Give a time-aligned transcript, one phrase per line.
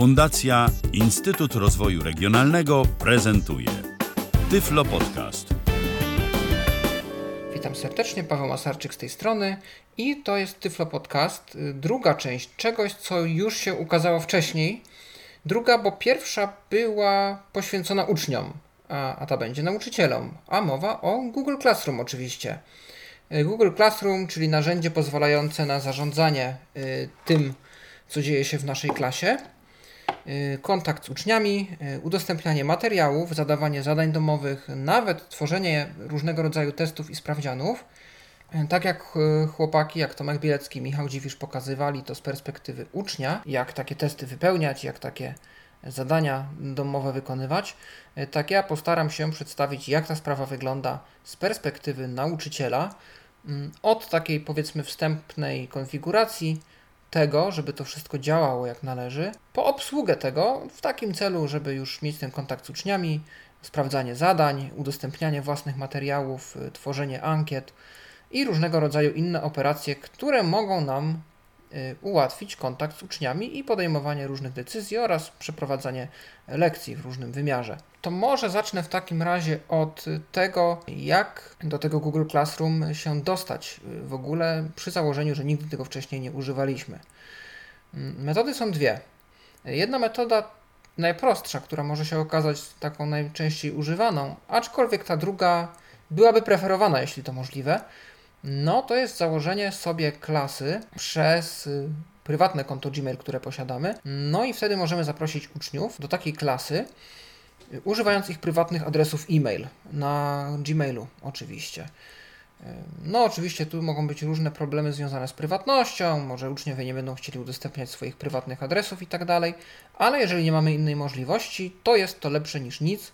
[0.00, 3.68] Fundacja Instytut Rozwoju Regionalnego prezentuje
[4.50, 5.54] Tyflo Podcast.
[7.54, 9.56] Witam serdecznie, Paweł Masarczyk z tej strony
[9.96, 14.82] i to jest Tyflo Podcast, y, druga część czegoś, co już się ukazało wcześniej.
[15.46, 18.52] Druga, bo pierwsza była poświęcona uczniom,
[18.88, 22.58] a, a ta będzie nauczycielom, a mowa o Google Classroom oczywiście.
[23.32, 27.54] Y, Google Classroom, czyli narzędzie pozwalające na zarządzanie y, tym,
[28.08, 29.38] co dzieje się w naszej klasie,
[30.62, 37.14] kontakt z uczniami, y, udostępnianie materiałów, zadawanie zadań domowych, nawet tworzenie różnego rodzaju testów i
[37.14, 37.84] sprawdzianów.
[38.54, 43.42] Y, Tak jak y, chłopaki, jak Tomek Bielecki, Michał Dziwisz pokazywali to z perspektywy ucznia,
[43.46, 45.34] jak takie testy wypełniać, jak takie
[45.86, 47.76] zadania domowe wykonywać,
[48.18, 52.94] y, tak ja postaram się przedstawić, jak ta sprawa wygląda z perspektywy nauczyciela,
[53.46, 56.60] mm, od takiej powiedzmy wstępnej konfiguracji
[57.10, 62.02] tego, żeby to wszystko działało jak należy, po obsługę tego w takim celu, żeby już
[62.02, 63.20] mieć ten kontakt z uczniami,
[63.62, 67.72] sprawdzanie zadań, udostępnianie własnych materiałów, y, tworzenie ankiet
[68.30, 71.20] i różnego rodzaju inne operacje, które mogą nam
[72.02, 76.08] ułatwić kontakt z uczniami i podejmowanie różnych decyzji oraz przeprowadzanie
[76.48, 77.76] lekcji w różnym wymiarze.
[78.02, 83.80] To może zacznę w takim razie od tego, jak do tego Google Classroom się dostać
[83.84, 86.98] y, w ogóle przy założeniu, że nigdy tego wcześniej nie używaliśmy.
[87.94, 89.00] Mm, Metody są dwie.
[89.64, 90.50] Jedna metoda
[90.98, 95.68] najprostsza, która może się okazać taką najczęściej używaną, aczkolwiek ta druga
[96.10, 97.80] byłaby preferowana, jeśli to możliwe,
[98.44, 101.88] no to jest założenie sobie klasy przez y,
[102.24, 103.94] prywatne konto Gmail, które posiadamy.
[104.04, 106.84] No i wtedy możemy zaprosić uczniów do takiej klasy,
[107.74, 111.84] y, używając ich prywatnych adresów e-mail na Gmailu oczywiście.
[112.60, 112.64] Y,
[113.04, 117.38] No, oczywiście tu mogą być różne problemy związane z prywatnością, może uczniowie nie będą chcieli
[117.38, 119.54] udostępniać swoich prywatnych adresów i tak dalej,
[119.98, 123.12] ale jeżeli nie mamy innej możliwości, to jest to lepsze niż nic.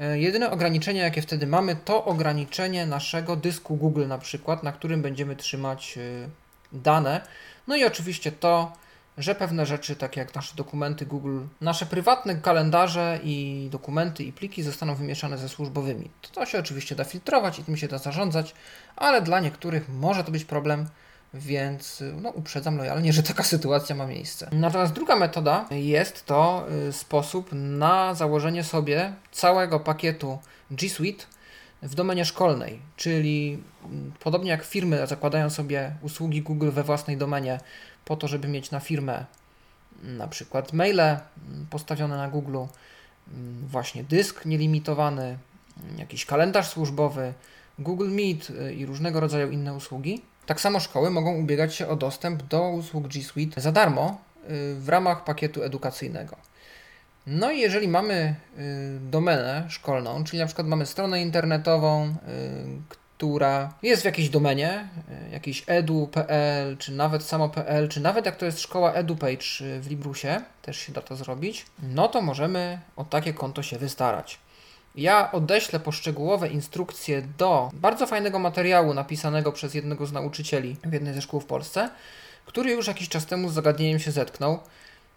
[0.00, 5.02] E, Jedyne ograniczenie, jakie wtedy mamy, to ograniczenie naszego dysku Google, na przykład, na którym
[5.02, 6.28] będziemy trzymać y,
[6.72, 7.20] dane.
[7.66, 8.72] No i oczywiście to,
[9.18, 14.62] że pewne rzeczy, takie jak nasze dokumenty Google, nasze prywatne kalendarze i dokumenty i pliki
[14.62, 16.10] zostaną wymieszane ze służbowymi.
[16.22, 18.54] To, to się oczywiście da filtrować i tym się da zarządzać,
[18.96, 20.86] ale dla niektórych może to być problem,
[21.34, 24.48] więc no, uprzedzam lojalnie, że taka sytuacja ma miejsce.
[24.52, 30.38] Natomiast druga metoda jest to y, sposób na założenie sobie całego pakietu
[30.70, 31.24] G Suite
[31.82, 37.60] w domenie szkolnej, czyli mm, podobnie jak firmy zakładają sobie usługi Google we własnej domenie
[38.04, 39.24] po to, żeby mieć na firmę
[40.02, 41.20] mm, na przykład maile mm,
[41.70, 42.58] postawione na Google,
[43.66, 45.38] właśnie dysk nielimitowany,
[45.98, 47.32] jakiś kalendarz służbowy,
[47.78, 50.22] Google Meet y, i różnego rodzaju inne usługi.
[50.46, 54.74] Tak samo szkoły mogą ubiegać się o dostęp do usług G Suite za darmo y,
[54.74, 56.36] w ramach pakietu edukacyjnego.
[57.26, 62.14] No i jeżeli mamy y, domenę szkolną, czyli na przykład mamy stronę internetową,
[63.20, 64.88] która jest w jakiejś domenie,
[65.32, 69.46] jakiś edu.pl, czy nawet samo.pl, czy nawet jak to jest szkoła EduPage
[69.80, 74.38] w Librusie, też się da to zrobić, no to możemy o takie konto się wystarać.
[74.94, 81.14] Ja odeślę poszczegółowe instrukcje do bardzo fajnego materiału napisanego przez jednego z nauczycieli w jednej
[81.14, 81.90] ze szkół w Polsce,
[82.46, 84.58] który już jakiś czas temu z zagadnieniem się zetknął.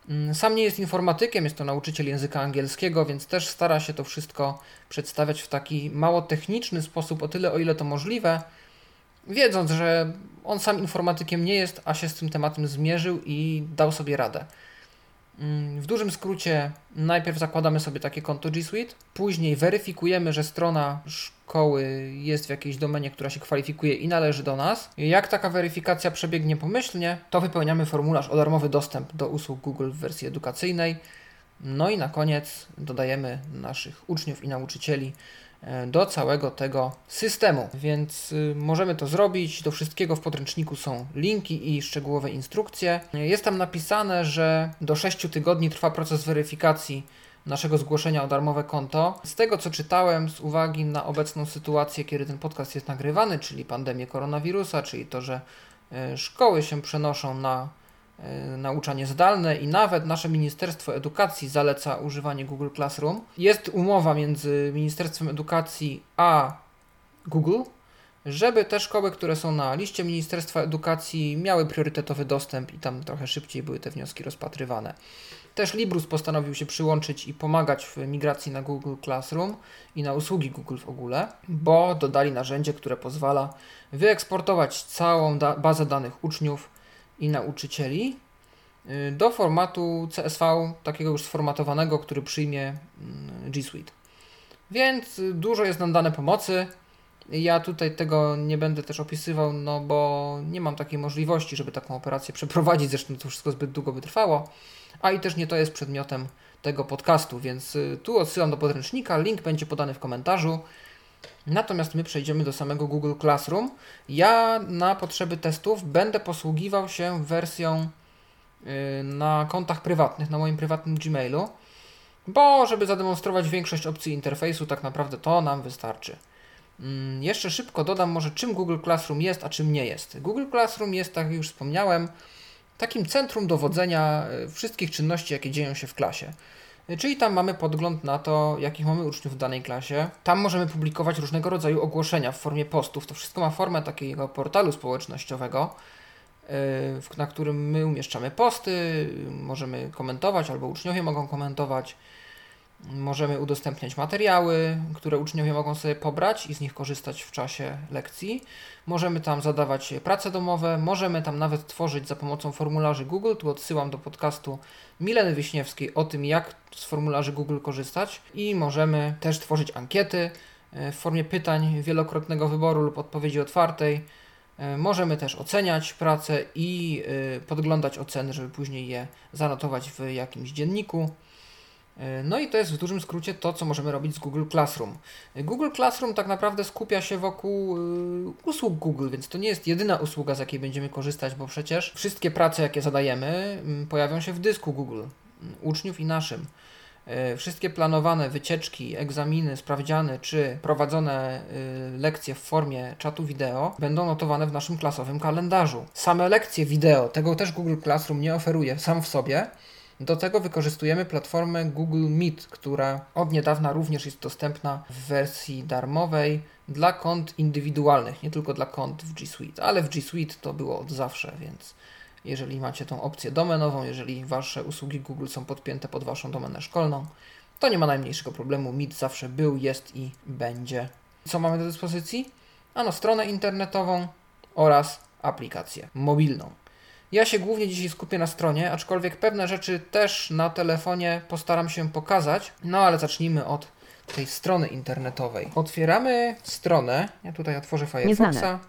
[0.10, 4.04] Mm, Sam nie jest informatykiem, jest to nauczyciel języka angielskiego, więc też stara się to
[4.04, 8.42] wszystko przedstawiać w taki mało techniczny sposób, o tyle o ile to możliwe,
[9.28, 10.14] wiedząc, że
[10.44, 14.46] on sam informatykiem nie jest, a się z tym tematem zmierzył i dał sobie radę.
[15.40, 21.02] Mm, W dużym skrócie, najpierw zakładamy sobie takie konto G Suite, później weryfikujemy, że strona
[21.06, 24.90] szkoły jest w jakiejś domenie, która się kwalifikuje i należy do nas.
[24.98, 29.98] Jak taka weryfikacja przebiegnie pomyślnie, to wypełniamy formularz o darmowy dostęp do usług Google w
[29.98, 30.96] wersji edukacyjnej.
[31.62, 35.14] No i na koniec dodajemy naszych uczniów i nauczycieli
[35.88, 37.70] do całego tego systemu.
[37.74, 39.64] Więc y, możemy to zrobić.
[39.64, 43.00] Do wszystkiego w podręczniku są linki i szczegółowe instrukcje.
[43.14, 47.04] Jest tam napisane, że do 6 tygodni trwa proces weryfikacji
[47.46, 49.20] naszego zgłoszenia o darmowe konto.
[49.24, 53.66] Z tego co czytałem, z uwagi na obecną sytuację, kiedy ten podcast jest nagrywany, czyli
[53.66, 55.42] pandemię koronawirusa, czyli to, że
[55.92, 57.83] e, szkoły się przenoszą na e,
[58.58, 63.22] nauczanie zdalne i nawet nasze Ministerstwo Edukacji zaleca używanie Google Classroom.
[63.38, 66.58] Jest umowa między Ministerstwem Edukacji a
[67.28, 67.62] Google,
[68.26, 73.28] żeby te szkoły, które są na liście Ministerstwa Edukacji miały priorytetowy dostęp i tam trochę
[73.28, 74.94] szybciej były te wnioski rozpatrywane.
[75.56, 79.56] Też Librus postanowił się przyłączyć i pomagać w migracji na Google Classroom
[79.96, 83.54] i na usługi Google w ogóle, bo dodali narzędzie, które pozwala
[83.92, 86.73] wyeksportować całą da bazę danych uczniów
[87.24, 88.16] i nauczycieli
[88.90, 92.62] y, do formatu CSV, takiego już sformatowanego, który przyjmie
[93.02, 93.92] mm, G Suite.
[94.72, 96.68] Więc dużo jest nam dane pomocy.
[97.30, 101.96] Ja tutaj tego nie będę też opisywał, no bo nie mam takiej możliwości, żeby taką
[101.96, 104.50] operację przeprowadzić, zresztą to wszystko zbyt długo by trwało,
[105.02, 106.28] a i też nie to jest przedmiotem
[106.62, 110.60] tego podcastu, więc y, tu odsyłam do podręcznika, link będzie podany w komentarzu.
[111.48, 113.72] Natomiast my przejdziemy do samego Google Classroom.
[114.10, 117.88] Ja na potrzeby testów będę posługiwał się wersją
[118.68, 121.50] y, na kontach prywatnych, na moim prywatnym Gmailu,
[122.28, 126.18] bo żeby zademonstrować większość opcji interfejsu, tak naprawdę to nam wystarczy.
[126.80, 130.20] Mm, jeszcze szybko dodam może czym Google Classroom jest, a czym nie jest.
[130.22, 132.08] Google Classroom jest, tak jak już wspomniałem,
[132.78, 136.34] takim centrum dowodzenia y, wszystkich czynności, jakie dzieją się w klasie.
[137.00, 140.10] Czyli tam mamy podgląd na to, jakich mamy uczniów w danej klasie.
[140.24, 143.08] Tam możemy publikować różnego rodzaju ogłoszenia w formie postów.
[143.08, 145.76] To wszystko ma formę takiego portalu społecznościowego,
[146.44, 146.48] y,
[147.02, 151.96] w- na którym my umieszczamy posty, y, możemy komentować albo uczniowie mogą komentować.
[152.92, 158.44] Możemy udostępniać materiały, które uczniowie mogą sobie pobrać i z nich korzystać w czasie lekcji.
[158.88, 163.36] Możemy tam zadawać prace domowe, możemy tam nawet tworzyć za pomocą formularzy Google.
[163.36, 164.60] Tu odsyłam do podcastu
[165.00, 168.22] Mileny Wiśniewskiej o tym, jak z formularzy Google korzystać.
[168.34, 170.32] I możemy też tworzyć ankiety
[170.74, 174.06] e, w formie pytań wielokrotnego wyboru lub odpowiedzi otwartej.
[174.58, 177.04] E, Możemy też oceniać pracę i
[177.38, 181.10] e, podglądać oceny, żeby później je zanotować w jakimś dzienniku.
[181.98, 184.98] E, No i to jest w dużym skrócie to, co możemy robić z Google Classroom.
[185.36, 189.68] E, Google Classroom tak naprawdę skupia się wokół y, usług Google, więc to nie jest
[189.68, 194.40] jedyna usługa, z jakiej będziemy korzystać, bo przecież wszystkie prace, jakie zadajemy, pojawią się w
[194.40, 195.04] dysku Google,
[195.62, 196.46] uczniów i naszym.
[197.06, 201.42] E, Wszystkie planowane wycieczki, egzaminy, sprawdziany czy prowadzone
[201.98, 205.86] lekcje w formie czatu wideo będą notowane w naszym klasowym kalendarzu.
[205.94, 209.48] Same lekcje wideo, tego też Google Classroom nie oferuje sam w sobie.
[210.00, 216.42] Do tego wykorzystujemy platformę Google Meet, która od niedawna również jest dostępna w wersji darmowej
[216.68, 220.54] dla kont indywidualnych, nie tylko dla kont w G Suite, ale w G Suite to
[220.54, 221.74] było od zawsze, więc
[222.26, 227.06] jeżeli macie tą opcję domenową, jeżeli wasze usługi Google są podpięte pod waszą domenę szkolną,
[227.60, 228.74] to nie ma najmniejszego problemu.
[228.74, 230.90] Meet zawsze był, jest i będzie.
[231.28, 232.32] Co mamy do dyspozycji?
[232.74, 234.08] Ano stronę internetową
[234.56, 236.52] oraz aplikację mobilną.
[237.14, 241.90] Ja się głównie dzisiaj skupię na stronie, aczkolwiek pewne rzeczy też na telefonie postaram się
[241.90, 242.54] pokazać.
[242.64, 243.68] No ale zacznijmy od
[244.16, 245.50] tej strony internetowej.
[245.56, 247.10] Otwieramy stronę.
[247.24, 248.60] Ja tutaj otworzę Firefoxa.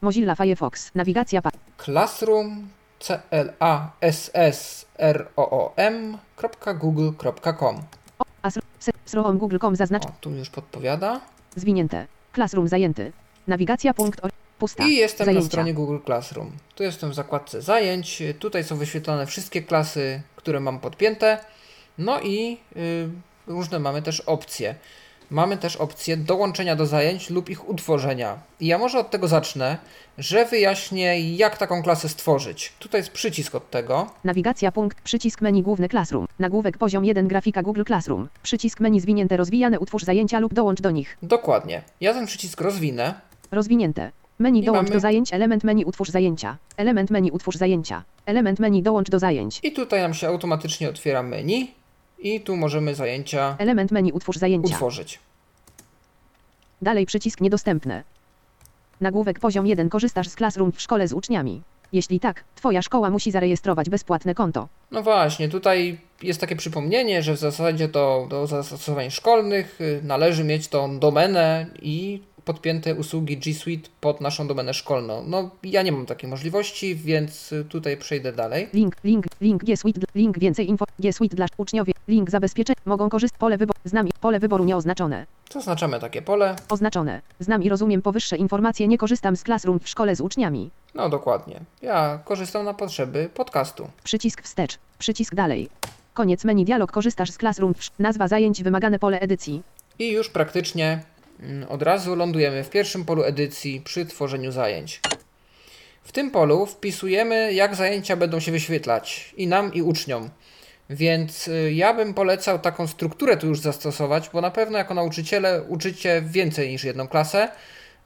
[0.00, 0.90] Mozilla Firefox.
[0.94, 1.50] Nawigacja pa-
[1.84, 2.68] Classroom
[3.00, 7.82] c l a s s r o o m.google.com.
[8.42, 8.60] Asr.
[8.78, 10.04] se- Sroom google.com zaznacz.
[10.06, 11.20] O, tu już podpowiada.
[11.56, 12.06] Zwinięte.
[12.34, 13.12] Classroom zajęty.
[13.46, 14.20] Nawigacja punkt.
[14.58, 14.84] Pusta.
[14.84, 15.44] I jestem Zajęcia.
[15.44, 16.52] na stronie Google Classroom.
[16.74, 18.22] Tu jestem w zakładce zajęć.
[18.38, 21.38] Tutaj są wyświetlone wszystkie klasy, które mam podpięte.
[21.98, 23.08] No i y,
[23.46, 24.74] różne mamy też opcje.
[25.30, 28.38] Mamy też opcję dołączenia do zajęć lub ich utworzenia.
[28.60, 29.78] I ja może od tego zacznę,
[30.18, 32.72] że wyjaśnię, jak taką klasę stworzyć.
[32.78, 34.10] Tutaj jest przycisk od tego.
[34.24, 35.00] Nawigacja punkt.
[35.00, 36.26] Przycisk menu główny Classroom.
[36.38, 38.28] Nagłówek poziom 1 grafika Google Classroom.
[38.42, 41.18] Przycisk menu zwinięte rozwijane utwórz zajęcia lub dołącz do nich.
[41.22, 41.82] Dokładnie.
[42.00, 43.14] Ja ten przycisk rozwinę.
[43.50, 44.10] Rozwinięte.
[44.38, 45.32] Menu dołącz mamy- do zajęć.
[45.32, 46.56] Element menu utwórz zajęcia.
[46.76, 48.02] Element menu utwórz zajęcia.
[48.26, 49.60] Element menu dołącz do zajęć.
[49.62, 51.70] I tutaj nam się automatycznie otwiera menu.
[52.18, 54.74] I tu możemy zajęcia Element menu utwórz zajęcia.
[54.74, 55.18] utworzyć.
[56.82, 58.02] Dalej przycisk niedostępne.
[59.00, 61.62] Nagłówek poziom 1 korzystasz z Classroom w szkole z uczniami.
[61.92, 64.68] Jeśli tak, Twoja szkoła musi zarejestrować bezpłatne konto.
[64.90, 70.44] No właśnie, tutaj jest takie przypomnienie, że w zasadzie to do zastosowań szkolnych y, należy
[70.44, 75.24] mieć tą domenę i podpięte usługi G Suite pod naszą domenę szkolną.
[75.26, 78.68] No ja nie mam takiej możliwości, więc tutaj przejdę dalej.
[78.72, 83.08] Link, link, link G Suite, link więcej info, G Suite dla uczniowie, link zabezpieczeń, mogą
[83.08, 85.26] korzystać, pole wyboru, znam pole wyboru nieoznaczone.
[85.52, 86.56] Zaznaczamy takie pole.
[86.68, 87.20] Oznaczone.
[87.40, 90.70] Znam i rozumiem powyższe informacje, nie korzystam z Classroom w szkole z uczniami.
[90.94, 91.60] No dokładnie.
[91.82, 93.88] Ja korzystam na potrzeby podcastu.
[94.04, 95.68] Przycisk wstecz, przycisk dalej.
[96.14, 99.62] Koniec menu dialog korzystasz z Classroom, nazwa zajęć wymagane pole edycji.
[99.98, 101.02] I już praktycznie
[101.68, 105.00] od razu lądujemy w pierwszym polu edycji przy tworzeniu zajęć.
[106.02, 110.30] W tym polu wpisujemy, jak zajęcia będą się wyświetlać i nam, i uczniom.
[110.90, 115.62] Więc y, ja bym polecał taką strukturę tu już zastosować, bo na pewno jako nauczyciele
[115.62, 117.48] uczycie więcej niż jedną klasę,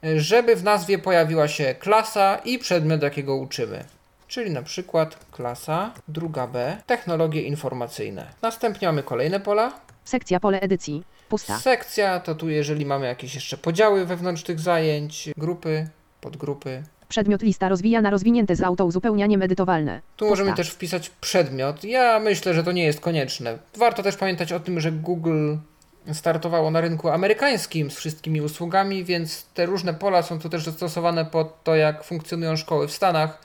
[0.05, 3.83] y, żeby w nazwie pojawiła się klasa i przedmiot, jakiego uczymy.
[4.27, 8.27] Czyli na przykład klasa druga B, technologie informacyjne.
[8.41, 9.71] Następnie mamy kolejne pola,
[10.05, 11.03] Sekcja pole edycji.
[11.29, 11.59] Pusta.
[11.59, 15.87] Sekcja to tu, jeżeli mamy jakieś jeszcze podziały wewnątrz tych zajęć, grupy,
[16.21, 16.83] podgrupy.
[17.09, 20.01] Przedmiot lista rozwijana rozwinięte z autouzupełnianiem edytowalne.
[20.17, 20.63] Tu możemy Pusta.
[20.63, 21.83] też wpisać przedmiot.
[21.83, 23.57] Ja myślę, że to nie jest konieczne.
[23.77, 25.55] Warto też pamiętać o tym, że Google
[26.13, 31.25] startowało na rynku amerykańskim z wszystkimi usługami, więc te różne pola są tu też dostosowane
[31.25, 33.41] pod to, jak funkcjonują szkoły w Stanach.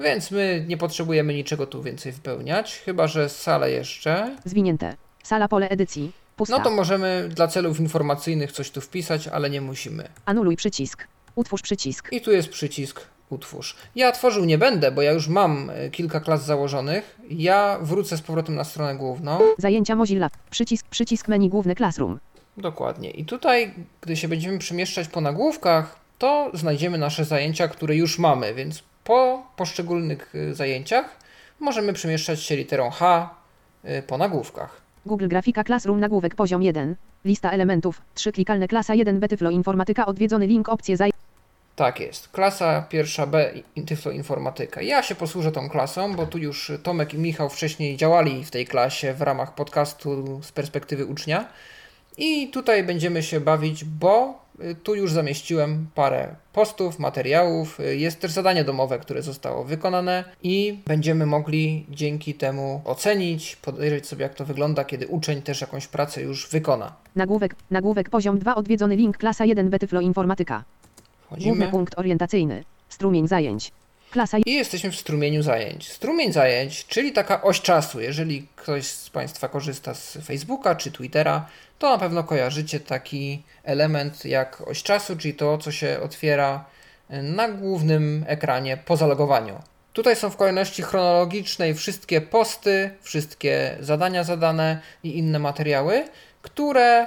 [0.00, 4.36] Więc my nie potrzebujemy niczego tu więcej wypełniać, chyba że salę jeszcze.
[4.44, 4.96] Zwinięte.
[5.22, 6.12] Sala pole edycji.
[6.36, 6.58] Pusta.
[6.58, 10.08] No to możemy dla celów informacyjnych coś tu wpisać, ale nie musimy.
[10.24, 11.06] Anuluj przycisk.
[11.34, 12.12] Utwórz przycisk.
[12.12, 13.00] I tu jest przycisk
[13.32, 13.76] utwórz.
[13.94, 17.18] Ja tworzył nie będę, bo ja już mam e, kilka klas założonych.
[17.30, 19.40] Ja wrócę z powrotem na stronę główną.
[19.58, 20.30] Zajęcia Mozilla.
[20.50, 22.18] Przycisk, przycisk menu główny Classroom.
[22.56, 23.10] Dokładnie.
[23.10, 28.54] I tutaj, gdy się będziemy przemieszczać po nagłówkach, to znajdziemy nasze zajęcia, które już mamy,
[28.54, 31.16] więc po poszczególnych y, zajęciach
[31.60, 33.30] możemy przemieszczać się literą H
[33.84, 34.81] y, po nagłówkach.
[35.06, 36.96] Google Grafika Classroom nagłówek poziom 1.
[37.24, 38.02] Lista elementów.
[38.14, 41.12] 3 klikalne klasa 1 Betyflo informatyka odwiedzony link opcje zaj...
[41.76, 42.28] Tak jest.
[42.28, 43.52] Klasa pierwsza B
[43.86, 44.82] Tyflo Informatyka.
[44.82, 48.66] Ja się posłużę tą klasą, bo tu już Tomek i Michał wcześniej działali w tej
[48.66, 51.48] klasie w ramach podcastu z perspektywy ucznia.
[52.18, 54.41] I tutaj będziemy się bawić, bo
[54.82, 57.78] tu już zamieściłem parę postów, materiałów.
[57.92, 64.22] Jest też zadanie domowe, które zostało wykonane i będziemy mogli dzięki temu ocenić, podejrzeć sobie
[64.22, 66.92] jak to wygląda, kiedy uczeń też jakąś pracę już wykona.
[67.16, 70.64] Nagłówek, nagłówek poziom 2 odwiedzony link klasa 1 Betyflo informatyka.
[71.30, 71.70] Główny Wchodzimy.
[71.70, 72.64] punkt orientacyjny.
[72.88, 73.72] Strumień zajęć.
[74.10, 75.92] Klasa I jesteśmy w strumieniu zajęć.
[75.92, 78.00] Strumień zajęć, czyli taka oś czasu.
[78.00, 81.46] Jeżeli ktoś z Państwa korzysta z Facebooka czy Twittera,
[81.82, 86.64] to na pewno kojarzycie taki element jak oś czasu, czyli to, co się otwiera
[87.10, 89.60] na głównym ekranie po zalogowaniu.
[89.92, 96.04] Tutaj są w kolejności chronologicznej wszystkie posty, wszystkie zadania zadane i inne materiały,
[96.42, 97.06] które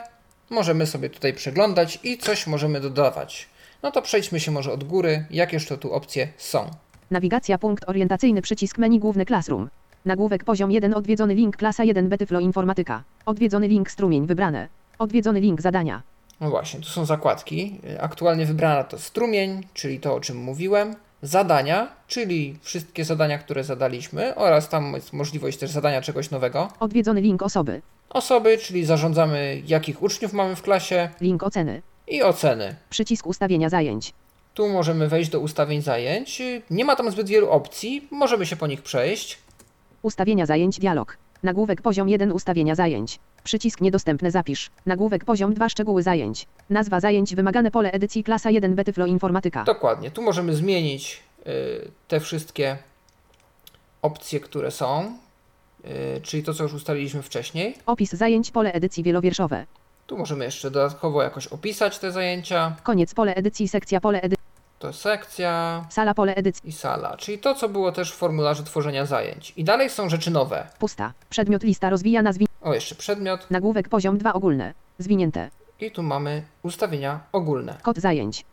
[0.49, 3.47] możemy sobie tutaj przeglądać i coś możemy dodawać.
[3.83, 6.71] No to przejdźmy się może od góry, jakież to tu opcje są.
[7.11, 9.69] Nawigacja punkt orientacyjny przycisk menu główny Classroom.
[10.05, 13.03] Nagłówek poziom 1 odwiedzony link klasa 1 Betyflo informatyka.
[13.25, 14.67] Odwiedzony link strumień wybrane.
[14.99, 16.01] Odwiedzony link zadania.
[16.41, 17.79] No właśnie, tu są zakładki.
[17.99, 20.95] Aktualnie wybrana to strumień, czyli to o czym mówiłem.
[21.21, 26.69] Zadania, czyli wszystkie zadania, które zadaliśmy, oraz tam jest możliwość też zadania czegoś nowego.
[26.79, 27.81] Odwiedzony link osoby.
[28.09, 31.81] Osoby, czyli zarządzamy, jakich uczniów mamy w klasie Link oceny.
[32.07, 32.75] i oceny.
[32.89, 34.13] Przycisk ustawienia zajęć.
[34.53, 36.41] Tu możemy wejść do ustawień zajęć.
[36.69, 39.37] Nie ma tam zbyt wielu opcji, możemy się po nich przejść.
[40.05, 41.17] Ustawienia zajęć dialog.
[41.43, 43.19] Nagłówek poziom 1 ustawienia zajęć.
[43.43, 44.69] Przycisk niedostępne zapisz.
[44.85, 46.47] Nagłówek poziom 2 szczegóły zajęć.
[46.69, 49.63] Nazwa zajęć wymagane pole edycji klasa 1 Betyflo informatyka.
[49.63, 50.11] Dokładnie.
[50.11, 52.77] Tu możemy zmienić y, te wszystkie
[54.01, 55.17] opcje, które są,
[56.17, 57.75] y, czyli to, co już ustaliliśmy wcześniej.
[57.85, 59.65] Opis zajęć pole edycji wielowierszowe.
[60.07, 62.75] Tu możemy jeszcze dodatkowo jakoś opisać te zajęcia.
[62.83, 64.44] Koniec pole edycji sekcja pole edycji.
[64.85, 66.69] To sekcja Sala pole edycji.
[66.69, 69.53] i sala, czyli to, co było też w formularzu tworzenia zajęć.
[69.57, 70.67] I dalej są rzeczy nowe.
[70.79, 71.13] Pusta.
[71.29, 72.47] Przedmiot lista rozwijana zwi...
[72.61, 73.51] O, jeszcze przedmiot.
[73.51, 74.73] Nagłówek poziom 2 ogólne.
[74.99, 75.49] Zwinięte.
[75.79, 77.77] I tu mamy ustawienia ogólne.
[77.81, 78.45] Kod zajęć.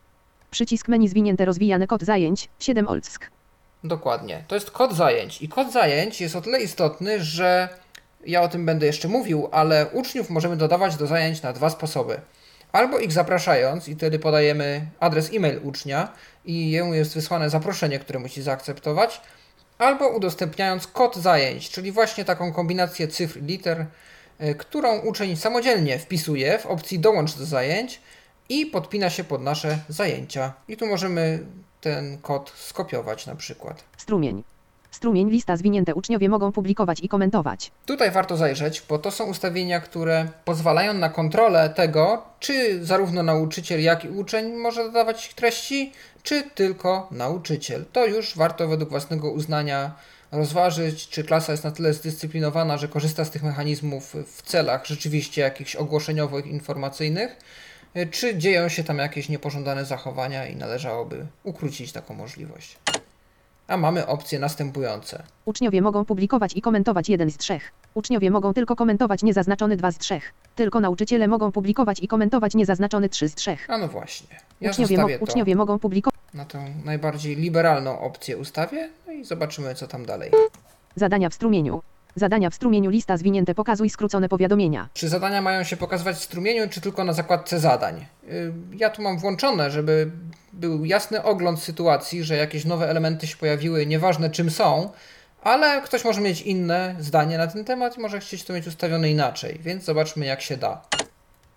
[0.51, 2.49] Przycisk menu zwinięte rozwijane kod zajęć.
[2.59, 3.31] 7 Olsk.
[3.85, 4.45] Dokładnie.
[4.49, 5.43] To jest kod zajęć.
[5.43, 7.69] I kod zajęć jest o tyle istotny, że
[8.27, 12.21] ja o tym będę jeszcze mówił, ale uczniów możemy dodawać do zajęć na dwa sposoby.
[12.73, 16.13] Albo ich zapraszając i wtedy podajemy adres e-mail ucznia
[16.45, 19.21] i jemu jest wysłane zaproszenie, które musi zaakceptować,
[19.79, 23.87] albo udostępniając kod zajęć, czyli właśnie taką kombinację cyfr i liter,
[24.43, 28.01] y, którą uczeń samodzielnie wpisuje w opcji dołącz do zajęć
[28.49, 30.53] i podpina się pod nasze zajęcia.
[30.69, 31.39] I tu możemy
[31.81, 33.85] ten kod skopiować na przykład.
[33.97, 34.43] Strumień.
[34.93, 37.71] Strumień lista zwinięte uczniowie mogą publikować i komentować.
[37.87, 43.83] Tutaj warto zajrzeć, bo to są ustawienia, które pozwalają na kontrolę tego, czy zarówno nauczyciel,
[43.83, 47.85] jak i uczeń może dodawać treści, czy tylko nauczyciel.
[47.93, 49.95] To już warto według własnego uznania
[50.33, 55.43] rozważyć, czy klasa jest na tyle zdyscyplinowana, że korzysta z tych mechanizmów w celach rzeczywiście
[55.43, 57.37] jakichś ogłoszeniowych, informacyjnych,
[58.11, 62.77] czy dzieją się tam jakieś niepożądane zachowania i należałoby ukrócić taką możliwość.
[63.73, 65.23] A mamy opcje następujące.
[65.45, 67.73] Uczniowie mogą publikować i komentować jeden z trzech.
[67.95, 70.33] Uczniowie mogą tylko komentować niezaznaczony dwa z trzech.
[70.55, 73.71] Tylko nauczyciele mogą publikować i komentować niezaznaczony trzy z trzech.
[73.71, 74.27] A no właśnie.
[74.61, 76.21] Ja uczniowie, mo- uczniowie mogą publikować.
[76.35, 80.31] na tę najbardziej liberalną opcję ustawię no i zobaczymy co tam dalej.
[80.97, 81.83] Zadania w strumieniu.
[82.17, 84.89] Zadania w strumieniu lista zwinięte pokazuj skrócone powiadomienia.
[84.95, 88.07] Czy zadania mają się pokazywać w strumieniu, czy tylko na zakładce zadań?
[88.29, 90.11] Y, Ja tu mam włączone, żeby
[90.53, 94.91] był jasny ogląd sytuacji, że jakieś nowe elementy się pojawiły, nieważne czym są,
[95.43, 99.11] ale ktoś może mieć inne zdanie na ten temat i może chcieć to mieć ustawione
[99.11, 100.83] inaczej, więc zobaczmy jak się da.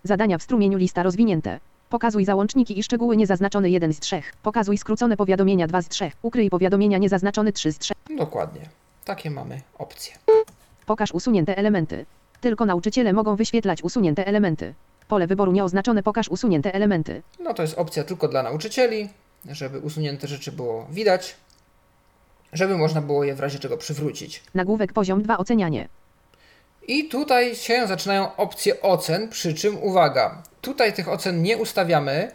[0.04, 1.60] Zadania w strumieniu lista rozwinięte.
[1.90, 4.22] Pokazuj załączniki i szczegóły niezaznaczony 1 z 3.
[4.44, 6.12] Pokazuj skrócone powiadomienia 2 z 3.
[6.22, 7.94] Ukryj powiadomienia niezaznaczone 3 z 3.
[8.18, 8.62] Dokładnie.
[9.06, 10.16] Takie mamy opcje.
[10.86, 12.06] Pokaż usunięte elementy.
[12.42, 14.74] Tylko nauczyciele mogą wyświetlać usunięte elementy.
[15.08, 17.22] Pole wyboru nieoznaczone pokaż usunięte elementy.
[17.40, 19.10] No to jest opcja tylko dla nauczycieli,
[19.52, 21.36] żeby usunięte rzeczy było widać,
[22.54, 24.44] żeby można było je w razie czego przywrócić.
[24.54, 25.88] Nagłówek poziom 2 ocenianie.
[26.88, 32.32] I tutaj się zaczynają opcje ocen, przy czym uwaga, tutaj tych ocen nie ustawiamy.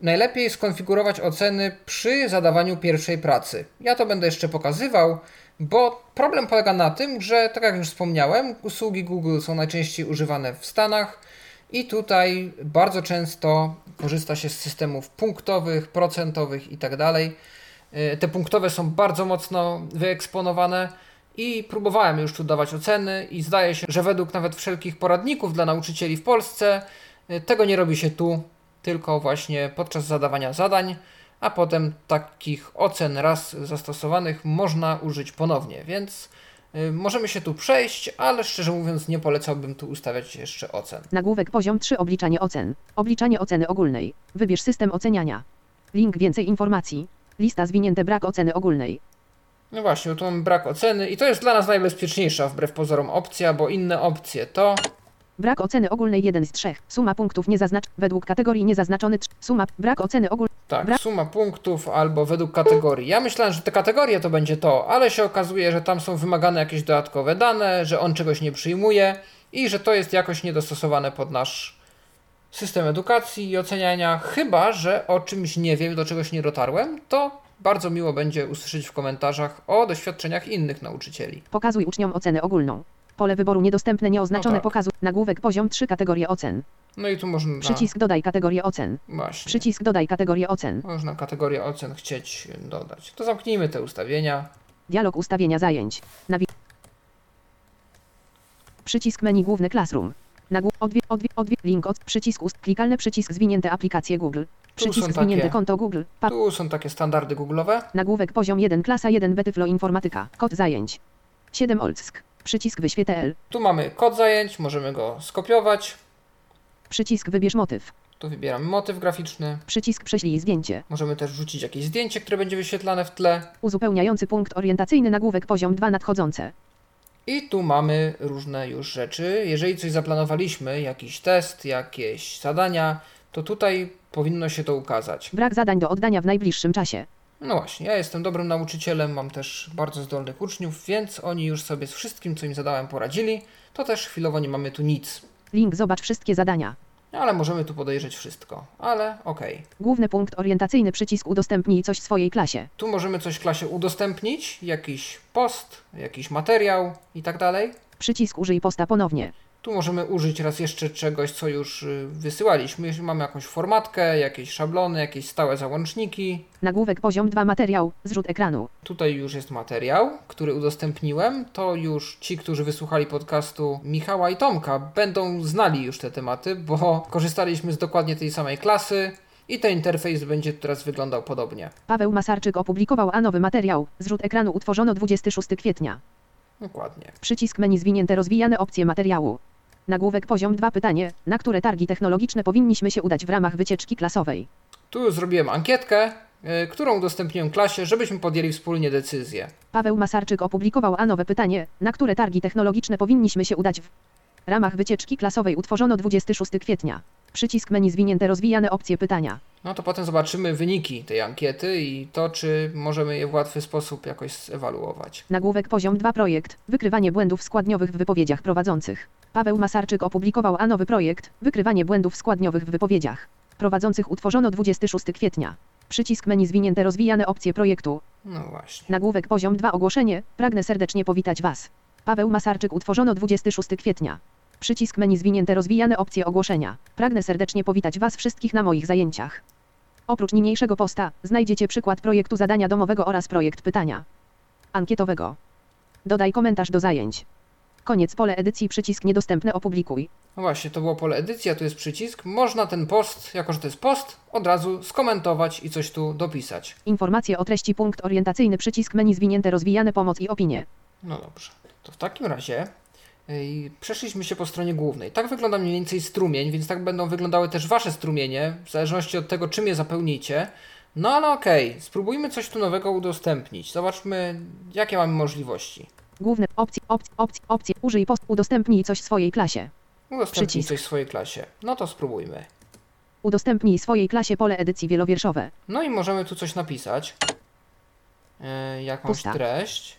[0.00, 3.64] Najlepiej skonfigurować oceny przy zadawaniu pierwszej pracy.
[3.80, 5.18] Ja to będę jeszcze pokazywał,
[5.62, 10.54] bo problem polega na tym, że tak jak już wspomniałem, usługi Google są najczęściej używane
[10.54, 11.18] w Stanach
[11.72, 17.14] i tutaj bardzo często korzysta się z systemów punktowych, procentowych itd.
[17.94, 20.88] Y, Te punktowe są bardzo mocno wyeksponowane
[21.36, 25.64] i próbowałem już tu dawać oceny i zdaje się, że według nawet wszelkich poradników dla
[25.64, 26.82] nauczycieli w Polsce
[27.30, 28.42] y, tego nie robi się tu,
[28.82, 30.96] tylko właśnie podczas zadawania zadań,
[31.42, 36.28] a potem takich ocen raz zastosowanych można użyć ponownie, więc
[36.74, 41.02] y, możemy się tu przejść, ale szczerze mówiąc nie polecałbym tu ustawiać jeszcze ocen.
[41.12, 42.74] Nagłówek poziom 3 obliczanie ocen.
[42.96, 44.14] Obliczanie oceny ogólnej.
[44.34, 45.42] Wybierz system oceniania.
[45.94, 47.06] Link więcej informacji.
[47.38, 49.00] Lista zwinięte brak oceny ogólnej.
[49.72, 53.54] No właśnie, tu mamy brak oceny i to jest dla nas najbezpieczniejsza wbrew pozorom opcja,
[53.54, 54.74] bo inne opcje to
[55.38, 56.74] Brak oceny ogólnej 1 z 3.
[56.88, 59.30] Suma punktów niezaznacz według kategorii niezaznaczony 3.
[59.40, 60.52] Suma brak oceny ogólnej.
[60.68, 63.08] tak, Brak- suma punktów albo według kategorii.
[63.08, 66.60] Ja myślałem, że te kategorie to będzie to, ale się okazuje, że tam są wymagane
[66.60, 69.16] jakieś dodatkowe dane, że on czegoś nie przyjmuje
[69.52, 71.76] i że to jest jakoś niedostosowane pod nasz
[72.50, 77.30] system edukacji i oceniania, chyba że o czymś nie wiem, do czegoś nie dotarłem, to
[77.60, 81.42] bardzo miło będzie usłyszeć w komentarzach o doświadczeniach innych nauczycieli.
[81.50, 82.82] Pokazuj uczniom ocenę ogólną.
[83.22, 84.62] Pole wyboru niedostępne nieoznaczone No tak.
[84.62, 84.92] pokazuj.
[85.02, 86.62] Nagłówek poziom 3 kategorie ocen.
[86.96, 87.60] No i tu można.
[87.60, 88.98] Przycisk dodaj kategorię ocen.
[89.08, 89.48] Właśnie.
[89.48, 90.80] Przycisk dodaj kategorię ocen.
[90.84, 93.12] Można kategorię ocen chcieć dodać.
[93.12, 94.48] To zamknijmy te ustawienia.
[94.90, 96.02] Dialog ustawienia zajęć.
[96.30, 96.44] Nawi-
[98.84, 100.12] Przycisk menu główny Classroom.
[100.52, 104.44] Nagłó- odwie, odwie, odwie, link od przycisk ust, klikalny przycisk zwinięte aplikacje Google.
[104.76, 106.02] Przycisk zwinięte takie- konto Google.
[106.20, 107.82] Pa- Tu są takie standardy Google'owe.
[107.94, 110.28] nagłówek poziom 1 klasa 1 Betyflo informatyka.
[110.36, 111.00] Kod zajęć.
[111.52, 112.22] 7 Olsk.
[112.44, 113.34] Przycisk wyświetl.
[113.50, 115.94] Tu mamy kod zajęć, możemy go skopiować.
[116.88, 117.92] Przycisk wybierz motyw.
[118.18, 119.58] Tu wybieramy motyw graficzny.
[119.66, 120.82] Przycisk prześlij zdjęcie.
[120.88, 123.42] Możemy też wrzucić jakieś zdjęcie, które będzie wyświetlane w tle.
[123.60, 126.52] Uzupełniający punkt orientacyjny nagłówek poziom 2 nadchodzące.
[127.26, 129.44] I tu mamy różne już rzeczy.
[129.46, 133.00] Jeżeli coś zaplanowaliśmy, jakiś test, jakieś zadania,
[133.32, 135.30] to tutaj powinno się to ukazać.
[135.32, 137.06] Brak zadań do oddania w najbliższym czasie.
[137.42, 141.86] No właśnie, ja jestem dobrym nauczycielem, mam też bardzo zdolnych uczniów, więc oni już sobie
[141.86, 143.42] z wszystkim, co im zadałem, poradzili.
[143.74, 145.22] To też chwilowo nie mamy tu nic.
[145.52, 146.76] Link zobacz wszystkie zadania.
[147.12, 148.66] Ale możemy tu podejrzeć wszystko.
[148.78, 149.62] Ale okej.
[149.80, 152.68] Główny punkt orientacyjny przycisk udostępnij coś swojej klasie.
[152.76, 157.72] Tu możemy coś klasie udostępnić, jakiś post, jakiś materiał i tak dalej.
[157.98, 159.32] Przycisk użyj posta ponownie.
[159.62, 162.86] Tu możemy użyć raz jeszcze czegoś, co już y, wysyłaliśmy.
[162.86, 166.44] Jeśli mamy jakąś formatkę, jakieś szablony, jakieś stałe załączniki.
[166.62, 168.68] Nagłówek poziom 2 materiał, zrzut ekranu.
[168.84, 171.44] Tutaj już jest materiał, który udostępniłem.
[171.52, 177.06] To już ci, którzy wysłuchali podcastu Michała i Tomka, będą znali już te tematy, bo
[177.10, 179.12] korzystaliśmy z dokładnie tej samej klasy
[179.48, 181.70] i ten interfejs będzie teraz wyglądał podobnie.
[181.86, 183.86] Paweł Masarczyk opublikował a nowy materiał.
[183.98, 186.00] Zrzut ekranu utworzono 26 kwietnia.
[186.60, 187.12] Dokładnie.
[187.20, 189.38] Przycisk menu zwinięte rozwijane opcje materiału.
[189.88, 194.46] Nagłówek poziom 2 pytanie, na które targi technologiczne powinniśmy się udać w ramach wycieczki klasowej.
[194.90, 196.12] Tu zrobiłem ankietkę,
[196.62, 199.48] y, którą udostępniłem klasie, żebyśmy podjęli wspólnie decyzję.
[199.72, 203.88] Paweł Masarczyk opublikował a nowe pytanie, na które targi technologiczne powinniśmy się udać w
[204.46, 207.00] ramach wycieczki klasowej utworzono 26 kwietnia.
[207.32, 209.38] Przycisk menu zwinięte rozwijane opcje pytania.
[209.64, 214.06] No to potem zobaczymy wyniki tej ankiety i to, czy możemy je w łatwy sposób
[214.06, 215.24] jakoś zewaluować.
[215.30, 219.08] Nagłówek poziom 2 projekt, wykrywanie błędów składniowych w wypowiedziach prowadzących.
[219.32, 223.28] Paweł Masarczyk opublikował a nowy projekt, wykrywanie błędów składniowych w wypowiedziach
[223.62, 225.54] prowadzących utworzono 26 kwietnia.
[225.88, 228.00] Przycisk menu zwinięte rozwijane opcje projektu.
[228.24, 228.86] No właśnie.
[228.88, 231.70] Nagłówek poziom 2 ogłoszenie, pragnę serdecznie powitać Was.
[232.04, 234.18] Paweł Masarczyk utworzono 26 kwietnia.
[234.62, 236.76] Przycisk menu zwinięte rozwijane opcje ogłoszenia.
[236.96, 239.42] Pragnę serdecznie powitać Was wszystkich na moich zajęciach.
[240.06, 244.04] Oprócz niniejszego posta, znajdziecie przykład projektu zadania domowego oraz projekt pytania
[244.72, 245.36] ankietowego.
[246.06, 247.26] Dodaj komentarz do zajęć.
[247.84, 250.08] Koniec pole edycji przycisk niedostępne opublikuj.
[250.36, 252.24] No właśnie, to było pole edycji, a tu jest przycisk.
[252.24, 256.76] Można ten post, jako że to jest post, od razu skomentować i coś tu dopisać.
[256.86, 260.66] Informacje o treści punkt orientacyjny przycisk menu zwinięte rozwijane pomoc i opinie.
[261.02, 261.50] No dobrze.
[261.82, 262.66] To w takim razie
[263.80, 265.10] przeszliśmy się po stronie głównej.
[265.10, 269.28] Tak wygląda mniej więcej strumień, więc tak będą wyglądały też Wasze strumienie, w zależności od
[269.28, 270.48] tego, czym je zapełnicie.
[270.96, 273.72] No ale okej, spróbujmy coś tu nowego udostępnić.
[273.72, 274.40] Zobaczmy,
[274.74, 275.86] jakie mamy możliwości.
[276.20, 277.74] Główne opcje, opcje, opcje, opcje.
[277.82, 279.68] Użyj post, udostępnij coś swojej klasie.
[280.10, 280.68] Udostępnij Przycisk.
[280.68, 281.46] coś w swojej klasie.
[281.62, 282.44] No to spróbujmy.
[283.22, 285.50] Udostępnij swojej klasie pole edycji wielowierszowe.
[285.68, 287.16] No i możemy tu coś napisać.
[288.40, 289.32] E, jakąś Pusta.
[289.32, 289.96] treść.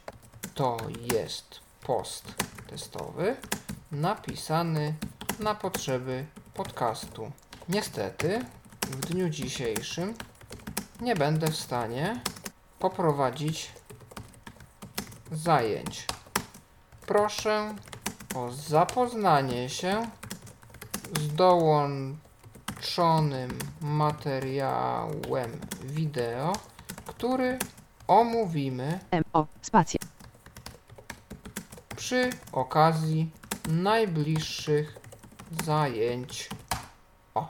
[0.53, 0.77] To
[1.13, 2.33] jest post
[2.73, 3.35] testowy
[3.91, 4.93] napisany
[5.39, 7.31] na potrzeby podcastu.
[7.69, 8.45] Niestety
[8.81, 10.13] w dniu dzisiejszym
[11.01, 12.21] nie będę w stanie
[12.79, 13.71] poprowadzić
[15.31, 16.07] zajęć.
[17.07, 17.75] Proszę
[18.35, 20.07] o zapoznanie się
[21.19, 26.53] z dołączonym materiałem wideo,
[27.05, 27.59] który
[28.07, 30.02] omówimy M, O, spacja.
[32.03, 33.29] Przy okazji
[33.69, 34.99] najbliższych
[35.63, 36.49] zajęć.
[37.35, 37.47] O.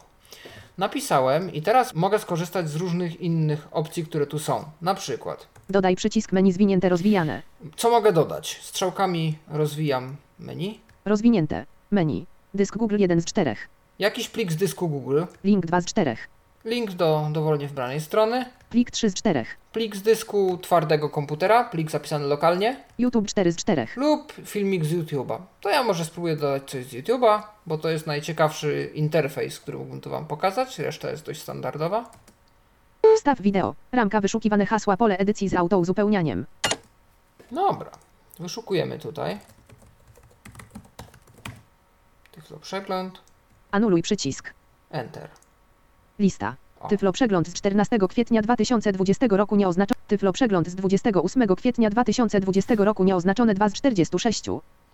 [0.78, 4.66] Napisałem i teraz mogę skorzystać z różnych innych opcji, które tu są.
[4.82, 7.42] Na przykład, Dodaj przycisk menu zwinięte rozwijane.
[7.76, 8.60] co mogę dodać?
[8.64, 10.80] Strzałkami rozwijam menu.
[11.06, 11.66] Rozwinięte.
[11.92, 12.26] Menu.
[12.54, 13.56] Dysk Google 1 z 4.
[14.00, 15.24] Jakiś plik z dysku Google.
[15.44, 16.18] Link 2 z 4.
[16.66, 18.46] Link do dowolnie wybranej strony.
[18.70, 19.46] Plik 3 z 4.
[19.72, 21.64] Plik z dysku twardego komputera.
[21.64, 22.84] Plik zapisany lokalnie.
[22.98, 23.88] YouTube 4 z 4.
[23.96, 25.38] lub filmik z YouTube'a.
[25.62, 30.02] To ja może spróbuję dodać coś z YouTube'a, bo to jest najciekawszy interfejs, który mógłbym
[30.02, 30.80] tu Wam pokazać.
[30.80, 32.12] Reszta jest dość standardowa.
[33.16, 33.76] Wstaw wideo.
[33.92, 36.46] Ramka wyszukiwane hasła pole edycji z auto uzupełnianiem.
[37.52, 37.92] Dobra,
[38.40, 39.40] wyszukujemy tutaj.
[42.32, 43.22] Tyflo przegląd,
[43.72, 44.54] Anuluj przycisk.
[44.92, 45.30] Enter.
[46.24, 46.56] Lista.
[46.90, 50.00] Tyflo przegląd z 14 kwietnia 2020 roku nieoznaczony.
[50.08, 54.44] Tyflo przegląd z 28 kwietnia 2020 roku nieoznaczone 2 z 46.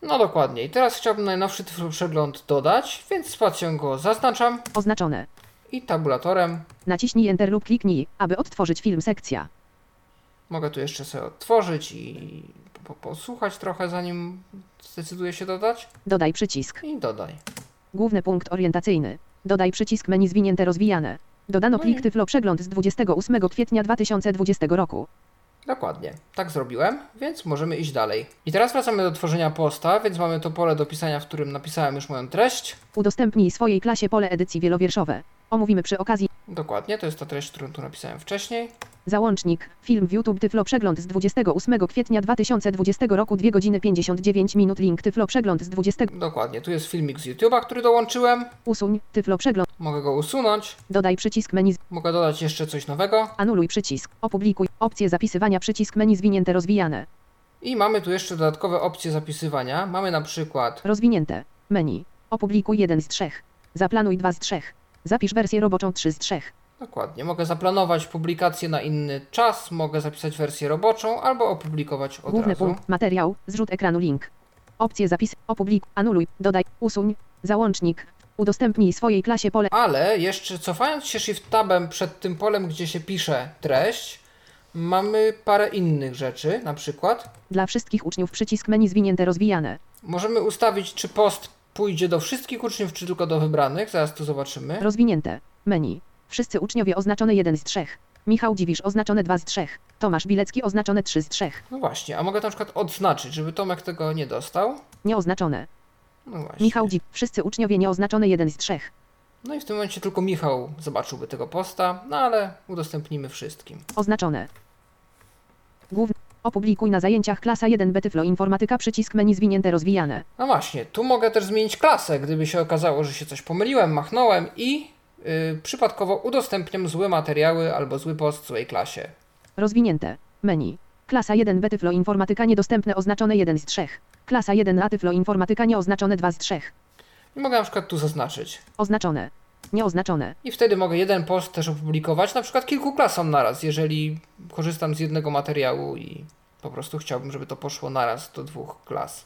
[0.02, 0.64] No dokładnie.
[0.64, 5.26] I teraz chciałbym najnowszy tyflo przegląd dodać, więc spacją go zaznaczam Oznaczone.
[5.72, 9.48] i tabulatorem Naciśnij Enter lub kliknij, aby odtworzyć film sekcja.
[10.50, 12.44] mogę tu jeszcze sobie otworzyć i
[12.84, 14.44] po- posłuchać trochę, zanim
[14.84, 15.88] zdecyduję się dodać.
[16.08, 16.84] Dodaj przycisk.
[16.84, 17.36] I dodaj.
[17.94, 19.18] Główny punkt orientacyjny.
[19.46, 21.18] Dodaj przycisk menu zwinięte rozwijane.
[21.50, 25.08] Dodano No plik i- Tyflo przegląd z 28 kwietnia 2020 roku.
[25.68, 28.26] Dokładnie, tak zrobiłem, więc możemy iść dalej.
[28.46, 31.96] I teraz wracamy do tworzenia posta, więc mamy to pole do pisania, w którym napisałem
[31.96, 32.76] już moją treść.
[32.96, 35.24] Udostępnij swojej klasie pole edycji wielowierszowe.
[35.50, 38.72] Omówimy przy okazji Dokładnie, to jest ta treść, którą tu napisałem wcześniej.
[39.06, 39.70] Załącznik.
[39.82, 44.80] Film w YouTube Tyflo Przegląd z 28 kwietnia 2020 roku 2 godziny 59 minut.
[44.80, 46.06] Link Tyflo Przegląd z 20.
[46.06, 48.46] Dokładnie, tu jest filmik z YouTube'a, który dołączyłem.
[48.66, 49.00] Usuń.
[49.12, 49.70] Tyflo Przegląd.
[49.80, 50.78] Mogę go usunąć.
[50.90, 51.76] Dodaj przycisk menu.
[51.90, 53.28] Mogę dodać jeszcze coś nowego.
[53.38, 54.12] Anuluj przycisk.
[54.22, 54.68] Opublikuj.
[54.80, 57.06] Opcje zapisywania przycisk menu zwinięte rozwijane.
[57.62, 59.86] I mamy tu jeszcze dodatkowe opcje zapisywania.
[59.86, 61.44] Mamy na przykład Rozwinięte.
[61.70, 62.06] Menu.
[62.30, 63.32] Opublikuj 1 z 3.
[63.74, 64.62] Zaplanuj 2 z 3.
[65.04, 66.42] Zapisz wersję roboczą 3 z 3.
[66.80, 67.24] Dokładnie.
[67.24, 72.66] Mogę zaplanować publikację na inny czas, mogę zapisać wersję roboczą albo opublikować od Główny razu.
[72.66, 72.90] punkt.
[72.90, 73.36] Materiał.
[73.48, 74.30] Zrzut ekranu link.
[74.80, 75.36] Opcje zapis.
[75.48, 75.90] Opublikuj.
[75.96, 76.28] Anuluj.
[76.40, 76.64] Dodaj.
[76.80, 77.16] Usuń.
[77.44, 78.08] Załącznik.
[78.38, 79.68] Udostępnij swojej klasie pole.
[79.72, 84.20] Ale jeszcze cofając się Shift Tabem przed tym polem, gdzie się pisze treść,
[84.74, 86.60] mamy parę innych rzeczy.
[86.64, 89.80] Na przykład Dla wszystkich uczniów przycisk menu zwinięte rozwijane.
[90.04, 93.90] możemy ustawić, czy post pójdzie do wszystkich uczniów, czy tylko do wybranych.
[93.90, 94.80] Zaraz to zobaczymy.
[94.80, 95.40] Rozwinięte.
[95.66, 96.02] Menu.
[96.28, 97.86] Wszyscy uczniowie oznaczone 1 z 3.
[98.28, 99.68] Michał Dziwisz oznaczone 2 z 3.
[100.00, 101.52] Tomasz Bilecki oznaczone 3 z 3.
[101.72, 104.76] No właśnie, a mogę na przykład odznaczyć, żeby Tomek tego nie dostał.
[105.06, 105.68] Nieoznaczone.
[106.26, 106.66] No właśnie.
[106.66, 107.04] Michał Dziw.
[107.12, 108.80] Wszyscy uczniowie nieoznaczone 1 z 3.
[109.44, 113.80] No i w tym momencie tylko Michał zobaczyłby tego posta, no ale udostępnimy wszystkim.
[113.96, 114.48] Oznaczone.
[116.44, 120.24] Opublikuj na zajęciach klasa 1 Tyflo Informatyka przycisk menu zwinięte rozwijane.
[120.38, 124.48] No właśnie, tu mogę też zmienić klasę, gdyby się okazało, że się coś pomyliłem, machnąłem
[124.58, 124.88] i
[125.26, 129.10] yy, przypadkowo udostępniam złe materiały albo zły post złej klasie.
[129.58, 130.18] Rozwinięte.
[130.44, 130.78] Menu.
[131.08, 133.88] Klasa 1 Tyflo Informatyka niedostępne oznaczone 1 z 3.
[134.26, 136.62] Klasa 1 Tyflo Informatyka nieoznaczone 2 z 3.
[137.36, 138.62] I mogę na przykład tu zaznaczyć.
[138.78, 139.30] Oznaczone.
[139.74, 140.36] Nieoznaczone.
[140.44, 144.20] I wtedy mogę jeden post też opublikować, na przykład kilku klasom naraz, jeżeli
[144.52, 146.26] korzystam z jednego materiału i
[146.62, 149.26] po prostu chciałbym, żeby to poszło naraz do dwóch klas.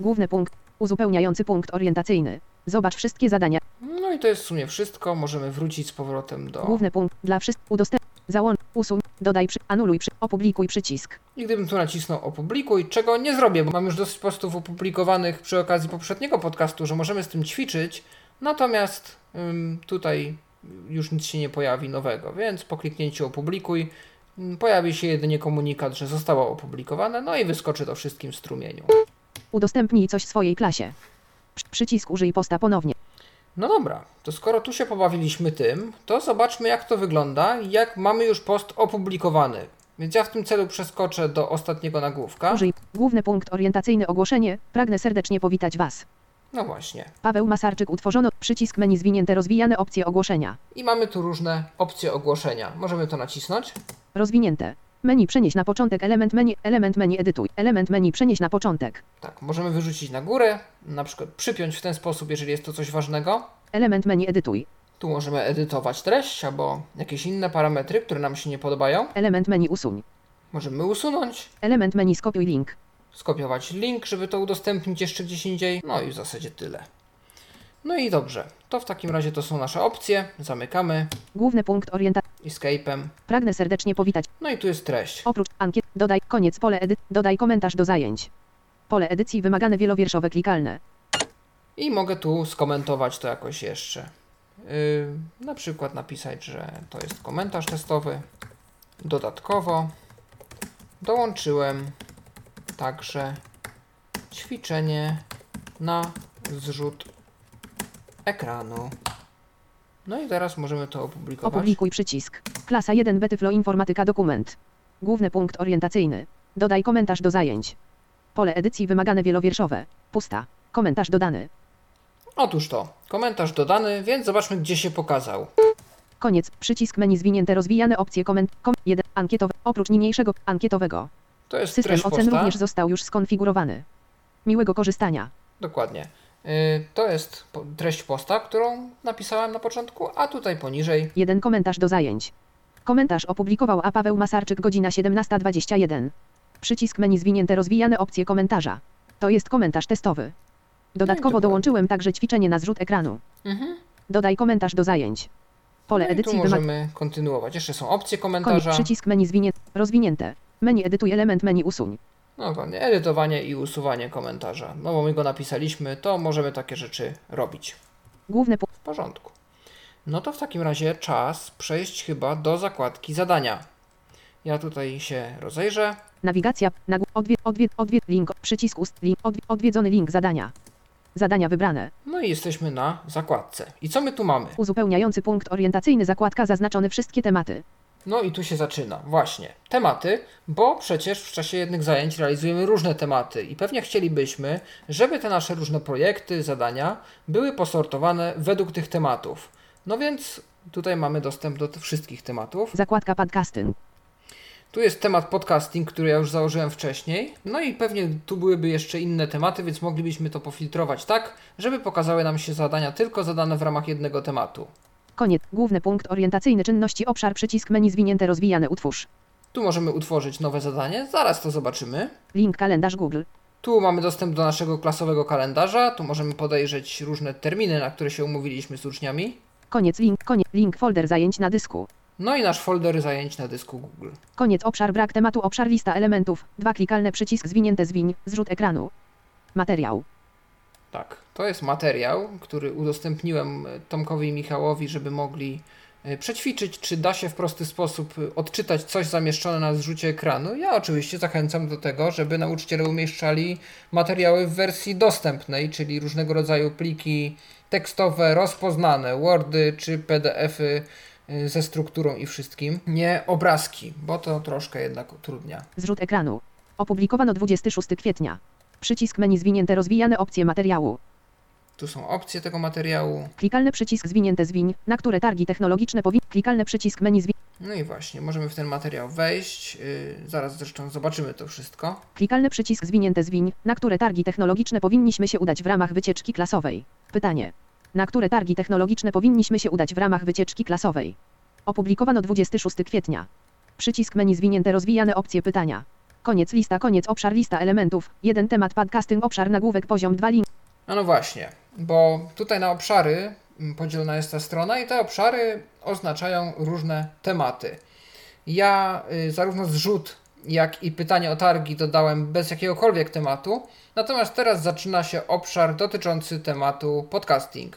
[0.00, 0.54] Główny punkt.
[0.78, 2.40] Uzupełniający punkt orientacyjny.
[2.66, 3.58] Zobacz wszystkie zadania.
[3.80, 5.14] No i to jest w sumie wszystko.
[5.14, 6.62] Możemy wrócić z powrotem do.
[6.62, 7.16] Główny punkt.
[7.24, 7.70] Dla wszystkich.
[7.70, 8.02] Udostęp.
[8.28, 8.60] Załącz.
[8.74, 9.00] Usuń.
[9.20, 9.46] Dodaj.
[9.46, 9.58] Przy...
[9.68, 9.98] Anuluj.
[9.98, 10.10] Przy...
[10.20, 11.18] Opublikuj przycisk.
[11.36, 15.58] I gdybym tu nacisnął opublikuj, czego nie zrobię, bo mam już dosyć postów opublikowanych przy
[15.58, 18.04] okazji poprzedniego podcastu, że możemy z tym ćwiczyć,
[18.40, 19.16] natomiast
[19.86, 20.36] tutaj
[20.88, 23.90] już nic się nie pojawi nowego, więc po kliknięciu opublikuj
[24.58, 28.84] pojawi się jedynie komunikat, że zostało opublikowane, no i wyskoczy to wszystkim w strumieniu.
[29.52, 30.92] Udostępnij coś swojej klasie.
[31.54, 32.94] Przy- Przycisk użyj posta ponownie.
[33.56, 38.24] No dobra, to skoro tu się pobawiliśmy tym, to zobaczmy jak to wygląda, jak mamy
[38.24, 39.58] już post opublikowany.
[39.98, 42.52] Więc ja w tym celu przeskoczę do ostatniego nagłówka.
[42.52, 42.72] Użyj.
[42.94, 44.58] Główny punkt orientacyjny ogłoszenie.
[44.72, 46.06] Pragnę serdecznie powitać Was.
[46.52, 47.04] No właśnie.
[47.22, 48.28] Paweł Masarczyk utworzono.
[48.40, 50.56] Przycisk menu zwinięte rozwijane opcje ogłoszenia.
[50.76, 52.72] I mamy tu różne opcje ogłoszenia.
[52.76, 53.72] Możemy to nacisnąć.
[54.14, 54.74] Rozwinięte.
[55.02, 59.42] Menu przenieść na początek element menu, element menu edytuj, element menu przenieść na początek, Tak,
[59.42, 63.42] możemy wyrzucić na górę, na przykład przypiąć w ten sposób, jeżeli jest to coś ważnego.
[63.72, 64.66] element menu edytuj,
[64.98, 69.06] Tu możemy edytować treść albo jakieś inne parametry, które nam się nie podobają.
[69.14, 70.02] element menu usuń,
[70.52, 72.76] Możemy usunąć, element menu skopiuj link,
[73.12, 75.82] skopiować link, żeby to udostępnić jeszcze gdzieś indziej.
[75.86, 76.84] No i w zasadzie tyle.
[77.84, 80.28] No i dobrze, to w takim razie to są nasze opcje.
[80.38, 83.02] Zamykamy główny punkt orientacji, escape'em.
[83.26, 85.22] pragnę serdecznie powitać, No i tu jest treść.
[85.24, 88.30] oprócz ankiet, dodaj, koniec pole edyt, dodaj komentarz do zajęć.
[88.88, 90.80] Pole edycji wymagane wielowierszowe klikalne.
[91.76, 94.08] I mogę tu skomentować to jakoś jeszcze.
[94.58, 94.66] Yy,
[95.40, 98.20] na przykład napisać, że to jest komentarz testowy.
[99.04, 99.88] Dodatkowo
[101.02, 101.90] dołączyłem
[102.76, 103.34] także
[104.32, 105.16] ćwiczenie
[105.80, 106.02] na
[106.50, 107.04] zrzut
[108.24, 108.90] ekranu.
[110.06, 111.54] No i teraz możemy to opublikować.
[111.54, 112.42] Opublikuj przycisk.
[112.66, 114.56] Klasa 1 Betyflo Informatyka dokument.
[115.02, 116.26] Główny punkt orientacyjny.
[116.56, 117.76] Dodaj komentarz do zajęć.
[118.34, 119.86] Pole edycji wymagane wielowierszowe.
[120.12, 120.46] Pusta.
[120.72, 121.48] Komentarz dodany.
[122.36, 125.46] Otóż to, komentarz dodany, więc zobaczmy gdzie się pokazał.
[126.18, 126.50] Koniec.
[126.50, 128.50] Przycisk menu zwinięte rozwijane opcje koment.
[128.62, 129.02] Kom 1.
[129.14, 129.52] Ankietowe.
[129.64, 131.08] Oprócz niniejszego ankietowego.
[131.50, 132.30] To jest System ocen posta.
[132.38, 133.82] również został już skonfigurowany.
[134.46, 135.30] Miłego korzystania.
[135.60, 136.08] Dokładnie.
[136.44, 136.50] Yy,
[136.94, 137.44] To jest
[137.76, 142.32] treść posta, którą napisałem na początku, a tutaj poniżej Jeden komentarz do zajęć.
[142.84, 143.92] Komentarz opublikował A.
[143.92, 146.08] Paweł Masarczyk godzina 17.21.
[146.60, 148.80] Przycisk menu zwinięte rozwijane opcje komentarza.
[149.18, 150.32] To jest komentarz testowy.
[150.96, 151.42] Dodatkowo dokładnie.
[151.48, 153.18] dołączyłem także ćwiczenie na zrzut ekranu.
[153.44, 153.76] Mhm.
[154.10, 155.28] Dodaj komentarz do zajęć.
[155.88, 156.50] Pole No edycji wymaga...
[156.50, 157.54] możemy kontynuować.
[157.54, 158.22] Jeszcze są opcje Koniec.
[158.44, 158.70] komentarza.
[158.70, 159.60] Przycisk menu zwinięte.
[159.74, 160.34] Rozwinięte.
[160.62, 161.98] Menu edytuj element menu usuń.
[162.38, 164.74] No dokładnie, edytowanie i usuwanie komentarza.
[164.82, 167.76] No bo my go napisaliśmy, to możemy takie rzeczy robić.
[168.28, 168.76] Główny punkt.
[168.76, 169.32] W porządku.
[170.06, 173.58] No to w takim razie czas przejść chyba do zakładki zadania.
[174.44, 175.96] Ja tutaj się rozejrzę.
[176.22, 176.70] Nawigacja.
[176.88, 177.04] Nagł...
[177.14, 177.34] Odwie...
[177.44, 177.68] Odwie...
[177.76, 177.98] Odwie...
[178.08, 178.32] Link.
[178.42, 179.02] Przycisk ust.
[179.02, 179.18] Link.
[179.22, 179.40] Odwie...
[179.48, 180.52] Odwiedzony link zadania.
[181.14, 181.90] Zadania wybrane.
[182.06, 183.72] No i jesteśmy na zakładce.
[183.82, 184.46] I co my tu mamy?
[184.56, 187.62] Uzupełniający punkt orientacyjny zakładka zaznaczone wszystkie tematy.
[188.06, 189.00] No i tu się zaczyna.
[189.06, 189.52] Właśnie.
[189.68, 195.30] Tematy, bo przecież w czasie jednych zajęć realizujemy różne tematy i pewnie chcielibyśmy, żeby te
[195.30, 196.96] nasze różne projekty, zadania
[197.28, 199.48] były posortowane według tych tematów.
[199.86, 200.40] No więc
[200.72, 202.70] tutaj mamy dostęp do wszystkich tematów.
[202.74, 203.76] Zakładka podcasting.
[204.72, 207.34] Tu jest temat podcasting, który ja już założyłem wcześniej.
[207.44, 212.24] No i pewnie tu byłyby jeszcze inne tematy, więc moglibyśmy to pofiltrować tak, żeby pokazały
[212.24, 214.66] nam się zadania tylko zadane w ramach jednego tematu.
[215.20, 215.42] Koniec.
[215.52, 219.06] Główny punkt orientacyjny czynności obszar przycisk menu zwinięte rozwijane utwórz.
[219.52, 222.10] Tu możemy utworzyć nowe zadanie, zaraz to zobaczymy.
[222.34, 223.22] Link kalendarz Google.
[223.62, 228.24] Tu mamy dostęp do naszego klasowego kalendarza, tu możemy podejrzeć różne terminy, na które się
[228.24, 229.36] umówiliśmy z uczniami.
[229.68, 230.24] Koniec link.
[230.24, 231.86] Koniec link folder zajęć na dysku.
[232.18, 234.10] No i nasz folder zajęć na dysku Google.
[234.34, 236.44] Koniec obszar brak tematu obszar lista elementów.
[236.58, 238.14] Dwa klikalne przycisk zwinięte zwiń.
[238.26, 238.90] Zrzut ekranu.
[239.54, 240.02] Materiał.
[240.90, 245.60] Tak, to jest materiał, który udostępniłem e, Tomkowi i Michałowi, żeby mogli
[246.04, 250.56] e, przećwiczyć, czy da się w prosty sposób e, odczytać coś zamieszczone na zrzucie ekranu.
[250.56, 253.58] Ja oczywiście zachęcam do tego, żeby nauczyciele umieszczali
[253.92, 257.36] materiały w wersji dostępnej, czyli różnego rodzaju pliki
[257.70, 260.82] tekstowe, rozpoznane, Wordy czy PDFy
[261.30, 265.64] y, ze strukturą i wszystkim, nie obrazki, bo to troszkę jednak utrudnia.
[265.76, 266.40] Zrzut ekranu.
[266.78, 268.38] Opublikowano 26 kwietnia.
[268.80, 270.98] Przycisk menu zwinięte rozwijane opcje materiału.
[271.76, 273.28] Tu są opcje tego materiału.
[273.36, 276.26] Klikalny przycisk zwinięte zwiń, na które targi technologiczne powinny.
[276.28, 277.34] Klikalny przycisk menu zwiń.
[277.60, 279.74] No i właśnie, możemy w ten materiał wejść.
[279.74, 282.00] Yy, zaraz zresztą zobaczymy to wszystko.
[282.14, 286.84] Klikalny przycisk zwinięte zwiń, na które targi technologiczne powinniśmy się udać w ramach wycieczki klasowej.
[287.12, 287.52] Pytanie.
[287.94, 291.14] Na które targi technologiczne powinniśmy się udać w ramach wycieczki klasowej?
[291.66, 293.26] Opublikowano 26 kwietnia.
[293.76, 295.84] Przycisk menu zwinięte rozwijane opcje pytania.
[296.22, 298.10] Koniec lista, koniec obszar lista elementów.
[298.22, 300.46] Jeden temat podcasting obszar nagłówek poziom 2 link.
[300.86, 305.62] A no właśnie, bo tutaj na obszary mm, podzielona jest ta strona i te obszary
[305.82, 307.76] oznaczają różne tematy.
[308.46, 314.62] Ja y, zarówno zrzut, jak i pytanie o targi dodałem bez jakiegokolwiek tematu, natomiast teraz
[314.62, 317.76] zaczyna się obszar dotyczący tematu podcasting.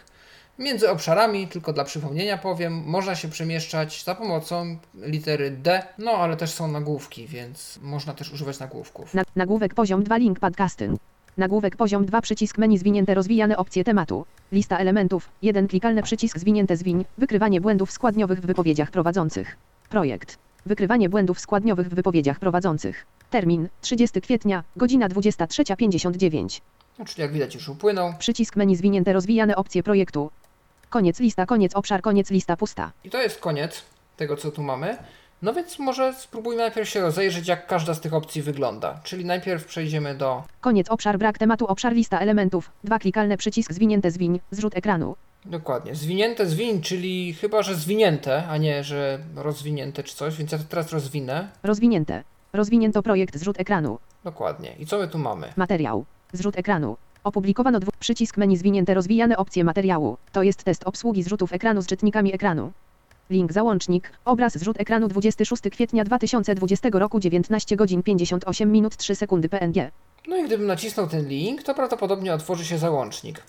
[0.59, 6.37] Między obszarami, tylko dla przypomnienia powiem, można się przemieszczać za pomocą litery D, no ale
[6.37, 9.13] też są nagłówki, więc można też używać nagłówków.
[9.13, 10.99] Na, nagłówek poziom 2 link podcasting.
[11.37, 14.25] Nagłówek poziom 2 przycisk menu zwinięte rozwijane opcje tematu.
[14.51, 15.29] Lista elementów.
[15.41, 17.05] 1 klikalny przycisk zwinięte zwiń.
[17.17, 19.57] Wykrywanie błędów składniowych w wypowiedziach prowadzących.
[19.89, 20.37] Projekt.
[20.65, 23.05] Wykrywanie błędów składniowych w wypowiedziach prowadzących.
[23.29, 26.61] Termin 30 kwietnia, godzina 23.59.
[26.99, 28.13] No, czyli jak widać już upłynął.
[28.19, 30.31] Przycisk menu zwinięte rozwijane opcje projektu.
[30.93, 32.91] Koniec lista, koniec obszar, koniec lista pusta.
[33.03, 33.83] I to jest koniec
[34.17, 34.97] tego, co tu mamy.
[35.41, 38.99] No więc może spróbujmy najpierw się rozejrzeć, jak każda z tych opcji wygląda.
[39.03, 42.71] Czyli najpierw przejdziemy do Koniec obszar, brak tematu, obszar lista elementów.
[42.83, 45.15] Dwa klikalne przycisk zwinięte zwiń, zrzut ekranu.
[45.45, 45.95] Dokładnie.
[45.95, 50.63] Zwinięte zwiń, czyli chyba, że zwinięte, a nie, że rozwinięte czy coś, więc ja to
[50.63, 51.47] teraz rozwinę.
[51.63, 52.23] Rozwinięte.
[52.53, 53.99] Rozwinięto projekt zrzut ekranu.
[54.23, 54.75] Dokładnie.
[54.79, 55.53] I co my tu mamy?
[55.55, 56.05] Materiał.
[56.33, 56.97] Zrzut ekranu.
[57.23, 60.17] Opublikowano dwóch przycisk menu zwinięte rozwijane opcje materiału.
[60.31, 62.71] To jest test obsługi zrzutów ekranu z czytnikami ekranu.
[63.29, 64.11] Link załącznik.
[64.25, 69.91] Obraz zrzut ekranu 26 kwietnia 2020 roku 19 godzin 58 minut 3 sekundy PNG.
[70.27, 73.43] No i gdybym nacisnął ten link, to prawdopodobnie otworzy się załącznik.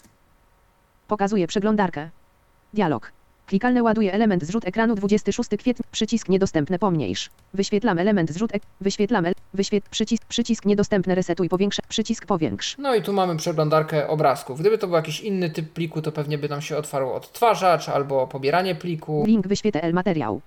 [1.08, 2.10] Pokazuje przeglądarkę.
[2.74, 3.12] Dialog.
[3.46, 5.84] Klikalne ładuje element zrzut ekranu 26 kwietnia.
[5.90, 7.30] Przycisk niedostępne pomniejsz.
[7.54, 8.62] Wyświetlam element zrzut ek.
[8.80, 9.34] Wyświetlam el.
[9.54, 9.88] Wyświet.
[9.88, 10.24] Przycisk.
[10.24, 11.80] Przycisk niedostępny resetuj powiększ.
[11.88, 12.76] Przycisk powiększ.
[12.78, 14.60] No i tu mamy przeglądarkę obrazków.
[14.60, 18.26] Gdyby to był jakiś inny typ pliku, to pewnie by nam się otwarł odtwarzacz albo
[18.26, 19.24] pobieranie pliku.
[19.26, 20.40] Link wyświetlę el materiał.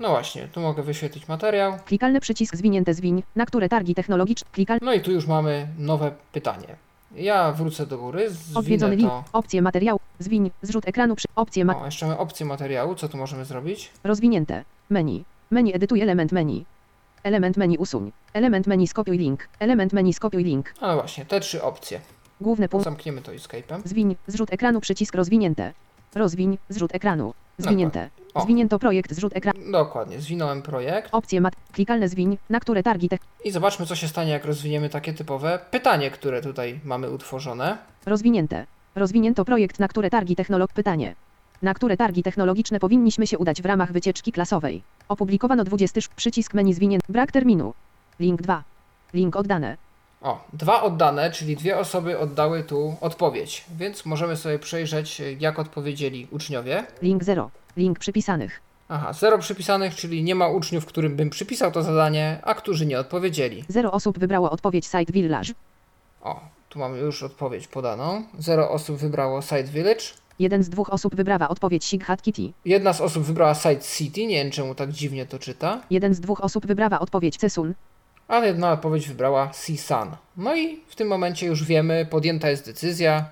[0.00, 1.78] No właśnie, tu mogę wyświetlić materiał.
[1.86, 4.48] Klikalny przycisk zwinięte zwiń, na które targi technologiczne.
[4.52, 4.78] Klikal.
[4.82, 6.76] No i tu już mamy nowe pytanie.
[7.16, 9.10] Ja wrócę do góry, Odwiedzony link.
[9.10, 9.24] to.
[9.32, 10.00] Opcje materiału.
[10.18, 10.50] Zwiń.
[10.62, 11.28] Zrzut ekranu przy.
[11.36, 11.76] Opcje ma.
[11.82, 12.94] O, jeszcze mamy opcję materiału.
[12.94, 13.90] Co tu możemy zrobić?
[14.04, 14.64] Rozwinięte.
[14.90, 15.24] Menu.
[15.50, 16.64] Menu edytuj element menu.
[17.26, 18.12] Element menu usuń.
[18.32, 19.48] Element menu skopiuj link.
[19.58, 20.74] Element menu skopiuj link.
[20.80, 22.00] No właśnie, te trzy opcje.
[22.40, 22.84] Główny punkt.
[22.84, 23.80] Zamkniemy to escape'em.
[23.84, 24.16] Zwiń.
[24.26, 25.72] Zrzut ekranu przycisk rozwinięte.
[26.14, 26.58] Rozwiń.
[26.68, 27.34] Zrzut ekranu.
[27.58, 28.10] Zwinięte.
[28.42, 29.60] Zwinięto projekt zrzut ekranu.
[29.72, 31.08] Dokładnie, zwinąłem projekt.
[31.12, 31.54] Opcje mat.
[31.72, 33.20] Klikalne zwiń, na które targi tech.
[33.44, 37.78] I zobaczmy, co się stanie, jak rozwiniemy takie typowe pytanie, które tutaj mamy utworzone.
[38.06, 38.66] Rozwinięte.
[38.94, 40.72] Rozwinięto projekt, na które targi technolog.
[40.72, 41.14] Pytanie.
[41.62, 44.82] Na które targi technologiczne powinniśmy się udać w ramach wycieczki klasowej?
[45.08, 45.98] Opublikowano 20.
[45.98, 47.12] sz- Przycisk menu zwinięty.
[47.12, 47.74] Brak terminu.
[48.20, 48.64] Link 2.
[49.14, 49.76] Link oddane.
[50.22, 56.26] O, dwa oddane, czyli dwie osoby oddały tu odpowiedź, więc możemy sobie przejrzeć, jak odpowiedzieli
[56.30, 56.86] uczniowie.
[57.02, 57.50] Link 0.
[57.76, 58.60] Link przypisanych.
[58.88, 62.98] Aha, zero przypisanych, czyli nie ma uczniów, którym bym przypisał to zadanie, a którzy nie
[62.98, 63.64] odpowiedzieli.
[63.68, 65.52] 0 osób wybrało odpowiedź Site Village.
[66.22, 68.24] O, tu mamy już odpowiedź podaną.
[68.38, 70.04] Zero osób wybrało Site Village.
[70.38, 72.52] Jeden z dwóch osób wybrała odpowiedź Sighat Kitty.
[72.64, 76.20] Jedna z osób wybrała Site City, nie wiem czemu tak dziwnie to czyta, Jeden z
[76.20, 77.74] dwóch osób wybrała odpowiedź Cesun.
[78.28, 80.10] ale jedna odpowiedź wybrała Sea-Sun.
[80.36, 83.24] No i w tym momencie już wiemy, podjęta jest decyzja,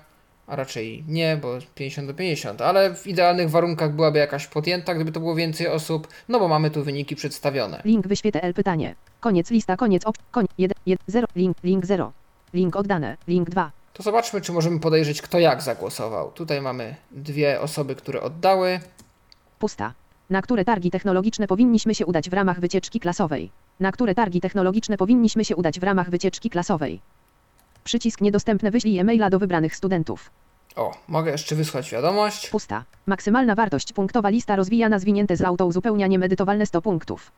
[0.47, 5.11] a raczej nie, bo 50 do 50, ale w idealnych warunkach byłaby jakaś podjęta, gdyby
[5.11, 7.81] to było więcej osób, no bo mamy tu wyniki przedstawione.
[7.85, 8.95] Link wyświetlę L pytanie.
[9.19, 10.15] Koniec lista, koniec op.
[10.57, 11.27] 1, 1, 0.
[11.35, 12.11] Link, link 0.
[12.53, 13.17] Link oddane.
[13.27, 13.71] Link 2.
[13.95, 16.31] To zobaczmy, czy możemy podejrzeć, kto jak zagłosował.
[16.31, 18.79] Tutaj mamy dwie osoby, które oddały.
[19.59, 19.93] Pusta.
[20.29, 23.51] Na które targi technologiczne powinniśmy się udać w ramach wycieczki klasowej?
[23.79, 27.01] Na które targi technologiczne powinniśmy się udać w ramach wycieczki klasowej?
[27.83, 30.31] Przycisk niedostępny wyślij e-maila do wybranych studentów.
[30.75, 32.49] O, mogę jeszcze wysłać wiadomość.
[32.49, 32.83] Pusta.
[33.05, 37.31] Maksymalna wartość punktowa lista rozwijana zwinięte z auto uzupełnianie medytowalne 100 punktów.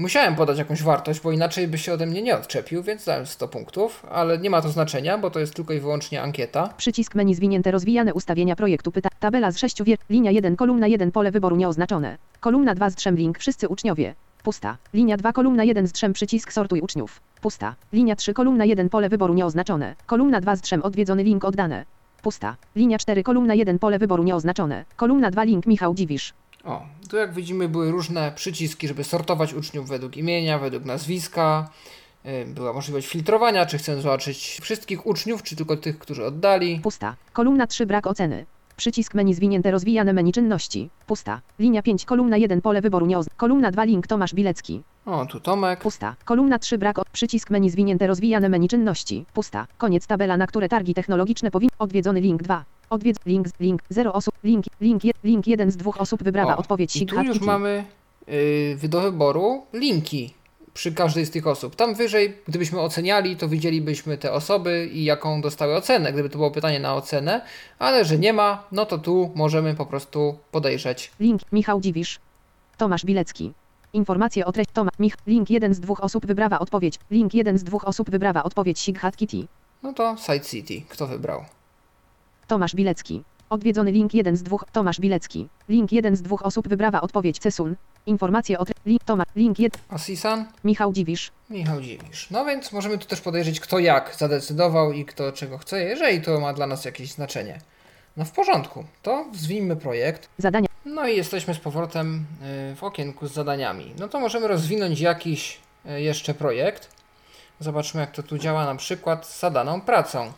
[0.00, 3.48] Musiałem podać jakąś wartość, bo inaczej by się ode mnie nie odczepił, więc dałem 100
[3.48, 6.74] punktów, ale nie ma to znaczenia, bo to jest tylko i wyłącznie ankieta.
[6.76, 9.08] Przycisk menu zwinięte rozwijane ustawienia projektu pyta.
[9.20, 9.98] Tabela z 6 wier.
[10.10, 12.18] Linia 1 kolumna 1 pole wyboru nieoznaczone.
[12.40, 14.14] Kolumna 2 z 3 link wszyscy uczniowie.
[14.42, 14.76] Pusta.
[14.94, 17.20] Linia 2 kolumna 1 z 3 przycisk sortuj uczniów.
[17.40, 17.74] Pusta.
[17.92, 19.94] Linia 3 kolumna 1 pole wyboru nieoznaczone.
[20.06, 21.84] Kolumna 2 z 3 odwiedzony link oddane.
[22.22, 22.56] Pusta.
[22.76, 24.84] Linia 4 kolumna 1 pole wyboru nieoznaczone.
[24.96, 26.32] Kolumna 2 link Michał Dziwisz.
[26.64, 31.70] O, tu jak widzimy były różne przyciski, żeby sortować uczniów według imienia, według nazwiska.
[32.24, 36.80] Yy, Była możliwość filtrowania, czy chcę zobaczyć wszystkich uczniów, czy tylko tych, którzy oddali.
[36.82, 37.16] Pusta.
[37.32, 38.46] Kolumna 3 brak oceny.
[38.76, 40.90] Przycisk menu zwinięte rozwijane menu czynności.
[41.06, 41.40] Pusta.
[41.58, 43.38] Linia 5 kolumna 1 pole wyboru nieoznaczone.
[43.38, 44.82] Kolumna 2 link Tomasz Bilecki.
[45.06, 45.80] O, tu Tomek.
[45.80, 46.16] Pusta.
[46.24, 49.26] Kolumna 3 brak o przycisk menu zwinięte rozwijane menu czynności.
[49.34, 49.66] Pusta.
[49.78, 52.64] Koniec tabela na które targi technologiczne powinny odwiedzony link 2.
[52.90, 56.96] Odwiedz link link 0 osób link link link 1 z dwóch osób wybrała O, odpowiedź
[56.96, 57.84] I tu już mamy
[58.82, 60.34] yy, do wyboru linki
[60.74, 61.76] przy każdej z tych osób.
[61.76, 66.50] Tam wyżej, gdybyśmy oceniali, to widzielibyśmy te osoby i jaką dostały ocenę, gdyby to było
[66.50, 67.40] pytanie na ocenę,
[67.78, 71.12] ale że nie ma, no to tu możemy po prostu podejrzeć.
[71.20, 72.18] Link Michał Dziwisz.
[72.76, 73.52] Tomasz Bilecki.
[73.92, 76.98] Informacje o treści Tomasz Mich link 1 z dwóch osób wybrała odpowiedź.
[77.10, 79.46] Link 1 z dwóch osób wybrała odpowiedź Sighat Kitty.
[79.82, 80.82] No to Side City.
[80.88, 81.44] Kto wybrał?
[82.46, 83.22] Tomasz Bilecki.
[83.50, 85.48] Odwiedzony link 1 z dwóch Tomasz Bilecki.
[85.68, 87.76] Link 1 z dwóch osób wybrała odpowiedź Cesun.
[88.06, 92.30] Informacje o tre- link Toma, link 1, Asisan, Michał Dziwisz, Michał Dziwisz.
[92.30, 96.40] No więc możemy tu też podejrzeć, kto jak zadecydował i kto czego chce, jeżeli to
[96.40, 97.60] ma dla nas jakieś znaczenie.
[98.16, 100.28] No w porządku, to zwinmy projekt.
[100.38, 102.26] zadania, No i jesteśmy z powrotem
[102.72, 103.92] y, w okienku z zadaniami.
[103.98, 106.88] No to możemy rozwinąć jakiś y, jeszcze projekt.
[107.60, 110.32] Zobaczmy, jak to tu działa na przykład z zadaną pracą.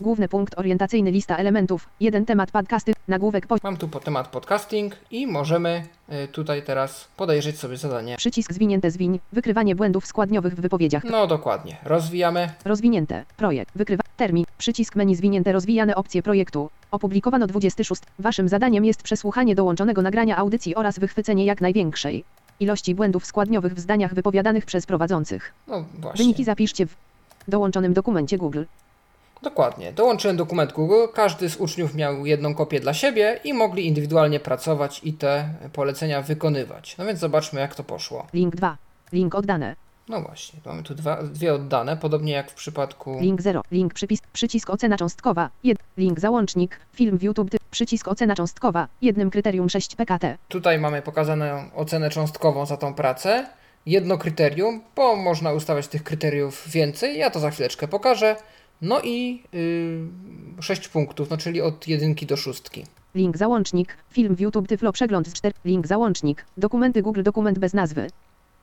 [0.00, 4.96] główny punkt orientacyjny, lista elementów, jeden temat podcasty, nagłówek po, Mam tu po temat podcasting
[5.10, 5.86] i możemy
[6.24, 8.16] y, tutaj teraz podejrzeć sobie zadanie.
[8.16, 12.50] przycisk zwinięte zwiń, wykrywanie błędów składniowych w wypowiedziach, No dokładnie, rozwijamy.
[12.64, 18.02] rozwinięte, projekt, wykrywa, termin, przycisk menu zwinięte rozwijane opcje projektu, opublikowano 26.
[18.18, 22.24] Waszym zadaniem jest przesłuchanie dołączonego nagrania audycji oraz wychwycenie jak największej
[22.60, 25.52] ilości błędów składniowych w zdaniach wypowiadanych przez prowadzących.
[25.66, 26.24] No właśnie.
[26.24, 26.96] Wyniki zapiszcie w
[27.48, 28.62] dołączonym dokumencie Google.
[29.42, 29.92] Dokładnie.
[29.92, 31.12] Dołączyłem dokument Google.
[31.14, 36.22] Każdy z uczniów miał jedną kopię dla siebie i mogli indywidualnie pracować i te polecenia
[36.22, 36.96] wykonywać.
[36.98, 38.26] No więc zobaczmy, jak to poszło.
[38.34, 38.76] Link 2.
[39.12, 39.76] Link oddane.
[40.08, 43.18] No właśnie, mamy tu dwa, dwie oddane, podobnie jak w przypadku.
[43.20, 43.62] Link 0.
[43.70, 44.20] Link przypis.
[44.32, 45.50] Przycisk ocena cząstkowa.
[45.62, 45.84] 1.
[45.96, 46.80] Link załącznik.
[46.94, 47.50] Film w YouTube.
[47.50, 48.88] Ty- Przycisk ocena cząstkowa.
[49.02, 50.38] Jednym kryterium 6 PKT.
[50.48, 51.44] Tutaj mamy pokazaną
[51.74, 53.46] ocenę cząstkową za tą pracę.
[53.86, 57.18] Jedno kryterium, bo można ustawiać tych kryteriów więcej.
[57.18, 58.36] Ja to za chwileczkę pokażę.
[58.82, 59.42] No i
[60.56, 62.84] yy, 6 punktów, no czyli od jedynki do szóstki.
[63.14, 63.96] Link załącznik.
[64.10, 64.68] Film w YouTube.
[64.68, 65.54] Tyflo przegląd z 4.
[65.64, 66.44] Link załącznik.
[66.56, 67.22] Dokumenty Google.
[67.22, 68.10] Dokument bez nazwy.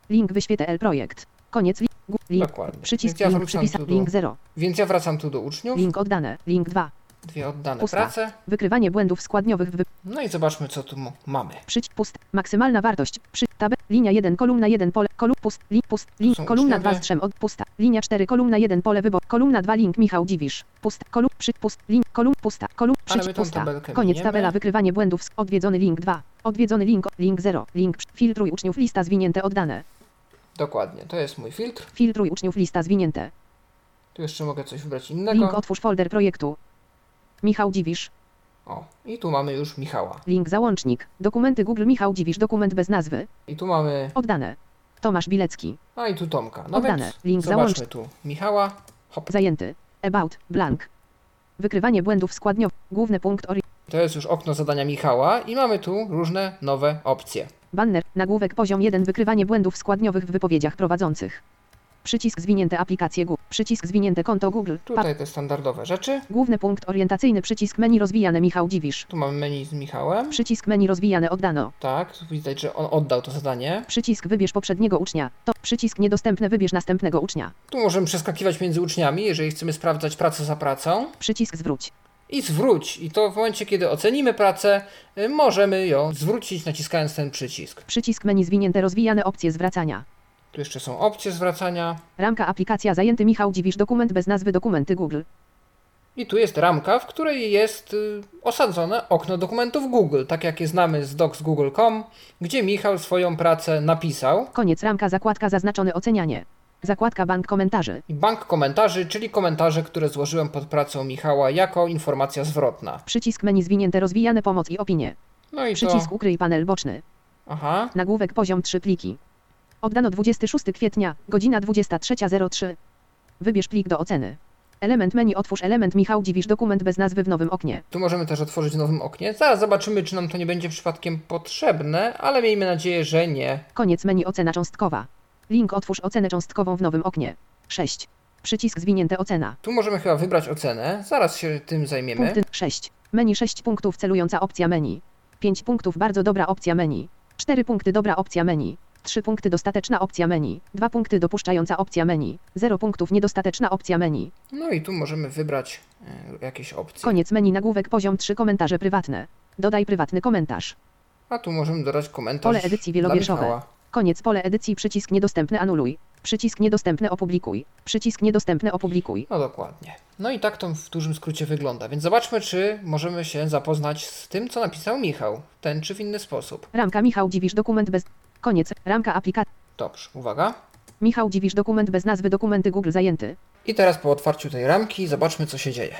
[0.09, 1.25] Link wyświetel projekt.
[1.51, 1.81] Koniec.
[1.81, 2.47] Li- gu- link.
[2.47, 2.81] Dokładnie.
[2.81, 3.79] Przycisk Więc ja link przypisa.
[3.79, 4.35] do- Link 0.
[4.57, 5.77] Więc ja wracam tu do uczniów.
[5.77, 6.37] Link oddane.
[6.47, 6.91] Link 2.
[7.27, 7.97] Dwie oddane Pusta.
[7.97, 8.31] prace.
[8.47, 9.83] Wykrywanie błędów składniowych w wy...
[10.05, 10.95] No i zobaczmy, co tu
[11.27, 11.53] mamy.
[11.65, 12.17] Przyć pust.
[12.33, 13.19] Maksymalna wartość.
[13.31, 13.73] Przy tab.
[13.89, 15.07] Linia 1 kolumna 1 pole.
[15.17, 15.59] Kolum pust.
[15.71, 16.07] Link pust.
[16.19, 16.95] Link kolumna uczniowie.
[16.95, 17.63] 2 strzem od pusta.
[17.79, 19.21] Linia 4 kolumna 1 pole wybor.
[19.27, 20.63] Kolumna 2 link Michał Dziwisz.
[20.81, 21.05] Pusta.
[21.11, 21.79] Kolum przy pust.
[21.89, 22.67] Link kolum pusta.
[22.75, 23.65] Kolum przyć pusta.
[23.93, 24.23] Koniec miniemy.
[24.23, 25.21] tabela wykrywanie błędów.
[25.37, 26.21] Odwiedzony link 2.
[26.43, 27.07] Odwiedzony link.
[27.19, 27.65] Link 0.
[27.75, 29.83] Link filtruj uczniów lista zwinięte oddane.
[30.57, 31.85] Dokładnie, to jest mój filtr.
[31.93, 33.31] Filtruj uczniów lista zwinięte.
[34.13, 35.51] Tu jeszcze mogę coś wybrać Link innego.
[35.57, 36.57] otwórz folder projektu.
[37.43, 38.11] Michał Dziwisz.
[38.65, 40.19] O, i tu mamy już Michała.
[40.27, 41.07] Link załącznik.
[41.19, 42.37] Dokumenty Google Michał Dziwisz.
[42.37, 43.27] Dokument bez nazwy.
[43.47, 44.11] I tu mamy.
[44.15, 44.55] Oddane.
[45.01, 45.77] Tomasz Bilecki.
[45.95, 46.65] A i tu Tomka.
[46.69, 47.03] No Oddane.
[47.03, 48.71] więc Link zobaczmy tu Michała.
[49.09, 49.31] Hop.
[49.31, 49.75] Zajęty.
[50.01, 50.37] About.
[50.49, 50.89] Blank.
[51.59, 52.77] Wykrywanie błędów składniowych.
[52.91, 53.61] Główny punkt ori...
[53.89, 57.47] To jest już okno zadania Michała i mamy tu różne nowe opcje.
[57.73, 58.03] Banner.
[58.15, 59.03] Nagłówek poziom 1.
[59.03, 61.43] Wykrywanie błędów składniowych w wypowiedziach prowadzących.
[62.03, 63.41] Przycisk zwinięte aplikacje Google.
[63.49, 64.75] Przycisk zwinięte konto Google.
[64.85, 66.21] Tutaj te standardowe rzeczy.
[66.29, 67.41] Główny punkt orientacyjny.
[67.41, 69.05] Przycisk menu rozwijane Michał Dziwisz.
[69.05, 70.29] Tu mamy menu z Michałem.
[70.29, 71.71] Przycisk menu rozwijane oddano.
[71.79, 73.83] Tak, widać, że on oddał to zadanie.
[73.87, 75.29] Przycisk wybierz poprzedniego ucznia.
[75.45, 77.51] To przycisk niedostępny wybierz następnego ucznia.
[77.69, 81.07] Tu możemy przeskakiwać między uczniami, jeżeli chcemy sprawdzać pracę za pracą.
[81.19, 81.91] Przycisk zwróć.
[82.33, 82.97] I zwróć.
[82.97, 84.81] I to w momencie, kiedy ocenimy pracę,
[85.17, 87.83] y, możemy ją zwrócić naciskając ten przycisk.
[87.83, 90.03] Przycisk menu zwinięte rozwijane opcje zwracania.
[90.51, 91.95] Tu jeszcze są opcje zwracania.
[92.17, 95.21] Ramka aplikacja zajęty Michał Dziwisz dokument bez nazwy dokumenty Google.
[96.17, 100.67] I tu jest ramka, w której jest y, osadzone okno dokumentów Google, tak jak je
[100.67, 102.03] znamy z docs.google.com,
[102.41, 104.47] gdzie Michał swoją pracę napisał.
[104.53, 106.45] Koniec ramka zakładka zaznaczony ocenianie.
[106.87, 108.01] Zakładka bank komentarzy.
[108.09, 112.99] Bank komentarzy, czyli komentarze, które złożyłem pod pracą Michała jako informacja zwrotna.
[113.05, 115.15] Przycisk menu zwinięte rozwijane pomoc i opinie.
[115.51, 116.15] No i Przycisk to...
[116.15, 117.01] ukryj panel boczny.
[117.47, 119.17] Aha, Nagłówek poziom 3 pliki.
[119.81, 122.75] Oddano 26 kwietnia, godzina 23.03.
[123.41, 124.37] Wybierz plik do oceny.
[124.79, 127.83] Element menu otwórz element Michał Dziwisz dokument bez nazwy w nowym oknie.
[127.89, 129.33] tu możemy też otworzyć w nowym oknie.
[129.33, 133.59] Zaraz zobaczymy, czy nam to nie będzie przypadkiem potrzebne, ale miejmy nadzieję, że nie.
[133.73, 135.05] Koniec menu ocena cząstkowa.
[135.49, 137.35] Link otwórz ocenę cząstkową w nowym oknie.
[137.67, 138.07] 6.
[138.43, 139.55] Przycisk zwinięte ocena.
[139.61, 141.03] Tu możemy chyba wybrać ocenę.
[141.07, 142.21] Zaraz się tym zajmiemy.
[142.21, 142.91] Punkty 6.
[143.13, 145.01] Menu 6 punktów celująca opcja menu.
[145.39, 147.09] 5 punktów bardzo dobra opcja menu.
[147.37, 148.77] 4 punkty dobra opcja menu.
[149.03, 150.61] 3 punkty dostateczna opcja menu.
[150.75, 152.39] 2 punkty dopuszczająca opcja menu.
[152.55, 154.31] 0 punktów niedostateczna opcja menu.
[154.51, 155.81] No i tu możemy wybrać
[156.41, 157.03] e, jakieś opcje.
[157.03, 159.27] Koniec menu nagłówek poziom 3 komentarze prywatne.
[159.59, 160.75] Dodaj prywatny komentarz.
[161.29, 162.43] A tu możemy dodać komentarz.
[162.43, 163.61] Pole edycji wielowierszowe.
[163.93, 165.97] Koniec pole edycji przycisk niedostępny anuluj.
[166.23, 167.65] Przycisk niedostępny opublikuj.
[167.85, 169.27] Przycisk niedostępny opublikuj.
[169.29, 169.95] No dokładnie.
[170.19, 171.89] No i tak to w dużym skrócie wygląda.
[171.89, 175.41] Więc zobaczmy, czy możemy się zapoznać z tym, co napisał Michał.
[175.61, 176.67] Ten czy w inny sposób.
[176.73, 178.03] Ramka Michał Dziwisz dokument bez...
[178.41, 178.73] Koniec.
[178.85, 179.53] Ramka aplikacji.
[179.77, 180.53] Dobrze, uwaga.
[181.01, 183.35] Michał Dziwisz dokument bez nazwy dokumenty Google zajęty.
[183.65, 185.95] I teraz po otwarciu tej ramki zobaczmy, co się dzieje.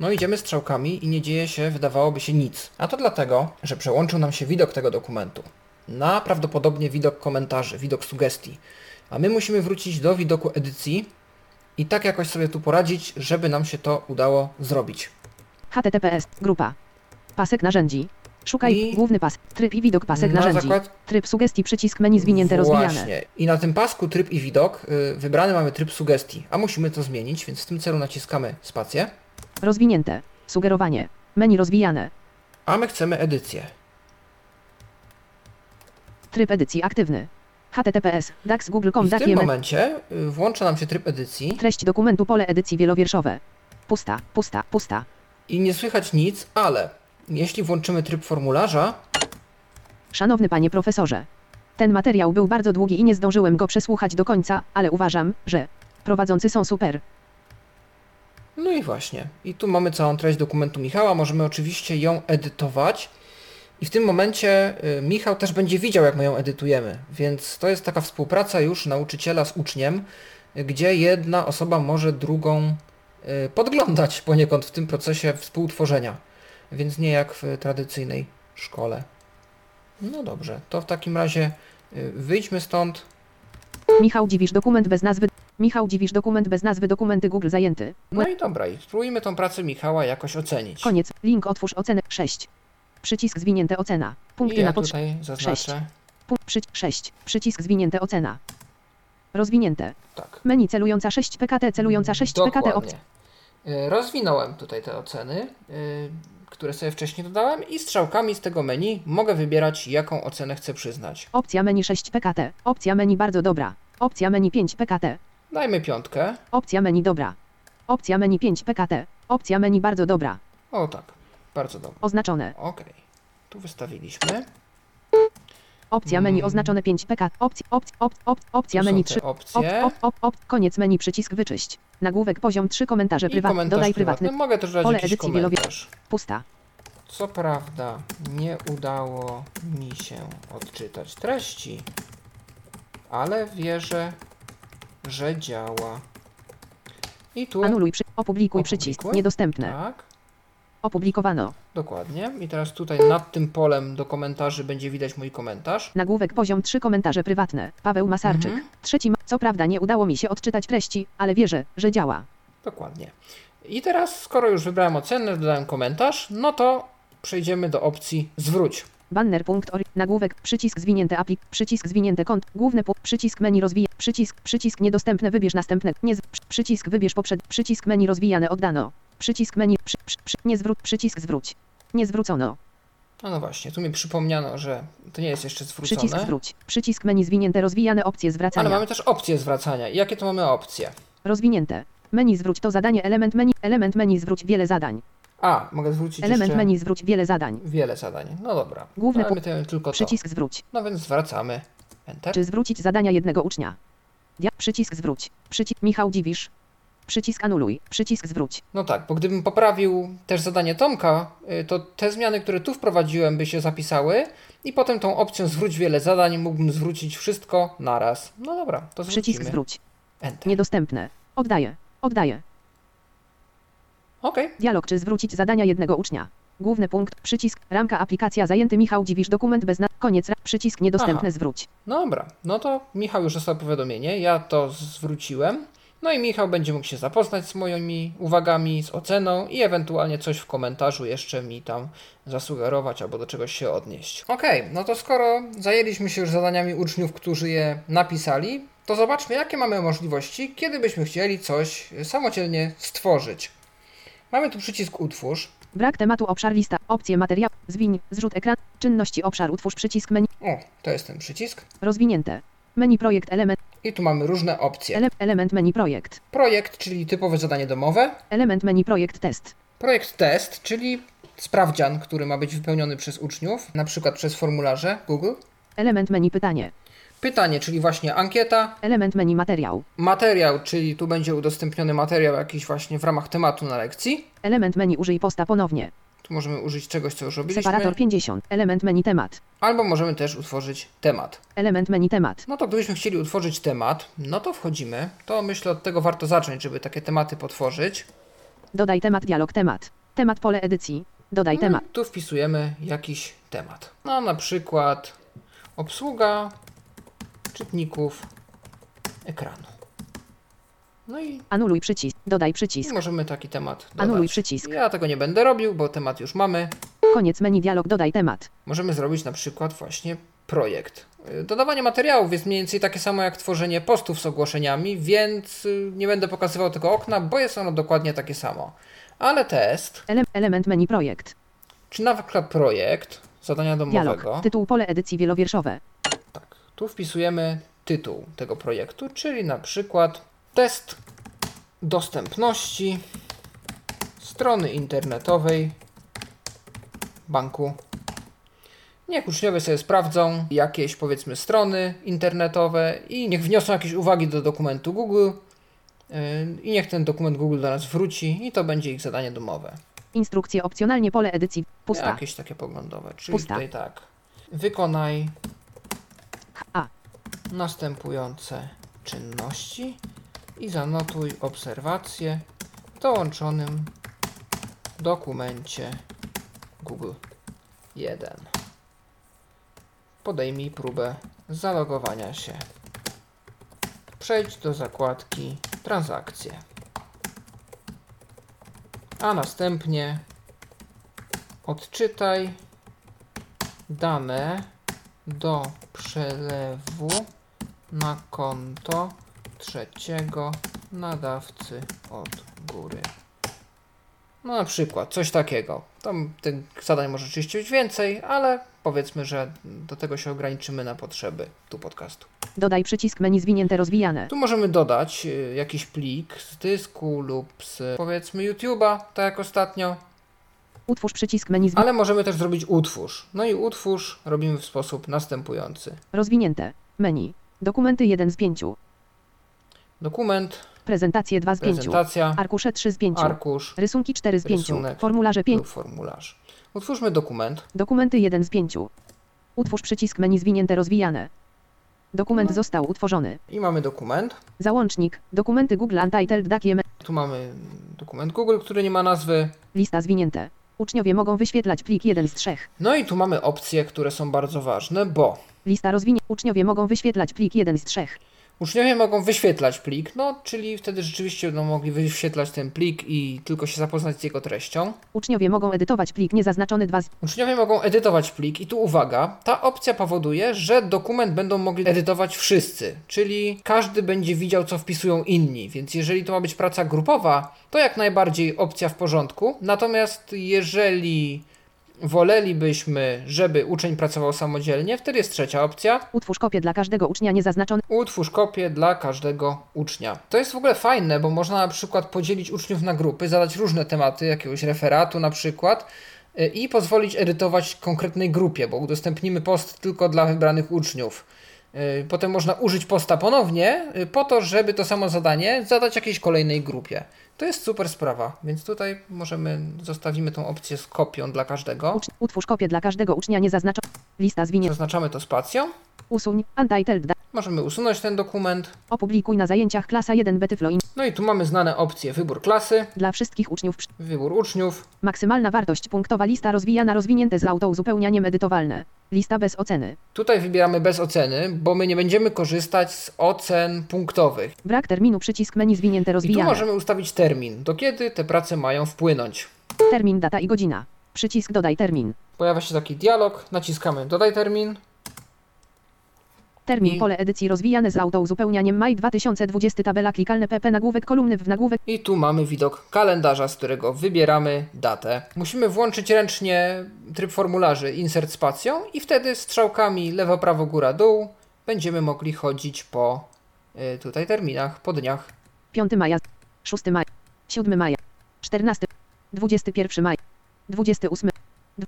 [0.00, 2.70] No idziemy strzałkami i nie dzieje się, wydawałoby się, nic.
[2.78, 5.42] A to dlatego, że przełączył nam się widok tego dokumentu
[5.90, 8.58] na prawdopodobnie widok komentarzy, widok sugestii.
[9.10, 11.08] A my musimy wrócić do widoku edycji
[11.78, 15.10] i tak jakoś sobie tu poradzić, żeby nam się to udało zrobić.
[15.70, 16.26] HTTPS.
[16.42, 16.74] Grupa.
[17.36, 18.08] Pasek narzędzi.
[18.44, 20.68] Szukaj, I główny pas, tryb i widok pasek na narzędzi.
[20.68, 22.94] zakład- Tryb sugestii, przycisk menu zwinięte, rozwijane.
[22.94, 23.22] Właśnie.
[23.36, 24.82] I na tym pasku tryb i widok
[25.12, 29.10] y, wybrany mamy tryb sugestii, a musimy to zmienić, więc w tym celu naciskamy spację,
[29.62, 30.22] Rozwinięte.
[30.46, 31.08] Sugerowanie.
[31.36, 32.10] Menu rozwijane.
[32.66, 33.66] a my chcemy edycję.
[36.30, 37.26] Tryb edycji aktywny.
[37.70, 42.46] https dax google.com w tym momencie y, włącza nam się tryb edycji treść dokumentu pole
[42.46, 43.40] edycji wielowierszowe.
[43.88, 45.04] Pusta, pusta, pusta.
[45.48, 46.90] i nie słychać nic, ale
[47.28, 48.94] jeśli włączymy tryb formularza,
[50.12, 51.24] Szanowny panie profesorze.
[51.76, 55.68] Ten materiał był bardzo długi i nie zdążyłem go przesłuchać do końca, ale uważam, że
[56.04, 57.00] prowadzący są super.
[58.56, 59.26] no i właśnie.
[59.44, 63.08] I tu mamy całą treść dokumentu Michała, możemy oczywiście ją edytować.
[63.80, 67.68] I w tym momencie y, Michał też będzie widział, jak my ją edytujemy, więc to
[67.68, 70.04] jest taka współpraca już nauczyciela z uczniem,
[70.54, 72.74] gdzie jedna osoba może drugą
[73.46, 76.16] y, podglądać poniekąd w tym procesie współtworzenia,
[76.72, 79.02] więc nie jak w tradycyjnej szkole.
[80.02, 81.50] No dobrze, to w takim razie
[81.96, 83.02] y, wyjdźmy stąd.
[84.00, 85.28] Michał Dziwisz dokument bez nazwy.
[85.58, 87.94] Michał Dziwisz dokument bez nazwy dokumenty Google zajęty.
[88.12, 90.82] No i dobra, i spróbujmy tą pracę Michała jakoś ocenić.
[90.82, 91.12] Koniec.
[91.22, 92.48] Link otwórz ocenę 6.
[93.02, 94.14] Przycisk zwinięte ocena.
[94.36, 94.92] Punkty ja na potrzeb.
[94.92, 95.82] tutaj zaznaczę.
[96.26, 97.12] Punkt przy 6.
[97.24, 98.38] Przycisk zwinięte ocena.
[99.34, 99.94] Rozwinięte.
[100.14, 100.40] Tak.
[100.44, 102.98] Menu celująca 6 PKT celująca 6 PKT opcja.
[102.98, 103.86] Dokładnie.
[103.86, 106.10] Y, Rozwinąłem tutaj te oceny, y,
[106.46, 111.28] które sobie wcześniej dodałem i strzałkami z tego menu mogę wybierać, jaką ocenę chcę przyznać.
[111.32, 112.52] Opcja menu 6 PKT.
[112.64, 113.74] Opcja menu bardzo dobra.
[114.00, 115.18] Opcja menu 5 PKT.
[115.52, 116.34] Dajmy piątkę.
[116.52, 117.34] Opcja menu dobra.
[117.86, 119.06] Opcja menu 5 PKT.
[119.28, 120.38] Opcja menu bardzo dobra.
[120.72, 121.02] O tak,
[121.54, 121.98] bardzo dobrze.
[122.00, 122.54] Oznaczone.
[122.56, 122.84] Ok,
[123.50, 124.44] tu wystawiliśmy.
[125.90, 126.46] Opcja menu Mm.
[126.46, 127.36] oznaczone 5 PKT.
[127.40, 129.22] Opcja, opcja, op, op, opcja są menu te 3.
[129.22, 129.84] Op, opcje.
[129.84, 131.78] op, op, op, koniec menu przycisk wyczyść.
[132.00, 133.54] Nagłówek poziom 3 komentarze prywatne.
[133.54, 134.18] komentarz Dodaj prywatny.
[134.28, 134.38] prywatny.
[134.38, 135.88] Mogę też dać Pole jakiś edycji komentarz.
[136.08, 136.42] Pusta.
[137.08, 137.98] Co prawda
[138.32, 139.44] nie udało
[139.78, 140.16] mi się
[140.54, 141.80] odczytać treści,
[143.10, 144.12] ale wierzę,
[145.08, 146.00] że działa.
[147.34, 149.00] I tu Anuluj przy, opublikuj przycisk.
[149.00, 149.16] Opublikuj.
[149.16, 149.68] Niedostępne.
[149.72, 150.02] tak,
[150.82, 151.52] Opublikowano.
[151.74, 152.30] dokładnie.
[152.40, 155.92] I teraz tutaj nad tym polem do komentarzy będzie widać mój komentarz.
[155.94, 157.72] Nagłówek poziom 3 komentarze prywatne.
[157.82, 158.52] Paweł Masarczyk.
[158.52, 158.68] Mhm.
[158.82, 159.16] Trzeci ma...
[159.26, 162.22] Co prawda nie udało mi się odczytać treści, ale wierzę, że działa.
[162.64, 163.10] Dokładnie.
[163.68, 166.88] I teraz, skoro już wybrałem ocenę, dodałem komentarz, no to
[167.22, 168.84] przejdziemy do opcji zwróć.
[169.10, 169.84] Banner punkt ori...
[169.96, 175.30] Nagłówek, przycisk zwinięte aplik, przycisk zwinięte kont, główny punkt, przycisk menu rozwija, przycisk, przycisk niedostępne,
[175.30, 176.14] wybierz następne, nie
[176.48, 181.20] przycisk wybierz poprzed, przycisk menu rozwijane oddano, przycisk menu, przy, przy, przy, nie zwróć, przycisk
[181.20, 181.54] zwróć,
[181.94, 182.56] nie zwrócono,
[183.22, 185.98] No, no właśnie, tu mi przypomniano, że to nie jest jeszcze zwrócone.
[185.98, 189.88] przycisk zwróć, przycisk menu zwinięte, rozwijane opcje zwracania, Ale mamy też opcję zwracania.
[189.88, 190.90] I jakie to mamy opcje?
[191.24, 195.02] rozwinięte, menu zwróć to zadanie, element menu, element menu zwróć wiele zadań,
[195.40, 198.36] A, mogę zwrócić element jeszcze menu zwróć wiele zadań, wiele zadań.
[198.42, 198.86] No dobra.
[198.96, 199.92] Główny Mamy te- tylko to.
[199.92, 201.60] przycisk zwróć, No więc zwracamy.
[202.06, 202.34] Enter.
[202.34, 203.74] czy zwrócić zadania jednego ucznia,
[204.40, 206.50] Dia, przycisk zwróć, przycisk Michał Dziwisz,
[207.10, 211.30] przycisk anuluj, przycisk zwróć, No tak, bo gdybym poprawił też zadanie Tomka,
[211.60, 214.26] y, to te zmiany, które tu wprowadziłem, by się zapisały
[214.64, 218.32] i potem tą opcją zwróć wiele zadań mógłbym zwrócić wszystko naraz.
[218.38, 219.22] No dobra, to zwrócimy.
[219.22, 219.78] przycisk zwróć.
[220.20, 220.46] Enter.
[220.46, 221.10] Niedostępne.
[221.36, 221.76] Oddaję.
[222.02, 222.42] Oddaję.
[224.22, 224.50] Okej.
[224.60, 226.28] Dialog czy zwrócić zadania jednego ucznia.
[226.60, 229.86] Główny punkt, przycisk, ramka aplikacja zajęty Michał Dziwisz dokument bez na...
[229.98, 231.30] Koniec, przycisk niedostępny Aha.
[231.30, 231.68] zwróć.
[231.86, 235.66] No dobra, no to Michał już dostał powiadomienie, ja to zwróciłem.
[236.02, 240.38] No i Michał będzie mógł się zapoznać z moimi uwagami, z oceną i ewentualnie coś
[240.38, 241.88] w komentarzu jeszcze mi tam
[242.26, 244.24] zasugerować albo do czegoś się odnieść.
[244.28, 249.56] Okej, no to skoro zajęliśmy się już zadaniami uczniów, którzy je napisali, to zobaczmy jakie
[249.56, 253.50] mamy możliwości, kiedy byśmy chcieli coś samodzielnie stworzyć.
[254.32, 255.48] Mamy tu przycisk utwórz.
[255.74, 260.58] Brak tematu obszar lista, opcje materiał, zwiń, zrzut ekran, czynności obszar utwórz przycisk menu, O,
[260.82, 261.64] to jest ten przycisk.
[261.82, 262.40] rozwinięte.
[262.76, 264.96] Menu projekt element, I tu mamy różne opcje.
[264.96, 266.20] ele, element menu projekt.
[266.30, 268.10] Projekt, czyli typowe zadanie domowe.
[268.30, 269.54] Element menu projekt test.
[269.78, 271.02] Projekt test, czyli
[271.36, 275.32] sprawdzian, który ma być wypełniony przez uczniów, na przykład przez formularze Google.
[275.76, 276.72] Element menu pytanie.
[277.20, 278.74] Pytanie, czyli właśnie ankieta.
[278.80, 279.82] Element menu materiał.
[279.96, 284.24] Materiał, czyli tu będzie udostępniony materiał jakiś właśnie w ramach tematu na lekcji.
[284.42, 285.90] Element menu użyj posta ponownie.
[286.30, 287.62] Tu możemy użyć czegoś, co już robiliśmy.
[287.62, 288.44] Separator 50.
[288.48, 289.40] Element menu temat.
[289.60, 291.40] Albo możemy też utworzyć temat.
[291.54, 292.44] Element menu temat.
[292.48, 295.10] No to gdybyśmy chcieli utworzyć temat, no to wchodzimy.
[295.26, 298.04] To myślę od tego warto zacząć, żeby takie tematy potworzyć.
[298.74, 299.90] Dodaj temat dialog temat.
[300.14, 301.04] Temat pole edycji.
[301.32, 301.84] Dodaj No temat.
[301.92, 303.90] tu wpisujemy jakiś temat.
[304.04, 305.12] No na przykład
[305.76, 306.48] obsługa
[307.54, 308.22] czytników
[309.24, 309.69] ekranu.
[311.10, 312.16] No i Anuluj przycisk.
[312.26, 312.92] Dodaj przycisk.
[312.92, 314.04] możemy taki temat dodać.
[314.08, 314.70] Anuluj przycisk.
[314.70, 316.68] Ja tego nie będę robił, bo temat już mamy.
[317.14, 318.48] Koniec menu dialog dodaj temat.
[318.66, 321.06] Możemy zrobić na przykład właśnie projekt.
[321.40, 325.92] Y, Dodawanie materiałów jest mniej więcej takie samo jak tworzenie postów z ogłoszeniami, więc y,
[325.96, 328.72] nie będę pokazywał tego okna, bo jest ono dokładnie takie samo.
[329.18, 331.34] Ale test, Ele element menu projekt.
[331.90, 334.42] czy na przykład projekt zadania domowego, Dialog.
[334.42, 335.80] Tytuł pole edycji wielowierszowe.
[336.32, 340.96] tak, tu wpisujemy tytuł tego projektu, czyli na przykład test
[341.82, 342.98] dostępności
[344.18, 345.70] strony internetowej
[347.28, 347.72] banku.
[349.08, 354.92] Niech uczniowie sobie sprawdzą jakieś powiedzmy strony internetowe i niech wniosą jakieś uwagi do dokumentu
[354.92, 355.30] Google
[356.10, 356.16] yy,
[356.62, 359.72] i niech ten dokument Google do nas wróci i to będzie ich zadanie domowe.
[360.14, 361.64] Instrukcje opcjonalnie pole edycji.
[361.84, 362.06] Pusta.
[362.06, 363.54] Jakieś takie poglądowe, czyli Pusta.
[363.54, 364.00] tutaj tak.
[364.52, 365.28] Wykonaj
[366.72, 366.86] A.
[367.52, 368.68] następujące
[369.04, 369.96] czynności
[370.60, 372.40] i zanotuj obserwacje
[372.94, 373.84] w dołączonym
[374.98, 375.90] dokumencie
[376.82, 377.12] Google
[377.96, 378.34] 1.
[380.24, 381.14] Podejmij próbę
[381.48, 382.58] zalogowania się.
[384.18, 386.58] Przejdź do zakładki Transakcje.
[389.20, 390.18] A następnie
[391.66, 392.54] odczytaj
[393.90, 394.62] dane
[395.26, 397.08] do przelewu
[397.92, 399.08] na konto
[399.60, 400.52] trzeciego
[400.92, 401.80] nadawcy
[402.10, 402.28] od
[402.72, 402.98] góry.
[404.44, 405.82] No na przykład coś takiego.
[406.02, 410.94] Tam tych zadań może oczywiście być więcej, ale powiedzmy, że do tego się ograniczymy na
[410.94, 412.26] potrzeby tu podcastu.
[412.56, 414.28] Dodaj przycisk menu zwinięte rozwijane.
[414.28, 419.96] Tu możemy dodać y, jakiś plik z dysku lub z powiedzmy YouTube'a, tak jak ostatnio,
[420.86, 423.26] Utwórz przycisk menu zwi ale możemy też zrobić utwórz.
[423.34, 425.96] No i utwórz robimy w sposób następujący.
[426.12, 426.72] rozwinięte.
[426.98, 427.34] Menu.
[427.62, 428.64] Dokumenty 1 z 5.
[430.02, 431.76] Dokument, Prezentacje 2 z 5.
[431.76, 433.18] prezentacja, Arkusze 3 z 5.
[433.18, 434.60] arkusz Rysunki 4 z 5.
[434.60, 434.98] Rysunek.
[434.98, 435.58] Formularze 5.
[435.58, 436.38] lub formularz.
[436.74, 437.64] Utwórzmy dokument.
[437.74, 438.76] Dokumenty 1 z 5.
[439.56, 441.28] Utwórz przycisk menu zwinięte rozwijane.
[442.14, 443.38] Dokument został utworzony.
[443.48, 444.36] I mamy dokument.
[444.58, 445.20] Załącznik.
[445.32, 446.86] Dokumenty Google Untitled Document.
[446.98, 447.52] Tu mamy
[447.98, 449.48] dokument Google, który nie ma nazwy.
[449.74, 450.50] Lista zwinięte.
[450.78, 452.56] Uczniowie mogą wyświetlać plik 1 z 3.
[452.80, 456.24] No i tu mamy opcje, które są bardzo ważne, bo Lista rozwinięta.
[456.28, 458.06] Uczniowie mogą wyświetlać plik 1 z 3.
[458.60, 463.66] uczniowie mogą wyświetlać plik, no czyli wtedy rzeczywiście będą mogli wyświetlać ten plik i tylko
[463.66, 464.92] się zapoznać z jego treścią.
[465.12, 469.62] Uczniowie mogą edytować plik niezaznaczony 2 z Uczniowie mogą edytować plik i tu uwaga, ta
[469.62, 475.68] opcja powoduje, że dokument będą mogli edytować wszyscy, czyli każdy będzie widział, co wpisują inni,
[475.68, 479.56] więc jeżeli to ma być praca grupowa, to jak najbardziej opcja w porządku.
[479.60, 481.42] Natomiast jeżeli
[482.02, 486.00] wolelibyśmy, żeby uczeń pracował samodzielnie, wtedy jest trzecia opcja.
[486.12, 487.82] Utwórz kopię dla każdego ucznia niezaznaczony.
[487.88, 490.18] Utwórz kopię dla każdego ucznia.
[490.28, 493.84] To jest w ogóle fajne, bo można na przykład podzielić uczniów na grupy, zadać różne
[493.84, 495.86] tematy, jakiegoś referatu na przykład
[496.40, 501.24] y, i pozwolić edytować konkretnej grupie, bo udostępnimy post tylko dla wybranych uczniów.
[501.74, 506.20] Y, Potem można użyć posta ponownie y, po to, żeby to samo zadanie zadać jakiejś
[506.20, 507.04] kolejnej grupie.
[507.38, 512.00] To jest super sprawa, więc tutaj możemy, zostawimy tą opcję z kopią dla każdego.
[512.18, 513.88] Utwórz kopię dla każdego ucznia niezaznaczony.
[514.18, 514.72] Lista zwinięta.
[514.74, 515.68] Zaznaczamy to spacją.
[516.08, 516.44] Usuń.
[516.58, 517.04] Untitled.
[517.32, 518.70] Możemy usunąć ten dokument.
[518.90, 520.70] Opublikuj na zajęciach klasa 1 Betyflo.
[520.70, 523.76] In- No i tu mamy znane opcje wybór klasy, Dla wszystkich uczniów.
[523.98, 526.24] wybór uczniów, Maksymalna wartość punktowa.
[526.24, 528.84] Lista rozwijana rozwinięte z autouzupełnianiem edytowalne.
[529.12, 529.96] Lista bez oceny.
[530.14, 534.54] Tutaj wybieramy bez oceny, bo my nie będziemy korzystać z ocen punktowych.
[534.64, 535.18] Brak terminu.
[535.18, 536.44] Przycisk menu zwinięte I tu rozwijane.
[536.50, 539.48] możemy ustawić termin, do kiedy te prace mają wpłynąć.
[539.90, 540.84] Termin, data i godzina.
[541.14, 542.12] Przycisk dodaj termin.
[542.38, 544.76] Pojawia się taki dialog, naciskamy dodaj termin.
[546.64, 551.80] Termin pole edycji rozwijane z autouzupełnianiem maj 2020 tabela klikalne pp nagłówek kolumny w nagłówek
[551.86, 555.22] I tu mamy widok kalendarza, z którego wybieramy datę.
[555.36, 556.84] Musimy włączyć ręcznie
[557.14, 561.28] tryb formularzy insert spacją i wtedy strzałkami lewo, prawo, góra, dół
[561.66, 563.28] będziemy mogli chodzić po
[563.94, 565.32] y, tutaj terminach, po dniach.
[565.72, 566.16] 5 maja
[566.64, 567.04] 6 maja
[567.48, 567.96] 7 maja
[568.40, 568.86] 14
[569.32, 570.18] 21 maja
[570.68, 571.30] 28
[571.78, 571.86] dw-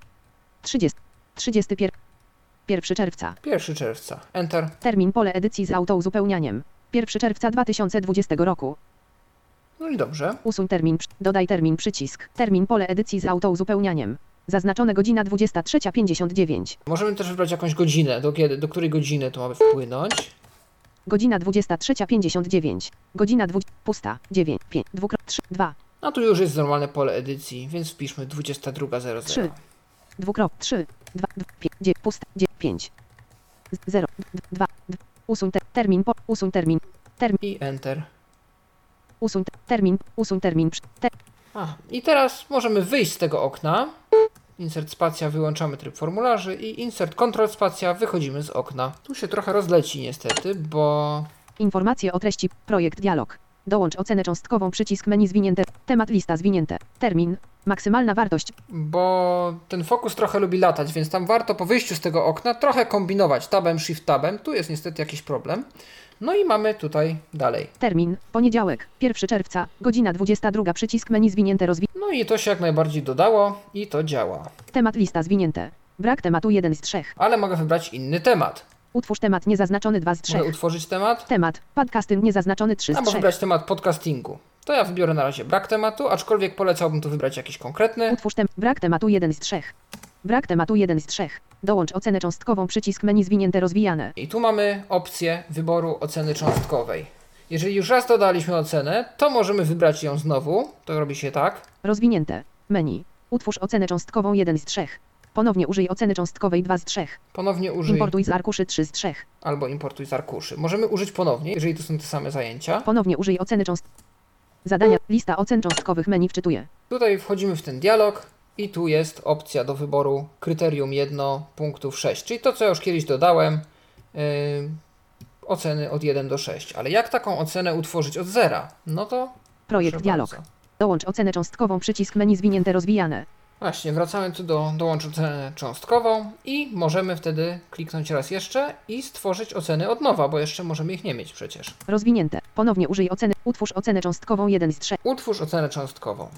[0.63, 0.99] 30
[1.35, 1.91] 31
[2.69, 4.21] 1 czerwca 1 czerwca.
[4.33, 4.71] Enter.
[4.81, 8.77] termin pole edycji z autouzupełnianiem 1 czerwca 2020 roku
[9.81, 10.37] No i dobrze.
[10.45, 17.29] usuń termin dodaj termin przycisk termin pole edycji z autouzupełnianiem zaznaczone godzina 23.59 Możemy też
[17.29, 20.13] wybrać jakąś godzinę, do kiedy, do której godziny to mamy wpłynąć.
[21.07, 26.89] godzina 23.59 godzina 20 pusta 9 5 2 3 2 A tu już jest normalne
[26.89, 29.23] pole edycji, więc wpiszmy 22.00.
[29.23, 29.51] Trzy.
[30.19, 31.27] dwukrop 3 2
[31.61, 32.27] 5 pusta
[32.59, 32.93] 5
[33.87, 34.07] 0
[34.53, 34.67] 2
[35.27, 36.79] usuń te, termin po, usuń termin
[37.19, 38.03] termin I Enter.
[39.21, 41.09] usuń te, termin usuń termin te,
[41.55, 43.89] A, i teraz możemy wyjść z tego okna
[44.59, 48.93] insert spacja, wyłączamy tryb formularzy i insert control spacja, wychodzimy z okna.
[49.03, 51.25] Tu się trochę rozleci niestety, bo
[51.59, 52.51] Informacje o treści.
[52.67, 53.39] Projekt dialog.
[53.67, 54.71] Dołącz ocenę cząstkową.
[54.71, 55.65] Przycisk menu zwinięte.
[55.87, 56.77] Temat lista zwinięte.
[56.99, 57.37] Termin.
[57.67, 58.49] Maksymalna wartość.
[58.69, 62.87] bo ten fokus trochę lubi latać, więc tam warto po wyjściu z tego okna trochę
[62.87, 64.39] kombinować tabem, shift tabem.
[64.39, 65.65] Tu jest niestety jakiś problem.
[66.21, 67.67] No i mamy tutaj dalej.
[67.79, 68.17] Termin.
[68.33, 68.87] Poniedziałek.
[69.01, 69.67] 1 czerwca.
[69.81, 70.73] Godzina 22.
[70.75, 71.89] Przycisk menu zwinięte rozwi.
[72.01, 74.43] No i to się jak najbardziej dodało i to działa.
[74.73, 75.71] Temat lista zwinięte.
[75.99, 77.05] Brak tematu 1 z 3.
[77.17, 78.67] Ale mogę wybrać inny temat.
[78.93, 80.37] Utwórz temat niezaznaczony 2 z 3.
[80.37, 81.61] Mogę utworzyć temat, Temat.
[81.75, 83.17] Podcasting niezaznaczony 3 z albo 3.
[83.17, 84.39] wybrać temat podcastingu.
[84.65, 88.13] To ja wybiorę na razie brak tematu, aczkolwiek polecałbym tu wybrać jakiś konkretny.
[88.13, 88.47] Utwórz tem.
[88.57, 89.63] Brak tematu 1 z 3.
[90.25, 91.29] Brak tematu 1 z 3.
[91.63, 92.67] Dołącz ocenę cząstkową.
[92.67, 94.13] Przycisk menu zwinięte rozwijane.
[94.17, 97.07] I tu mamy opcję wyboru oceny cząstkowej.
[97.51, 100.71] Jeżeli już raz dodaliśmy ocenę, to możemy wybrać ją znowu.
[100.85, 101.63] To robi się tak.
[101.83, 102.45] Rozwinięte.
[102.69, 103.05] Menu.
[103.31, 104.87] Utwórz ocenę cząstkową 1 z 3.
[105.35, 107.07] Ponownie użyj oceny cząstkowej 2 z 3.
[107.33, 109.15] Ponownie użyj Importuj z arkuszy 3 z 3.
[109.41, 110.57] albo importuj z arkuszy.
[110.57, 112.81] Możemy użyć ponownie, jeżeli to są te same zajęcia.
[112.81, 113.85] Ponownie użyj oceny cząst...
[114.65, 114.99] Zadania.
[115.09, 116.67] Lista ocen cząstkowych menu wczytuje.
[116.89, 118.27] Tutaj wchodzimy w ten dialog
[118.59, 121.21] i tu jest opcja do wyboru kryterium 1
[121.57, 123.61] punktów 6, czyli to co ja już kiedyś dodałem,
[124.15, 124.21] yy,
[125.47, 126.73] oceny od 1 do 6.
[126.73, 128.69] Ale jak taką ocenę utworzyć od zera?
[128.87, 129.33] No to
[129.67, 130.37] Projekt dialog.
[130.79, 131.79] Dołącz ocenę cząstkową.
[131.79, 133.27] Przycisk menu zwinięte rozwijane.
[133.63, 139.55] Właśnie, wracamy tu do dołącz ocenę cząstkową i możemy wtedy kliknąć raz jeszcze i stworzyć
[139.55, 141.75] oceny od nowa, bo jeszcze możemy ich nie mieć przecież.
[141.89, 142.41] Rozwinięte.
[142.55, 143.35] Ponownie użyj oceny.
[143.45, 144.95] Utwórz ocenę cząstkową 1 z 3.
[145.05, 146.29] Utwórz ocenę cząstkową.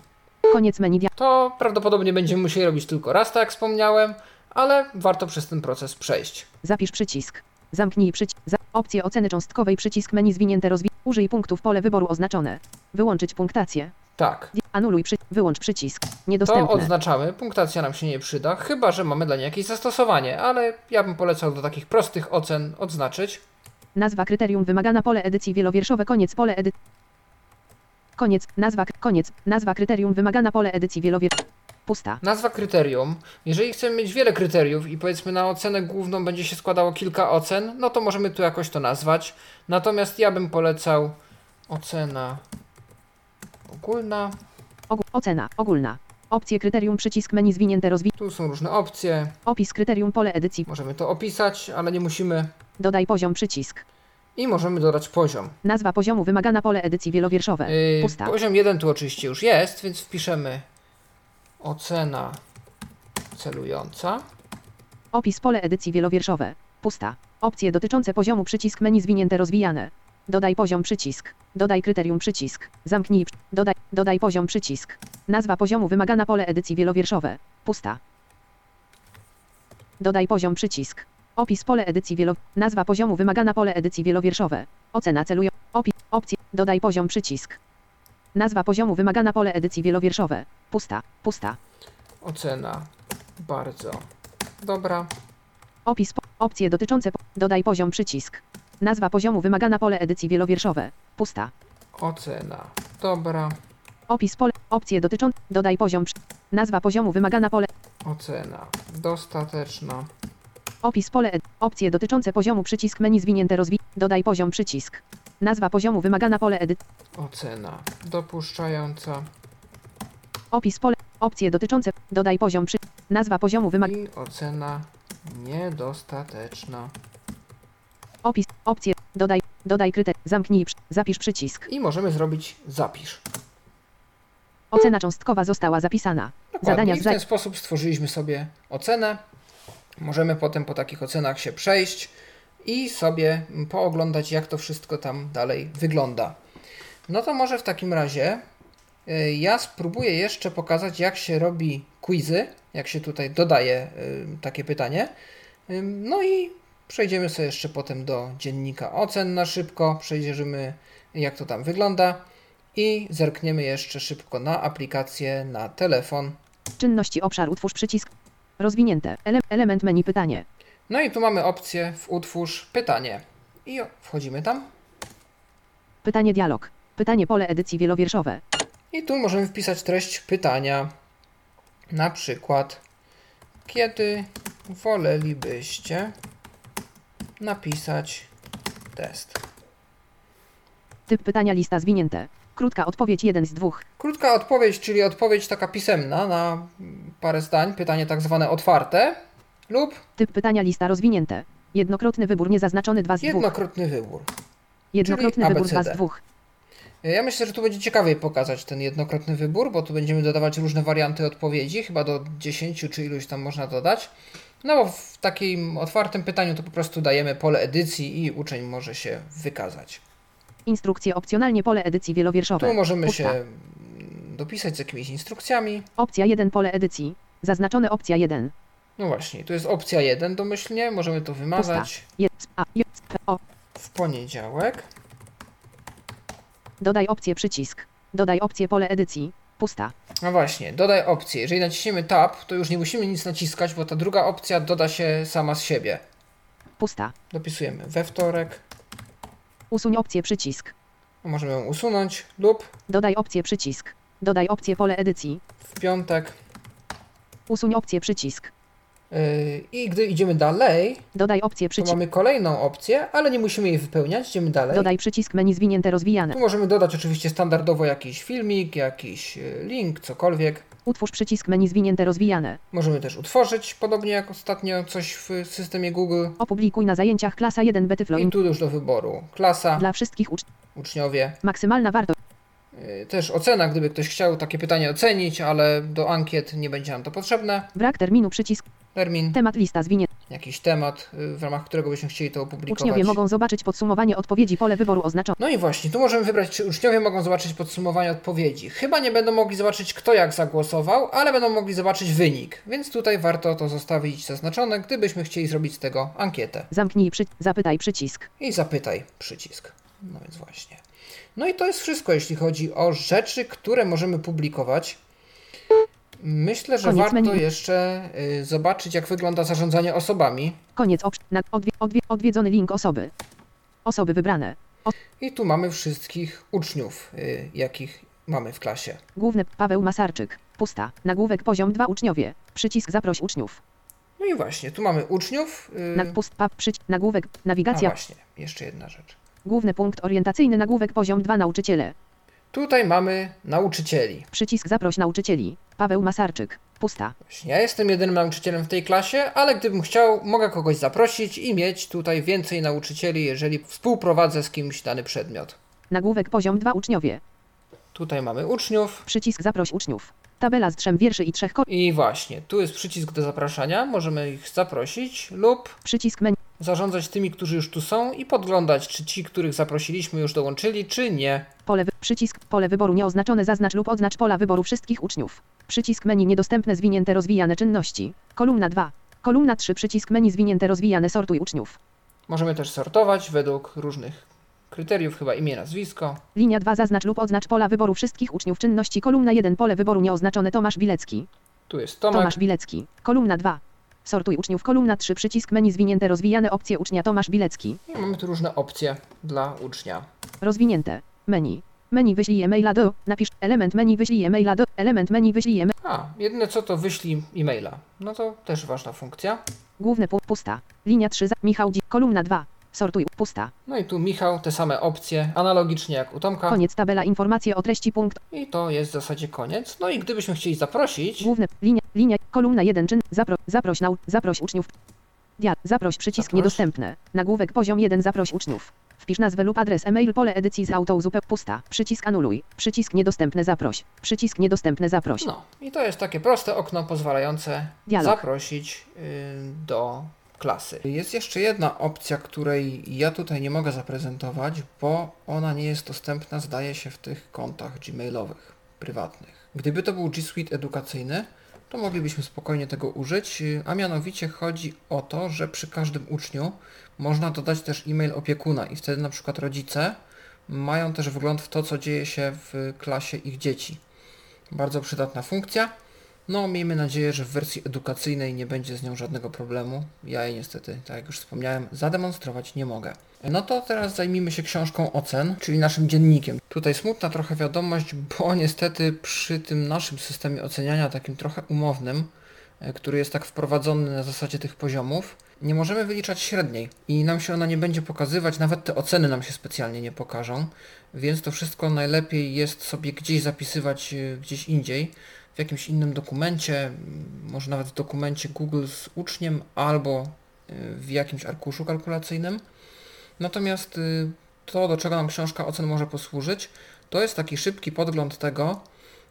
[0.53, 4.15] Koniec menu dia- To prawdopodobnie będziemy musieli robić tylko raz, tak jak wspomniałem,
[4.51, 6.47] ale warto przez ten proces przejść.
[6.63, 7.43] Zapisz przycisk.
[7.73, 8.41] Zamknij przycisk.
[8.47, 9.77] Za- opcję oceny cząstkowej.
[9.77, 10.91] Przycisk menu zwinięte rozwi.
[11.05, 12.59] Użyj punktów pole wyboru oznaczone.
[12.95, 13.91] Wyłączyć punktację.
[14.17, 15.17] Tak, Anuluj przy...
[15.31, 16.01] Wyłącz przycisk.
[16.03, 16.69] to Niedostępne.
[16.69, 17.33] odznaczamy.
[17.33, 21.15] Punktacja nam się nie przyda, chyba że mamy dla niej jakieś zastosowanie, ale ja bym
[21.15, 23.41] polecał do takich prostych ocen odznaczyć.
[23.97, 26.81] Nazwa kryterium wymagana pole edycji wielowierszowe koniec pole edycji.
[28.17, 31.49] Koniec, nazwa, koniec, nazwa kryterium wymagana pole edycji wielowierszowe.
[31.87, 32.19] Pusta.
[32.23, 33.15] Nazwa kryterium.
[33.47, 37.77] Jeżeli chcemy mieć wiele kryteriów i powiedzmy na ocenę główną będzie się składało kilka ocen,
[37.79, 39.35] no to możemy tu jakoś to nazwać.
[39.69, 41.11] Natomiast ja bym polecał
[41.69, 42.37] ocena
[43.83, 44.31] ogólna.
[44.89, 45.99] Ogó- ocena, ogólna.
[46.31, 48.13] Opcje kryterium przycisk menu zwinięte rozwi.
[48.13, 49.27] Tu są różne opcje.
[49.45, 50.65] Opis kryterium pole edycji.
[50.69, 52.49] Możemy to opisać, ale nie musimy.
[52.81, 53.85] Dodaj poziom przycisk.
[54.37, 55.49] I możemy dodać poziom.
[55.65, 57.73] Nazwa poziomu wymagana pole edycji wielowierszowe.
[57.73, 58.27] Yy, Pusta.
[58.27, 60.61] Poziom 1 tu oczywiście już jest, więc wpiszemy
[61.61, 62.33] ocena
[63.37, 64.23] celująca.
[65.13, 66.55] Opis pole edycji wielowierszowe.
[66.83, 67.17] Pusta.
[67.41, 69.91] Opcje dotyczące poziomu przycisk menu zwinięte rozwijane.
[70.29, 71.35] Dodaj poziom przycisk.
[71.57, 72.69] Dodaj kryterium przycisk.
[72.85, 73.27] Zamknij.
[73.53, 74.99] Dodaj, dodaj poziom przycisk.
[75.29, 77.39] Nazwa poziomu wymagana pole edycji wielowierszowe.
[77.65, 77.99] Pusta.
[80.01, 81.05] Dodaj poziom przycisk.
[81.37, 82.35] Opis pole edycji wielo...
[82.57, 84.67] Nazwa poziomu wymagana pole edycji wielowierszowe.
[84.93, 85.51] Ocena celują.
[85.73, 85.95] Opis.
[86.11, 86.39] Opcje.
[86.55, 87.59] Dodaj poziom przycisk.
[88.35, 90.45] Nazwa poziomu wymagana pole edycji wielowierszowe.
[90.71, 91.03] Pusta.
[91.23, 91.57] Pusta.
[92.23, 92.81] Ocena
[93.49, 93.91] bardzo
[94.63, 95.07] dobra.
[95.85, 96.13] Opis.
[96.13, 97.13] Po, opcje dotyczące.
[97.13, 98.43] Po, dodaj poziom przycisk.
[98.81, 100.91] Nazwa poziomu wymagana pole edycji wielowierszowe.
[101.17, 101.51] Pusta.
[102.01, 102.65] Ocena
[103.03, 103.49] dobra.
[104.09, 104.53] Opis pole.
[104.71, 105.39] Opcje dotyczące.
[105.51, 106.05] Dodaj poziom.
[106.53, 107.67] Nazwa poziomu wymagana pole.
[108.05, 108.67] Ocena
[108.99, 110.05] dostateczna.
[110.83, 111.31] Opis pole.
[111.33, 113.79] ed- Opcje dotyczące poziomu przycisk menu zwinięte rozwi.
[113.97, 115.03] Dodaj poziom przycisk.
[115.41, 116.85] Nazwa poziomu wymagana pole edyt.
[117.17, 119.23] Ocena dopuszczająca.
[120.51, 120.95] Opis pole.
[121.21, 121.91] Opcje dotyczące.
[122.13, 122.77] Dodaj poziom przy.
[123.11, 123.97] Nazwa poziomu wymaga.
[123.97, 124.81] I ocena
[125.45, 126.89] niedostateczna.
[128.25, 128.47] Opis.
[128.65, 128.95] Opcje.
[129.17, 129.41] Dodaj.
[129.67, 130.15] Dodaj kryter.
[130.25, 130.67] Zamknij.
[130.91, 131.67] Zapisz przycisk.
[131.71, 133.21] I możemy zrobić zapisz.
[134.71, 136.31] Ocena cząstkowa została zapisana.
[136.53, 136.73] Dokładnie.
[136.73, 139.19] Zadania I w ten sposób stworzyliśmy sobie ocenę.
[140.01, 142.09] Możemy potem po takich ocenach się przejść
[142.67, 146.35] i sobie pooglądać, jak to wszystko tam dalej wygląda.
[147.09, 148.39] No to może w takim razie
[149.09, 154.65] y, ja spróbuję jeszcze pokazać, jak się robi quizy, jak się tutaj dodaje y, takie
[154.65, 155.09] pytanie.
[155.71, 156.51] Y, No i
[156.95, 160.73] przejdziemy sobie jeszcze potem do dziennika ocen na szybko, przejrzymy,
[161.15, 162.25] jak to tam wygląda
[162.77, 166.33] i zerkniemy jeszcze szybko na aplikację na telefon.
[166.79, 168.11] Czynności obszar utwórz przycisk.
[168.59, 169.17] Rozwinięte.
[169.25, 170.45] Ele element menu pytanie.
[170.91, 173.21] No i tu mamy opcję w utwórz pytanie.
[173.67, 174.67] I wchodzimy tam.
[176.03, 176.71] Pytanie dialog.
[176.97, 178.41] Pytanie pole edycji wielowierszowe.
[178.93, 180.89] I tu możemy wpisać treść pytania.
[181.93, 182.81] Na przykład,
[183.67, 184.25] kiedy
[184.69, 186.13] wolelibyście
[187.41, 188.27] napisać
[188.95, 189.35] test?
[191.07, 192.29] Typ pytania lista zwinięte.
[192.55, 193.83] Krótka odpowiedź jeden z dwóch.
[193.99, 196.67] Krótka odpowiedź, czyli odpowiedź taka pisemna na
[197.21, 199.15] parę zdań, pytanie tak zwane otwarte
[199.69, 201.45] lub Typ pytania lista rozwinięte.
[201.75, 203.29] Jednokrotny wybór niezaznaczony 2 z 2.
[203.29, 204.23] jednokrotny wybór.
[204.95, 205.97] Jednokrotny wybór 2 z.
[205.97, 206.09] 2.
[207.03, 210.83] Ja myślę, że tu będzie ciekawiej pokazać ten jednokrotny wybór, bo tu będziemy dodawać różne
[210.83, 214.11] warianty odpowiedzi, chyba do 10 czy iluś tam można dodać.
[214.65, 218.95] No bo w takim otwartym pytaniu to po prostu dajemy pole edycji i uczeń może
[218.95, 220.01] się wykazać.
[220.67, 222.69] Instrukcje opcjonalnie pole edycji wielowierszowe.
[222.69, 223.23] Tu możemy Pusta.
[223.23, 223.47] się mm,
[224.37, 225.83] dopisać z jakimiś instrukcjami.
[225.97, 227.15] Opcja 1 pole edycji.
[227.43, 228.51] Zaznaczone opcja 1.
[228.99, 232.05] No właśnie, tu jest opcja 1 domyślnie, możemy to wymazać
[233.79, 234.83] w poniedziałek.
[236.81, 237.87] Dodaj opcję przycisk.
[238.15, 239.33] Dodaj opcję pole edycji.
[239.59, 239.93] Pusta.
[240.25, 241.41] No właśnie, dodaj opcję.
[241.43, 245.23] Jeżeli naciśniemy Tab, to już nie musimy nic naciskać, bo ta druga opcja doda się
[245.27, 245.99] sama z siebie.
[246.79, 247.13] Pusta.
[247.33, 248.61] Dopisujemy we wtorek,
[249.71, 250.75] Usuń opcję przycisk.
[251.25, 253.91] możemy ją usunąć lub Dodaj opcję przycisk.
[254.23, 255.41] Dodaj opcję pole edycji.
[255.65, 256.33] w piątek.
[257.49, 258.53] Usuń opcję przycisk.
[259.15, 261.93] Yy, I gdy idziemy dalej, Dodaj opcję przycisk.
[261.93, 264.31] mamy kolejną opcję, ale nie musimy jej wypełniać.
[264.31, 264.77] Idziemy dalej.
[264.77, 266.33] Dodaj przycisk menu zwinięte rozwijane.
[266.35, 270.63] Tu możemy dodać oczywiście standardowo jakiś filmik, jakiś yy, link, cokolwiek.
[270.85, 272.59] Utwórz przycisk menu zwinięte rozwijane.
[272.73, 276.27] Możemy też utworzyć, podobnie jak ostatnio coś w systemie Google.
[276.39, 278.19] Opublikuj na zajęciach klasa 1 Betyflo.
[278.19, 280.53] I tu już do wyboru klasa, Dla wszystkich uczniów.
[280.77, 281.33] uczniowie.
[281.43, 282.19] Maksymalna wartość.
[282.83, 287.03] Yy, Też ocena, gdyby ktoś chciał takie pytanie ocenić, ale do ankiet nie będzie nam
[287.03, 287.63] to potrzebne.
[287.77, 288.65] Brak terminu przycisk.
[288.95, 290.15] Termin, Temat lista zwinięta.
[290.31, 292.81] jakiś temat, yy, w ramach którego byśmy chcieli to opublikować.
[292.81, 295.37] Uczniowie mogą zobaczyć podsumowanie odpowiedzi pole wyboru oznaczone.
[295.41, 298.71] No i właśnie, tu możemy wybrać, czy uczniowie mogą zobaczyć podsumowanie odpowiedzi.
[298.71, 302.63] Chyba nie będą mogli zobaczyć, kto jak zagłosował, ale będą mogli zobaczyć wynik.
[302.67, 306.67] Więc tutaj warto to zostawić zaznaczone, gdybyśmy chcieli zrobić z tego ankietę.
[306.71, 307.25] Zamknij przy...
[307.39, 308.29] zapytaj przycisk.
[308.41, 309.73] I zapytaj przycisk.
[310.03, 310.77] No więc właśnie.
[311.37, 314.99] No i to jest wszystko, jeśli chodzi o rzeczy, które możemy publikować.
[316.23, 317.41] Myślę, że Koniec warto menu.
[317.43, 318.09] jeszcze
[318.41, 320.53] y, zobaczyć, jak wygląda zarządzanie osobami.
[320.75, 321.01] Koniec.
[321.53, 321.71] Odwie...
[321.81, 322.01] Odwie...
[322.09, 323.11] Odwiedzony link osoby.
[323.85, 324.57] Osoby wybrane.
[325.21, 328.97] I tu mamy wszystkich uczniów, y, jakich mamy w klasie.
[329.17, 330.39] Główny Paweł Masarczyk.
[330.59, 330.93] Pusta.
[331.05, 332.35] Nagłówek poziom 2 uczniowie.
[332.55, 333.63] Przycisk zaproś uczniów.
[334.21, 335.71] No i właśnie, tu mamy uczniów.
[335.77, 337.89] y, Nag pust pap przyć nagłówek A nawigacja.
[337.91, 339.17] właśnie, jeszcze jedna rzecz.
[339.47, 341.95] Główny punkt orientacyjny nagłówek poziom 2 nauczyciele.
[342.53, 344.25] Tutaj mamy nauczycieli.
[344.31, 345.57] Przycisk zaproś nauczycieli.
[345.77, 346.59] Paweł Masarczyk.
[346.81, 347.15] Pusta.
[347.45, 351.89] Ja jestem jedynym nauczycielem w tej klasie, ale gdybym chciał, mogę kogoś zaprosić i mieć
[351.89, 355.55] tutaj więcej nauczycieli, jeżeli współprowadzę z kimś dany przedmiot.
[355.91, 357.21] Nagłówek poziom 2 uczniowie.
[357.93, 359.03] Tutaj mamy uczniów.
[359.07, 360.13] Przycisk zaproś uczniów.
[360.39, 361.63] Tabela z trzem wierszy i trzech ko...
[361.67, 366.37] I właśnie, tu jest przycisk do zapraszania, możemy ich zaprosić lub Przycisk menu.
[366.65, 371.11] Zarządzać tymi, którzy już tu są i podglądać, czy ci, których zaprosiliśmy już dołączyli, czy
[371.11, 371.45] nie.
[371.67, 371.91] Pole wy...
[372.01, 375.43] Przycisk pole wyboru nieoznaczone zaznacz lub odznacz pola wyboru wszystkich uczniów.
[375.69, 378.13] Przycisk menu niedostępne zwinięte rozwijane czynności.
[378.35, 378.93] Kolumna 2.
[379.23, 381.79] Kolumna 3 przycisk menu zwinięte rozwijane sortuj uczniów.
[382.29, 384.27] Możemy też sortować według różnych
[384.71, 386.17] kryteriów, chyba imię, nazwisko.
[386.37, 389.01] Linia 2 zaznacz lub odznacz pola wyboru wszystkich uczniów czynności.
[389.01, 391.27] Kolumna 1 pole wyboru nieoznaczone Tomasz Bilecki.
[391.69, 392.21] Tu jest Tomek.
[392.21, 392.87] Tomasz Bilecki.
[393.03, 393.61] Kolumna 2.
[394.05, 394.63] Sortuj uczniów.
[394.63, 397.77] Kolumna 3 przycisk menu zwinięte rozwijane opcje ucznia Tomasz Bilecki.
[397.89, 400.05] I mamy tu różne opcje dla ucznia.
[400.41, 401.01] Rozwinięte.
[401.27, 401.63] Menu.
[401.91, 402.93] Menu wyślij e-maila do.
[403.07, 404.65] Napisz element menu wyślij e-maila do.
[404.77, 407.79] Element menu wyślij e A, jedyne co to wyślij e-maila.
[408.01, 409.39] No to też ważna funkcja.
[409.81, 410.61] Główny punkt pusta.
[410.87, 411.35] Linia 3 za.
[411.43, 411.81] Michał Dzi.
[411.89, 412.47] Kolumna 2.
[412.75, 413.51] Sortuj pusta.
[413.67, 416.49] No i tu Michał, te same opcje, analogicznie jak u Tomka.
[416.49, 418.19] Koniec tabela informacje o treści punkt.
[418.33, 419.77] I to jest w zasadzie koniec.
[419.81, 424.41] No i gdybyśmy chcieli zaprosić, Główny linia linia kolumna 1 czyn zapro, zaproś nau, zaproś
[424.41, 424.67] uczniów.
[425.41, 426.37] Dia, zaproś przycisk Zaproś.
[426.37, 426.97] niedostępne.
[427.15, 428.73] Nagłówek poziom 1 zaproś uczniów.
[428.99, 431.63] Wpisz nazwę lub adres e-mail pole edycji z auto zupeł pusta.
[431.71, 432.43] Przycisk anuluj.
[432.57, 433.85] Przycisk niedostępny zaproś.
[434.03, 435.25] Przycisk niedostępny zaproś.
[435.25, 438.17] no i to jest takie proste okno pozwalające Dialog.
[438.17, 439.03] zaprosić yy,
[439.67, 440.03] do
[440.39, 440.81] klasy.
[440.85, 446.41] Jest jeszcze jedna opcja, której ja tutaj nie mogę zaprezentować, bo ona nie jest dostępna,
[446.41, 449.49] zdaje się, w tych kontach gmailowych, prywatnych.
[449.55, 451.25] Gdyby to był G Suite edukacyjny,
[451.69, 456.53] to moglibyśmy spokojnie tego użyć, a mianowicie chodzi o to, że przy każdym uczniu
[456.99, 459.95] można dodać też e-mail opiekuna i wtedy na przykład rodzice
[460.49, 463.79] mają też wgląd w to, co dzieje się w klasie ich dzieci.
[464.53, 465.84] Bardzo przydatna funkcja.
[466.29, 469.85] No, miejmy nadzieję, że w wersji edukacyjnej nie będzie z nią żadnego problemu.
[470.05, 472.93] Ja jej niestety, tak jak już wspomniałem, zademonstrować nie mogę.
[473.25, 476.39] No to teraz zajmijmy się książką ocen, czyli naszym dziennikiem.
[476.49, 482.05] Tutaj smutna trochę wiadomość, bo niestety przy tym naszym systemie oceniania, takim trochę umownym,
[482.61, 487.21] e, który jest tak wprowadzony na zasadzie tych poziomów, nie możemy wyliczać średniej i nam
[487.21, 490.47] się ona nie będzie pokazywać, nawet te oceny nam się specjalnie nie pokażą,
[490.95, 494.93] więc to wszystko najlepiej jest sobie gdzieś zapisywać y, gdzieś indziej,
[495.35, 496.71] w jakimś innym dokumencie,
[497.23, 500.09] może nawet w dokumencie Google z uczniem albo
[500.51, 502.41] y, w jakimś arkuszu kalkulacyjnym.
[503.21, 504.11] Natomiast y,
[504.47, 506.49] to, do czego nam książka ocen może posłużyć,
[506.91, 508.61] to jest taki szybki podgląd tego,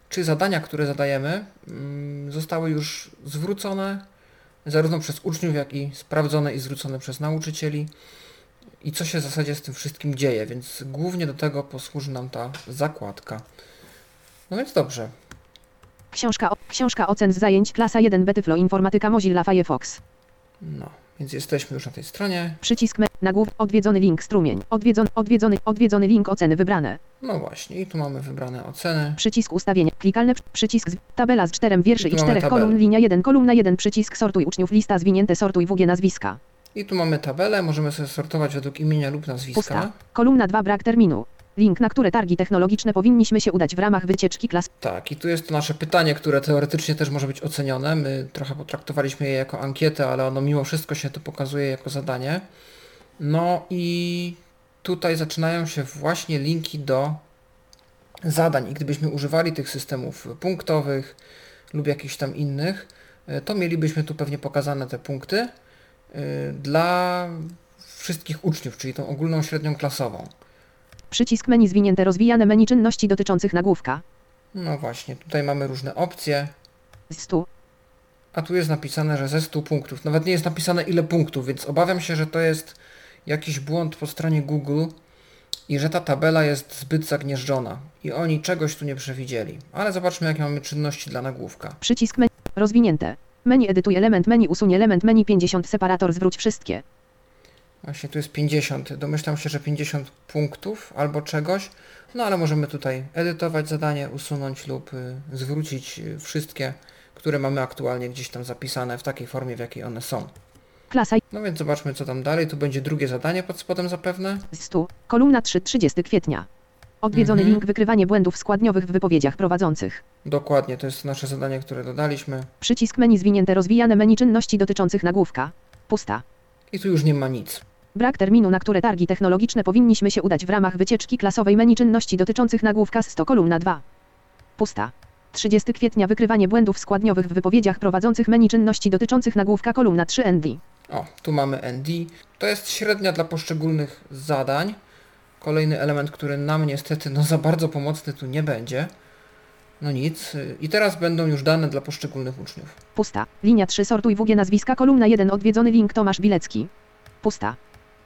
[0.08, 4.04] czy zadania, które zadajemy, mm, zostały już zwrócone
[4.66, 7.86] zarówno przez uczniów, jak i sprawdzone i zwrócone przez nauczycieli
[8.84, 12.30] i co się w zasadzie z tym wszystkim dzieje, więc głównie do tego posłuży nam
[12.30, 13.40] ta zakładka.
[14.50, 15.08] No więc dobrze.
[16.14, 20.00] Książka, o, książka ocen z zajęć klasa 1 Betyflo Informatyka Mozilla Firefox.
[20.62, 20.86] No,
[21.20, 22.54] więc jesteśmy już na tej stronie.
[22.60, 26.98] Przycisk me, nagłów, odwiedzony link strumień, odwiedzony, odwiedzony, odwiedzony link oceny wybrane.
[27.22, 29.14] No właśnie, i tu mamy wybrane oceny.
[29.16, 32.98] Przycisk ustawienia, klikalne, przy- przycisk z, tabela z czterem wierszy I i czterech kolumn, linia
[32.98, 36.38] 1, kolumna 1, przycisk sortuj uczniów, lista zwinięte, sortuj WG nazwiska.
[36.74, 39.60] I tu mamy tabelę, możemy sobie sortować według imienia lub nazwiska.
[39.60, 39.92] Pusta.
[40.12, 41.24] Kolumna 2, brak terminu.
[41.56, 44.68] Link, na które targi technologiczne powinniśmy się udać w ramach wycieczki klas.
[44.80, 47.96] Tak, i tu jest to nasze pytanie, które teoretycznie też może być ocenione.
[47.96, 52.40] My trochę potraktowaliśmy je jako ankietę, ale ono mimo wszystko się tu pokazuje jako zadanie.
[53.20, 54.36] No i
[54.82, 57.14] tutaj zaczynają się właśnie linki do
[58.24, 58.70] zadań.
[58.70, 61.16] I gdybyśmy używali tych systemów punktowych
[61.72, 62.88] lub jakichś tam innych,
[63.28, 65.48] y, to mielibyśmy tu pewnie pokazane te punkty
[66.14, 67.28] y, dla
[67.96, 70.28] wszystkich uczniów, czyli tą ogólną średnią klasową.
[71.14, 74.00] Przycisk menu zwinięte, rozwijane menu czynności dotyczących nagłówka.
[74.54, 76.48] No właśnie, tutaj mamy różne opcje.
[77.10, 77.46] Z 100.
[78.32, 80.04] A tu jest napisane, że ze 100 punktów.
[80.04, 82.74] Nawet nie jest napisane ile punktów, więc obawiam się, że to jest
[83.26, 84.84] jakiś błąd po stronie Google
[85.68, 89.58] i że ta tabela jest zbyt zagnieżdżona i oni czegoś tu nie przewidzieli.
[89.72, 91.74] Ale zobaczmy, jakie mamy czynności dla nagłówka.
[91.80, 92.30] Przycisk menu.
[92.56, 93.16] Rozwinięte.
[93.44, 96.82] Menu edytuj element menu usuń element menu 50 separator zwróć wszystkie.
[97.84, 98.94] Właśnie tu jest 50.
[98.94, 101.70] Domyślam się, że 50 punktów albo czegoś.
[102.14, 106.72] No ale możemy tutaj edytować zadanie, usunąć lub y, zwrócić y, wszystkie,
[107.14, 110.26] które mamy aktualnie gdzieś tam zapisane w takiej formie, w jakiej one są.
[110.88, 112.46] Klasa No więc zobaczmy, co tam dalej.
[112.46, 114.38] Tu będzie drugie zadanie pod spodem zapewne.
[114.52, 114.86] z 100.
[115.06, 116.44] Kolumna 3 30 kwietnia.
[117.00, 117.50] Odwiedzony Mhm.
[117.54, 120.02] link wykrywanie błędów składniowych w wypowiedziach prowadzących.
[120.26, 122.44] Dokładnie, to jest nasze zadanie, które dodaliśmy.
[122.60, 125.50] Przycisk menu zwinięte rozwijane menu czynności dotyczących nagłówka.
[125.88, 126.22] Pusta.
[126.72, 127.60] I tu już nie ma nic.
[127.96, 132.16] Brak terminu, na które targi technologiczne powinniśmy się udać w ramach wycieczki klasowej menu czynności
[132.16, 133.80] dotyczących nagłówka z 100 kolumna 2.
[134.56, 134.90] Pusta.
[135.32, 140.46] 30 kwietnia wykrywanie błędów składniowych w wypowiedziach prowadzących menu czynności dotyczących nagłówka kolumna 3 ND.
[140.90, 141.88] O, tu mamy ND.
[142.38, 144.74] To jest średnia dla poszczególnych zadań.
[145.40, 148.86] Kolejny element, który nam niestety no za bardzo pomocny tu nie będzie.
[149.82, 150.32] No nic.
[150.60, 152.74] I teraz będą już dane dla poszczególnych uczniów.
[152.94, 153.26] Pusta.
[153.42, 156.68] Linia 3 sortuj WG nazwiska kolumna 1 odwiedzony link Tomasz Bilecki.
[157.22, 157.56] Pusta.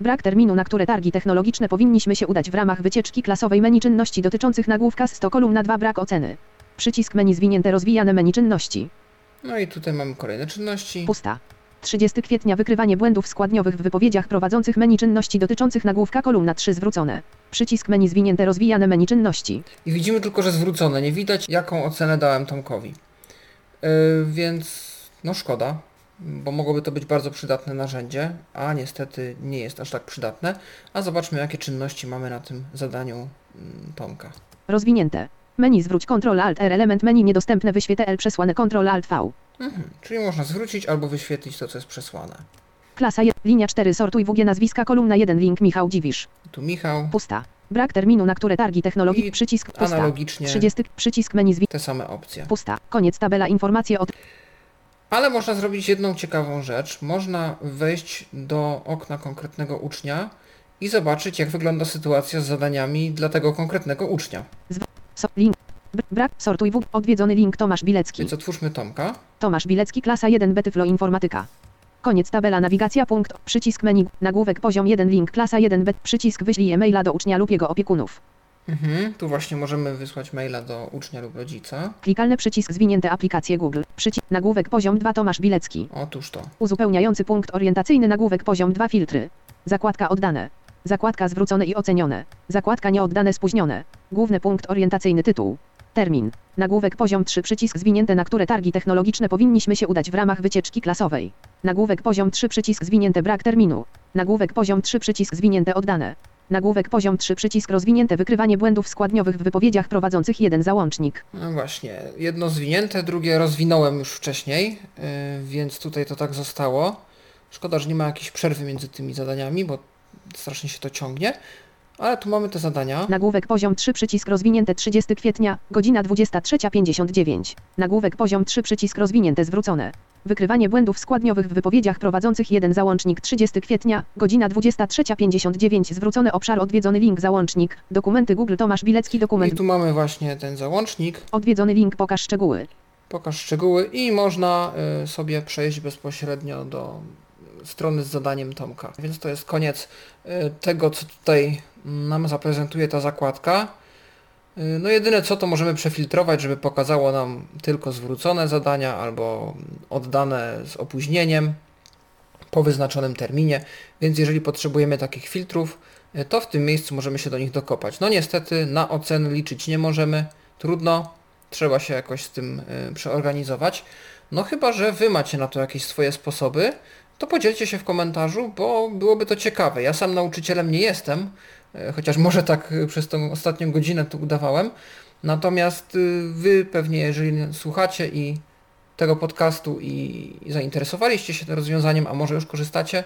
[0.01, 4.22] Brak terminu, na które targi technologiczne powinniśmy się udać w ramach wycieczki klasowej menu czynności
[4.22, 6.36] dotyczących nagłówka z 100 kolumna 2 brak oceny.
[6.76, 8.88] Przycisk menu zwinięte rozwijane menu czynności.
[9.44, 11.05] No i tutaj mamy kolejne czynności.
[11.07, 11.38] Pusta.
[11.80, 17.22] 30 kwietnia wykrywanie błędów składniowych w wypowiedziach prowadzących menu czynności dotyczących nagłówka kolumna 3 zwrócone.
[17.51, 19.62] Przycisk menu zwinięte rozwijane menu czynności.
[19.86, 21.03] I widzimy tylko, że zwrócone.
[21.03, 22.94] Nie widać, jaką ocenę dałem Tomkowi.
[23.82, 23.88] Yy,
[24.26, 24.86] więc,
[25.24, 25.78] no szkoda,
[26.21, 30.59] bo mogłoby to być bardzo przydatne narzędzie, a niestety nie jest aż tak przydatne.
[30.93, 33.16] A zobaczmy, jakie czynności mamy na tym zadaniu
[33.55, 34.31] mm, Tomka.
[34.69, 35.29] Rozwinięte.
[35.59, 39.31] Menu zwróć Ctrl Alt R element menu niedostępne wyświetlę L przesłane Ctrl Alt V.
[39.61, 39.83] Mhm.
[40.01, 42.37] Czyli można zwrócić albo wyświetlić to, co jest przesłane.
[42.95, 46.29] Klasa 1, linia 4 sortuj WG nazwiska kolumna 1 link Michał Dziwisz.
[46.53, 47.45] Tu Michał, Pusta.
[47.71, 49.27] Brak terminu, na które targi technologii.
[49.27, 49.97] I przycisk pusta.
[49.97, 51.66] analogicznie 30 przycisk menu zwi.
[51.69, 52.47] te same opcje.
[52.47, 52.79] Pusta.
[52.91, 54.07] Koniec tabela informacje o.
[55.11, 57.02] Ale można zrobić jedną ciekawą rzecz.
[57.02, 60.30] Można wejść do okna konkretnego ucznia
[60.80, 64.44] i zobaczyć, jak wygląda sytuacja z zadaniami dla tego konkretnego ucznia.
[65.14, 65.56] So, link.
[65.94, 66.84] Br- Brak sortuj WG.
[66.92, 68.22] Odwiedzony link Tomasz Bilecki.
[68.22, 69.14] Więc otwórzmy Tomka.
[69.38, 71.46] Tomasz Bilecki klasa 1 Betyflo Informatyka.
[72.02, 76.72] Koniec tabela nawigacja punkt przycisk menu nagłówek poziom 1 link klasa 1 bet przycisk wyślij
[76.72, 78.20] e-maila do ucznia lub jego opiekunów.
[78.69, 79.14] Mhm.
[79.14, 81.93] Tu właśnie możemy wysłać maila do ucznia lub rodzica.
[82.01, 83.83] Klikalny przycisk zwinięte aplikacje Google.
[83.97, 85.89] Przycisk nagłówek poziom 2 Tomasz Bilecki.
[85.95, 86.43] Otóż to.
[86.59, 89.31] Uzupełniający punkt orientacyjny nagłówek poziom 2 filtry.
[89.64, 90.51] Zakładka oddane.
[90.85, 92.25] Zakładka zwrócone i ocenione.
[92.49, 93.85] Zakładka nieoddane spóźnione.
[94.12, 95.57] Główny punkt orientacyjny tytuł.
[95.95, 96.31] Termin.
[96.57, 100.81] Nagłówek poziom 3 przycisk zwinięte na które targi technologiczne powinniśmy się udać w ramach wycieczki
[100.81, 101.33] klasowej.
[101.64, 103.85] Nagłówek poziom 3 przycisk zwinięte brak terminu.
[104.14, 106.14] Nagłówek poziom 3 przycisk zwinięte oddane.
[106.51, 111.24] Nagłówek poziom 3 przycisk rozwinięte wykrywanie błędów składniowych w wypowiedziach prowadzących jeden załącznik.
[111.34, 112.03] No właśnie.
[112.16, 115.05] Jedno zwinięte, drugie rozwinąłem już wcześniej, yy,
[115.44, 116.96] więc tutaj to tak zostało.
[117.51, 119.78] Szkoda, że nie ma jakiejś przerwy między tymi zadaniami, bo
[120.36, 121.32] strasznie się to ciągnie.
[121.99, 123.07] Ale tu mamy te zadania.
[123.09, 127.55] Nagłówek poziom 3 przycisk rozwinięte 30 kwietnia, godzina 23.59.
[127.78, 129.92] Nagłówek poziom 3 przycisk rozwinięte zwrócone.
[130.26, 136.99] Wykrywanie błędów składniowych w wypowiedziach prowadzących jeden załącznik 30 kwietnia, godzina 23.59 zwrócony obszar odwiedzony
[136.99, 141.20] link załącznik, dokumenty Google Tomasz Bilecki I dokument, tu mamy właśnie ten załącznik.
[141.32, 142.66] odwiedzony link pokaż szczegóły.
[143.09, 144.72] Pokaż szczegóły i można
[145.03, 147.01] y, sobie przejść bezpośrednio do
[147.64, 148.92] strony z zadaniem Tomka.
[148.98, 149.88] Więc to jest koniec
[150.26, 150.28] y,
[150.61, 153.68] tego, co tutaj nam zaprezentuje ta zakładka.
[154.59, 159.54] Y, No jedyne co to możemy przefiltrować, żeby pokazało nam tylko zwrócone zadania albo
[159.90, 161.54] oddane z opóźnieniem
[162.50, 163.64] po wyznaczonym terminie,
[164.00, 165.78] więc jeżeli potrzebujemy takich filtrów,
[166.14, 168.00] y, to w tym miejscu możemy się do nich dokopać.
[168.00, 170.26] No niestety na oceny liczyć nie możemy,
[170.59, 171.14] trudno,
[171.50, 172.62] trzeba się jakoś z tym
[172.94, 173.84] przeorganizować.
[174.32, 176.72] No chyba, że Wy macie na to jakieś swoje sposoby,
[177.19, 179.83] to podzielcie się w komentarzu, bo byłoby to ciekawe.
[179.83, 181.31] Ja sam nauczycielem nie jestem,
[181.75, 184.71] y, chociaż może tak y, przez tą ostatnią godzinę to udawałem.
[185.23, 188.39] Natomiast y, Wy pewnie, jeżeli słuchacie i
[188.97, 193.05] tego podcastu i zainteresowaliście się tym rozwiązaniem, a może już korzystacie,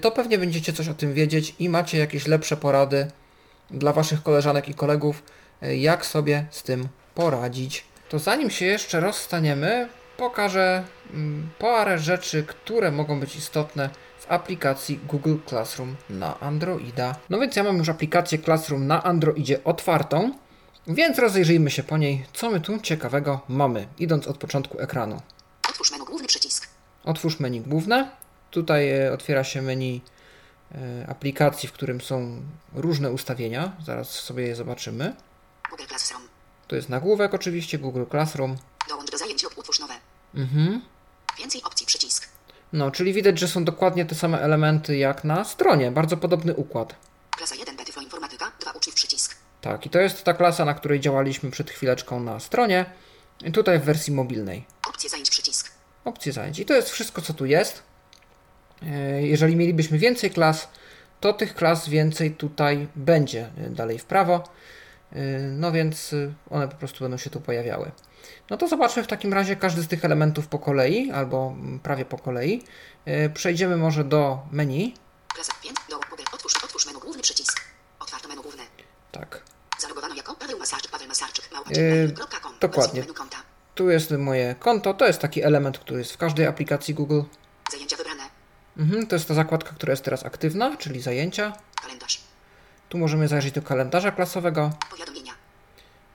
[0.00, 3.06] to pewnie będziecie coś o tym wiedzieć i macie jakieś lepsze porady
[3.70, 5.22] dla Waszych koleżanek i kolegów,
[5.62, 7.84] jak sobie z tym poradzić.
[8.08, 9.88] To zanim się jeszcze rozstaniemy,
[10.20, 17.16] pokażę mm, parę rzeczy, które mogą być istotne w aplikacji Google Classroom na Androida.
[17.30, 20.32] No więc ja mam już aplikację Classroom na Androidzie otwartą,
[20.86, 25.20] więc rozejrzyjmy się po niej, co my tu ciekawego mamy, idąc od początku ekranu.
[25.68, 26.68] Otwórz menu główny przycisk.
[27.04, 28.10] Otwórz menu główne.
[28.50, 30.00] Tutaj e, otwiera się menu
[30.74, 32.42] e, aplikacji, w którym są
[32.74, 33.72] różne ustawienia.
[33.84, 35.14] Zaraz sobie je zobaczymy.
[35.70, 36.22] Google Classroom.
[36.68, 38.56] To jest nagłówek oczywiście, Google Classroom.
[38.88, 39.49] Dołącz do zajęć.
[40.34, 40.80] Mhm.
[41.38, 42.28] Więcej opcji przycisk.
[42.72, 45.90] No, czyli widać, że są dokładnie te same elementy jak na stronie.
[45.90, 46.94] Bardzo podobny układ.
[47.36, 48.52] Klasa 1 Betyflo Informatyka.
[48.60, 49.36] 2 uczniów przycisk.
[49.60, 52.84] Tak, i to jest ta klasa, na której działaliśmy przed chwileczką na stronie.
[53.44, 54.64] I tutaj w wersji mobilnej.
[54.88, 55.70] Opcje zajęć przycisk.
[56.04, 56.58] Opcje zajęć.
[56.58, 57.82] I to jest wszystko, co tu jest.
[58.82, 60.68] E, Jeżeli mielibyśmy więcej klas,
[61.20, 64.44] to tych klas więcej tutaj będzie e, dalej w prawo.
[65.12, 67.90] E, No więc e, one po prostu będą się tu pojawiały.
[68.50, 72.18] No to zobaczmy w takim razie każdy z tych elementów po kolei, albo prawie po
[72.18, 72.64] kolei.
[73.04, 74.94] E, Przejdziemy może do menu.
[75.34, 75.76] Klasa 5.
[75.90, 76.22] Do Google.
[76.32, 77.60] Otwórz, otwórz menu główny przycisk.
[78.00, 78.62] Otwarto menu główne.
[79.12, 79.42] Tak.
[79.78, 80.90] Zalogowano jako Paweł Masarczyk.
[80.90, 81.52] Paweł Masarczyk.
[81.52, 82.52] Małpa gmail.com.
[82.60, 83.04] dokładnie.
[83.74, 84.94] Tu jest moje konto.
[84.94, 87.20] To jest taki element, który jest w każdej aplikacji Google.
[87.72, 88.22] Zajęcia wybrane.
[88.78, 91.52] Mhm, to jest ta zakładka, która jest teraz aktywna, czyli zajęcia.
[91.82, 92.20] Kalendarz.
[92.90, 95.32] Tu możemy zajrzeć do kalendarza klasowego, Powiadomienia.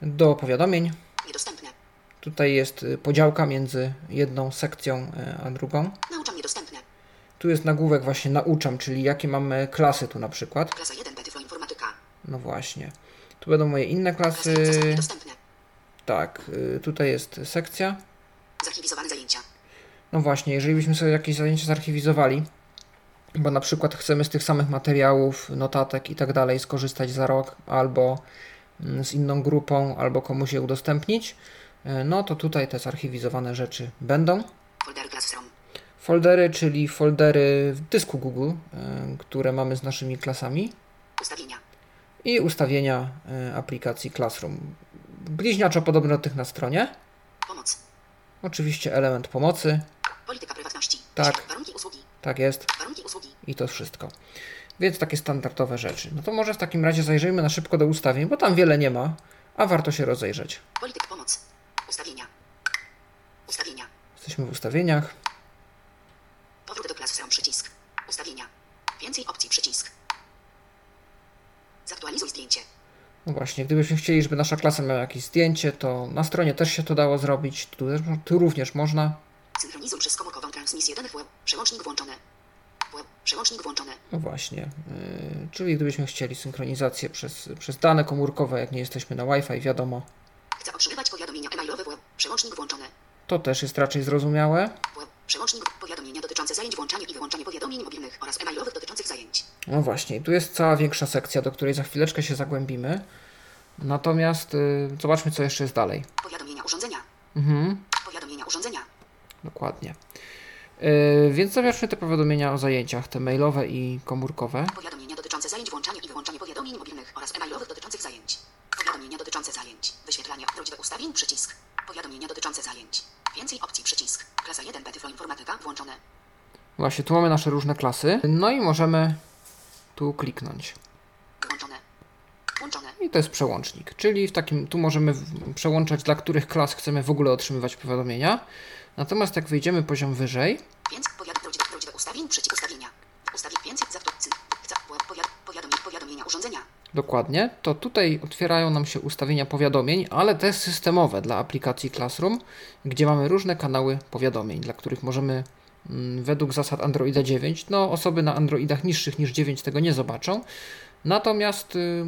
[0.01, 0.91] do powiadomień.
[1.27, 1.69] Niedostępne.
[2.21, 5.89] Tutaj jest y, podziałka między jedną sekcją y, a drugą.
[6.11, 6.79] Nauczam niedostępne.
[7.39, 10.75] Tu jest nagłówek właśnie nauczam, czyli jakie mamy klasy tu na przykład.
[10.75, 11.85] Klasa 1 Betyflo Informatyka.
[12.27, 12.91] No właśnie.
[13.39, 14.49] Tu będą moje inne klasy.
[14.49, 15.31] 1 zasady niedostępne.
[16.05, 17.95] Tak, y, tutaj jest sekcja.
[18.65, 19.39] Zarchiwizowane zajęcia.
[20.11, 22.43] No właśnie, jeżeli byśmy sobie jakieś zajęcia zarchiwizowali,
[23.39, 27.55] bo na przykład chcemy z tych samych materiałów, notatek i tak dalej skorzystać za rok,
[27.67, 28.19] albo
[28.81, 31.35] mm, z inną grupą, albo komuś je udostępnić,
[31.85, 34.43] y, no to tutaj te zarchiwizowane rzeczy będą.
[35.99, 40.73] Foldery, czyli foldery w dysku Google, y, które mamy z naszymi klasami
[41.21, 41.55] Ustawienia.
[42.25, 43.09] i ustawienia
[43.51, 44.57] y, aplikacji Classroom.
[45.29, 46.95] Bliźniaczo podobne do tych na stronie.
[47.47, 47.79] Pomoc.
[48.43, 49.79] Oczywiście element pomocy,
[50.25, 51.01] Polityka prywatności.
[51.15, 51.47] Tak.
[51.47, 52.04] Warunki usługi.
[52.25, 52.65] Tak jest.
[53.47, 54.07] I to wszystko.
[54.79, 56.11] Więc takie standardowe rzeczy.
[56.15, 58.89] No to może w takim razie zajrzyjmy na szybko do ustawień, bo tam wiele nie
[58.89, 59.15] ma,
[59.57, 60.59] a warto się rozejrzeć.
[60.79, 61.39] Polityk pomoc.
[61.89, 62.27] Ustawienia.
[63.47, 63.85] Ustawienia.
[64.15, 65.13] Jesteśmy w ustawieniach.
[66.65, 67.71] Powrót do Classroom przycisk.
[68.09, 68.45] Ustawienia.
[69.01, 69.91] Więcej opcji przycisk.
[71.85, 72.59] Zaktualizuj zdjęcie.
[73.25, 76.83] No właśnie, gdybyśmy chcieli, żeby nasza klasa miała jakieś zdjęcie, to na stronie też się
[76.83, 77.65] to dało zrobić.
[77.65, 77.85] Tu,
[78.25, 79.15] tu również można.
[79.59, 81.27] Synchronizuj przez komórkową transmisję danych web.
[81.55, 82.11] Przełącznik włączony.
[83.23, 83.91] Przełącznik włączony.
[84.11, 84.57] No właśnie.
[84.61, 90.01] Yy, czyli gdybyśmy chcieli synchronizację przez, przez dane komórkowe, jak nie jesteśmy na Wi-Fi, wiadomo,
[90.59, 91.83] Chcę otrzymywać powiadomienia e-mailowe.
[92.17, 92.83] Przełącznik włączony.
[93.27, 94.69] to też jest raczej zrozumiałe.
[95.27, 99.43] Przełącznik powiadomienia dotyczące zajęć włączanie i wyłączanie powiadomień mobilnych oraz e-mailowych dotyczących zajęć.
[99.67, 103.01] No właśnie, tu jest cała większa sekcja, do której za chwileczkę się zagłębimy.
[103.79, 106.05] Natomiast yy, zobaczmy, co jeszcze jest dalej.
[106.23, 106.97] Powiadomienia urządzenia.
[107.35, 107.83] Mhm.
[108.05, 108.79] Powiadomienia urządzenia.
[109.43, 109.95] Dokładnie.
[110.81, 114.65] Yy, więc zobaczmy te powiadomienia o zajęciach, te mailowe i komórkowe.
[114.75, 118.37] Powiadomienia dotyczące zajęć włączanie i wyłączanie powiadomień mobilnych oraz e-mailowych dotyczących zajęć.
[118.77, 119.93] Powiadomienia dotyczące zajęć.
[120.05, 121.55] Wyświetlanie wróć do ustawień przycisk.
[121.87, 123.03] Powiadomienia dotyczące zajęć.
[123.35, 124.25] Więcej opcji przycisk.
[124.43, 125.91] Klasa 1 Betyflo Informatyka włączone.
[126.77, 128.19] Właśnie, tu mamy nasze różne klasy.
[128.23, 129.15] No i możemy
[129.95, 130.75] tu kliknąć.
[131.47, 131.75] Włączone.
[132.59, 132.87] Włączone.
[133.01, 135.13] I to jest przełącznik, czyli w takim, tu możemy
[135.55, 138.39] przełączać, dla których klas chcemy w ogóle otrzymywać powiadomienia.
[138.97, 140.59] Natomiast jak wyjdziemy poziom wyżej,
[140.91, 142.87] Więc powiad prawdziwe ustawień, przycisk ustawienia.
[143.35, 143.49] Za
[144.69, 144.75] za
[145.07, 146.59] powiad, powiadomienia, powiadomienia urządzenia.
[146.93, 152.39] dokładnie, to tutaj otwierają nam się ustawienia powiadomień, ale te systemowe dla aplikacji Classroom,
[152.85, 155.43] gdzie mamy różne kanały powiadomień, dla których możemy
[155.89, 160.43] mm, według zasad Androida 9, no osoby na Androidach niższych niż 9 tego nie zobaczą,
[161.05, 162.05] natomiast y,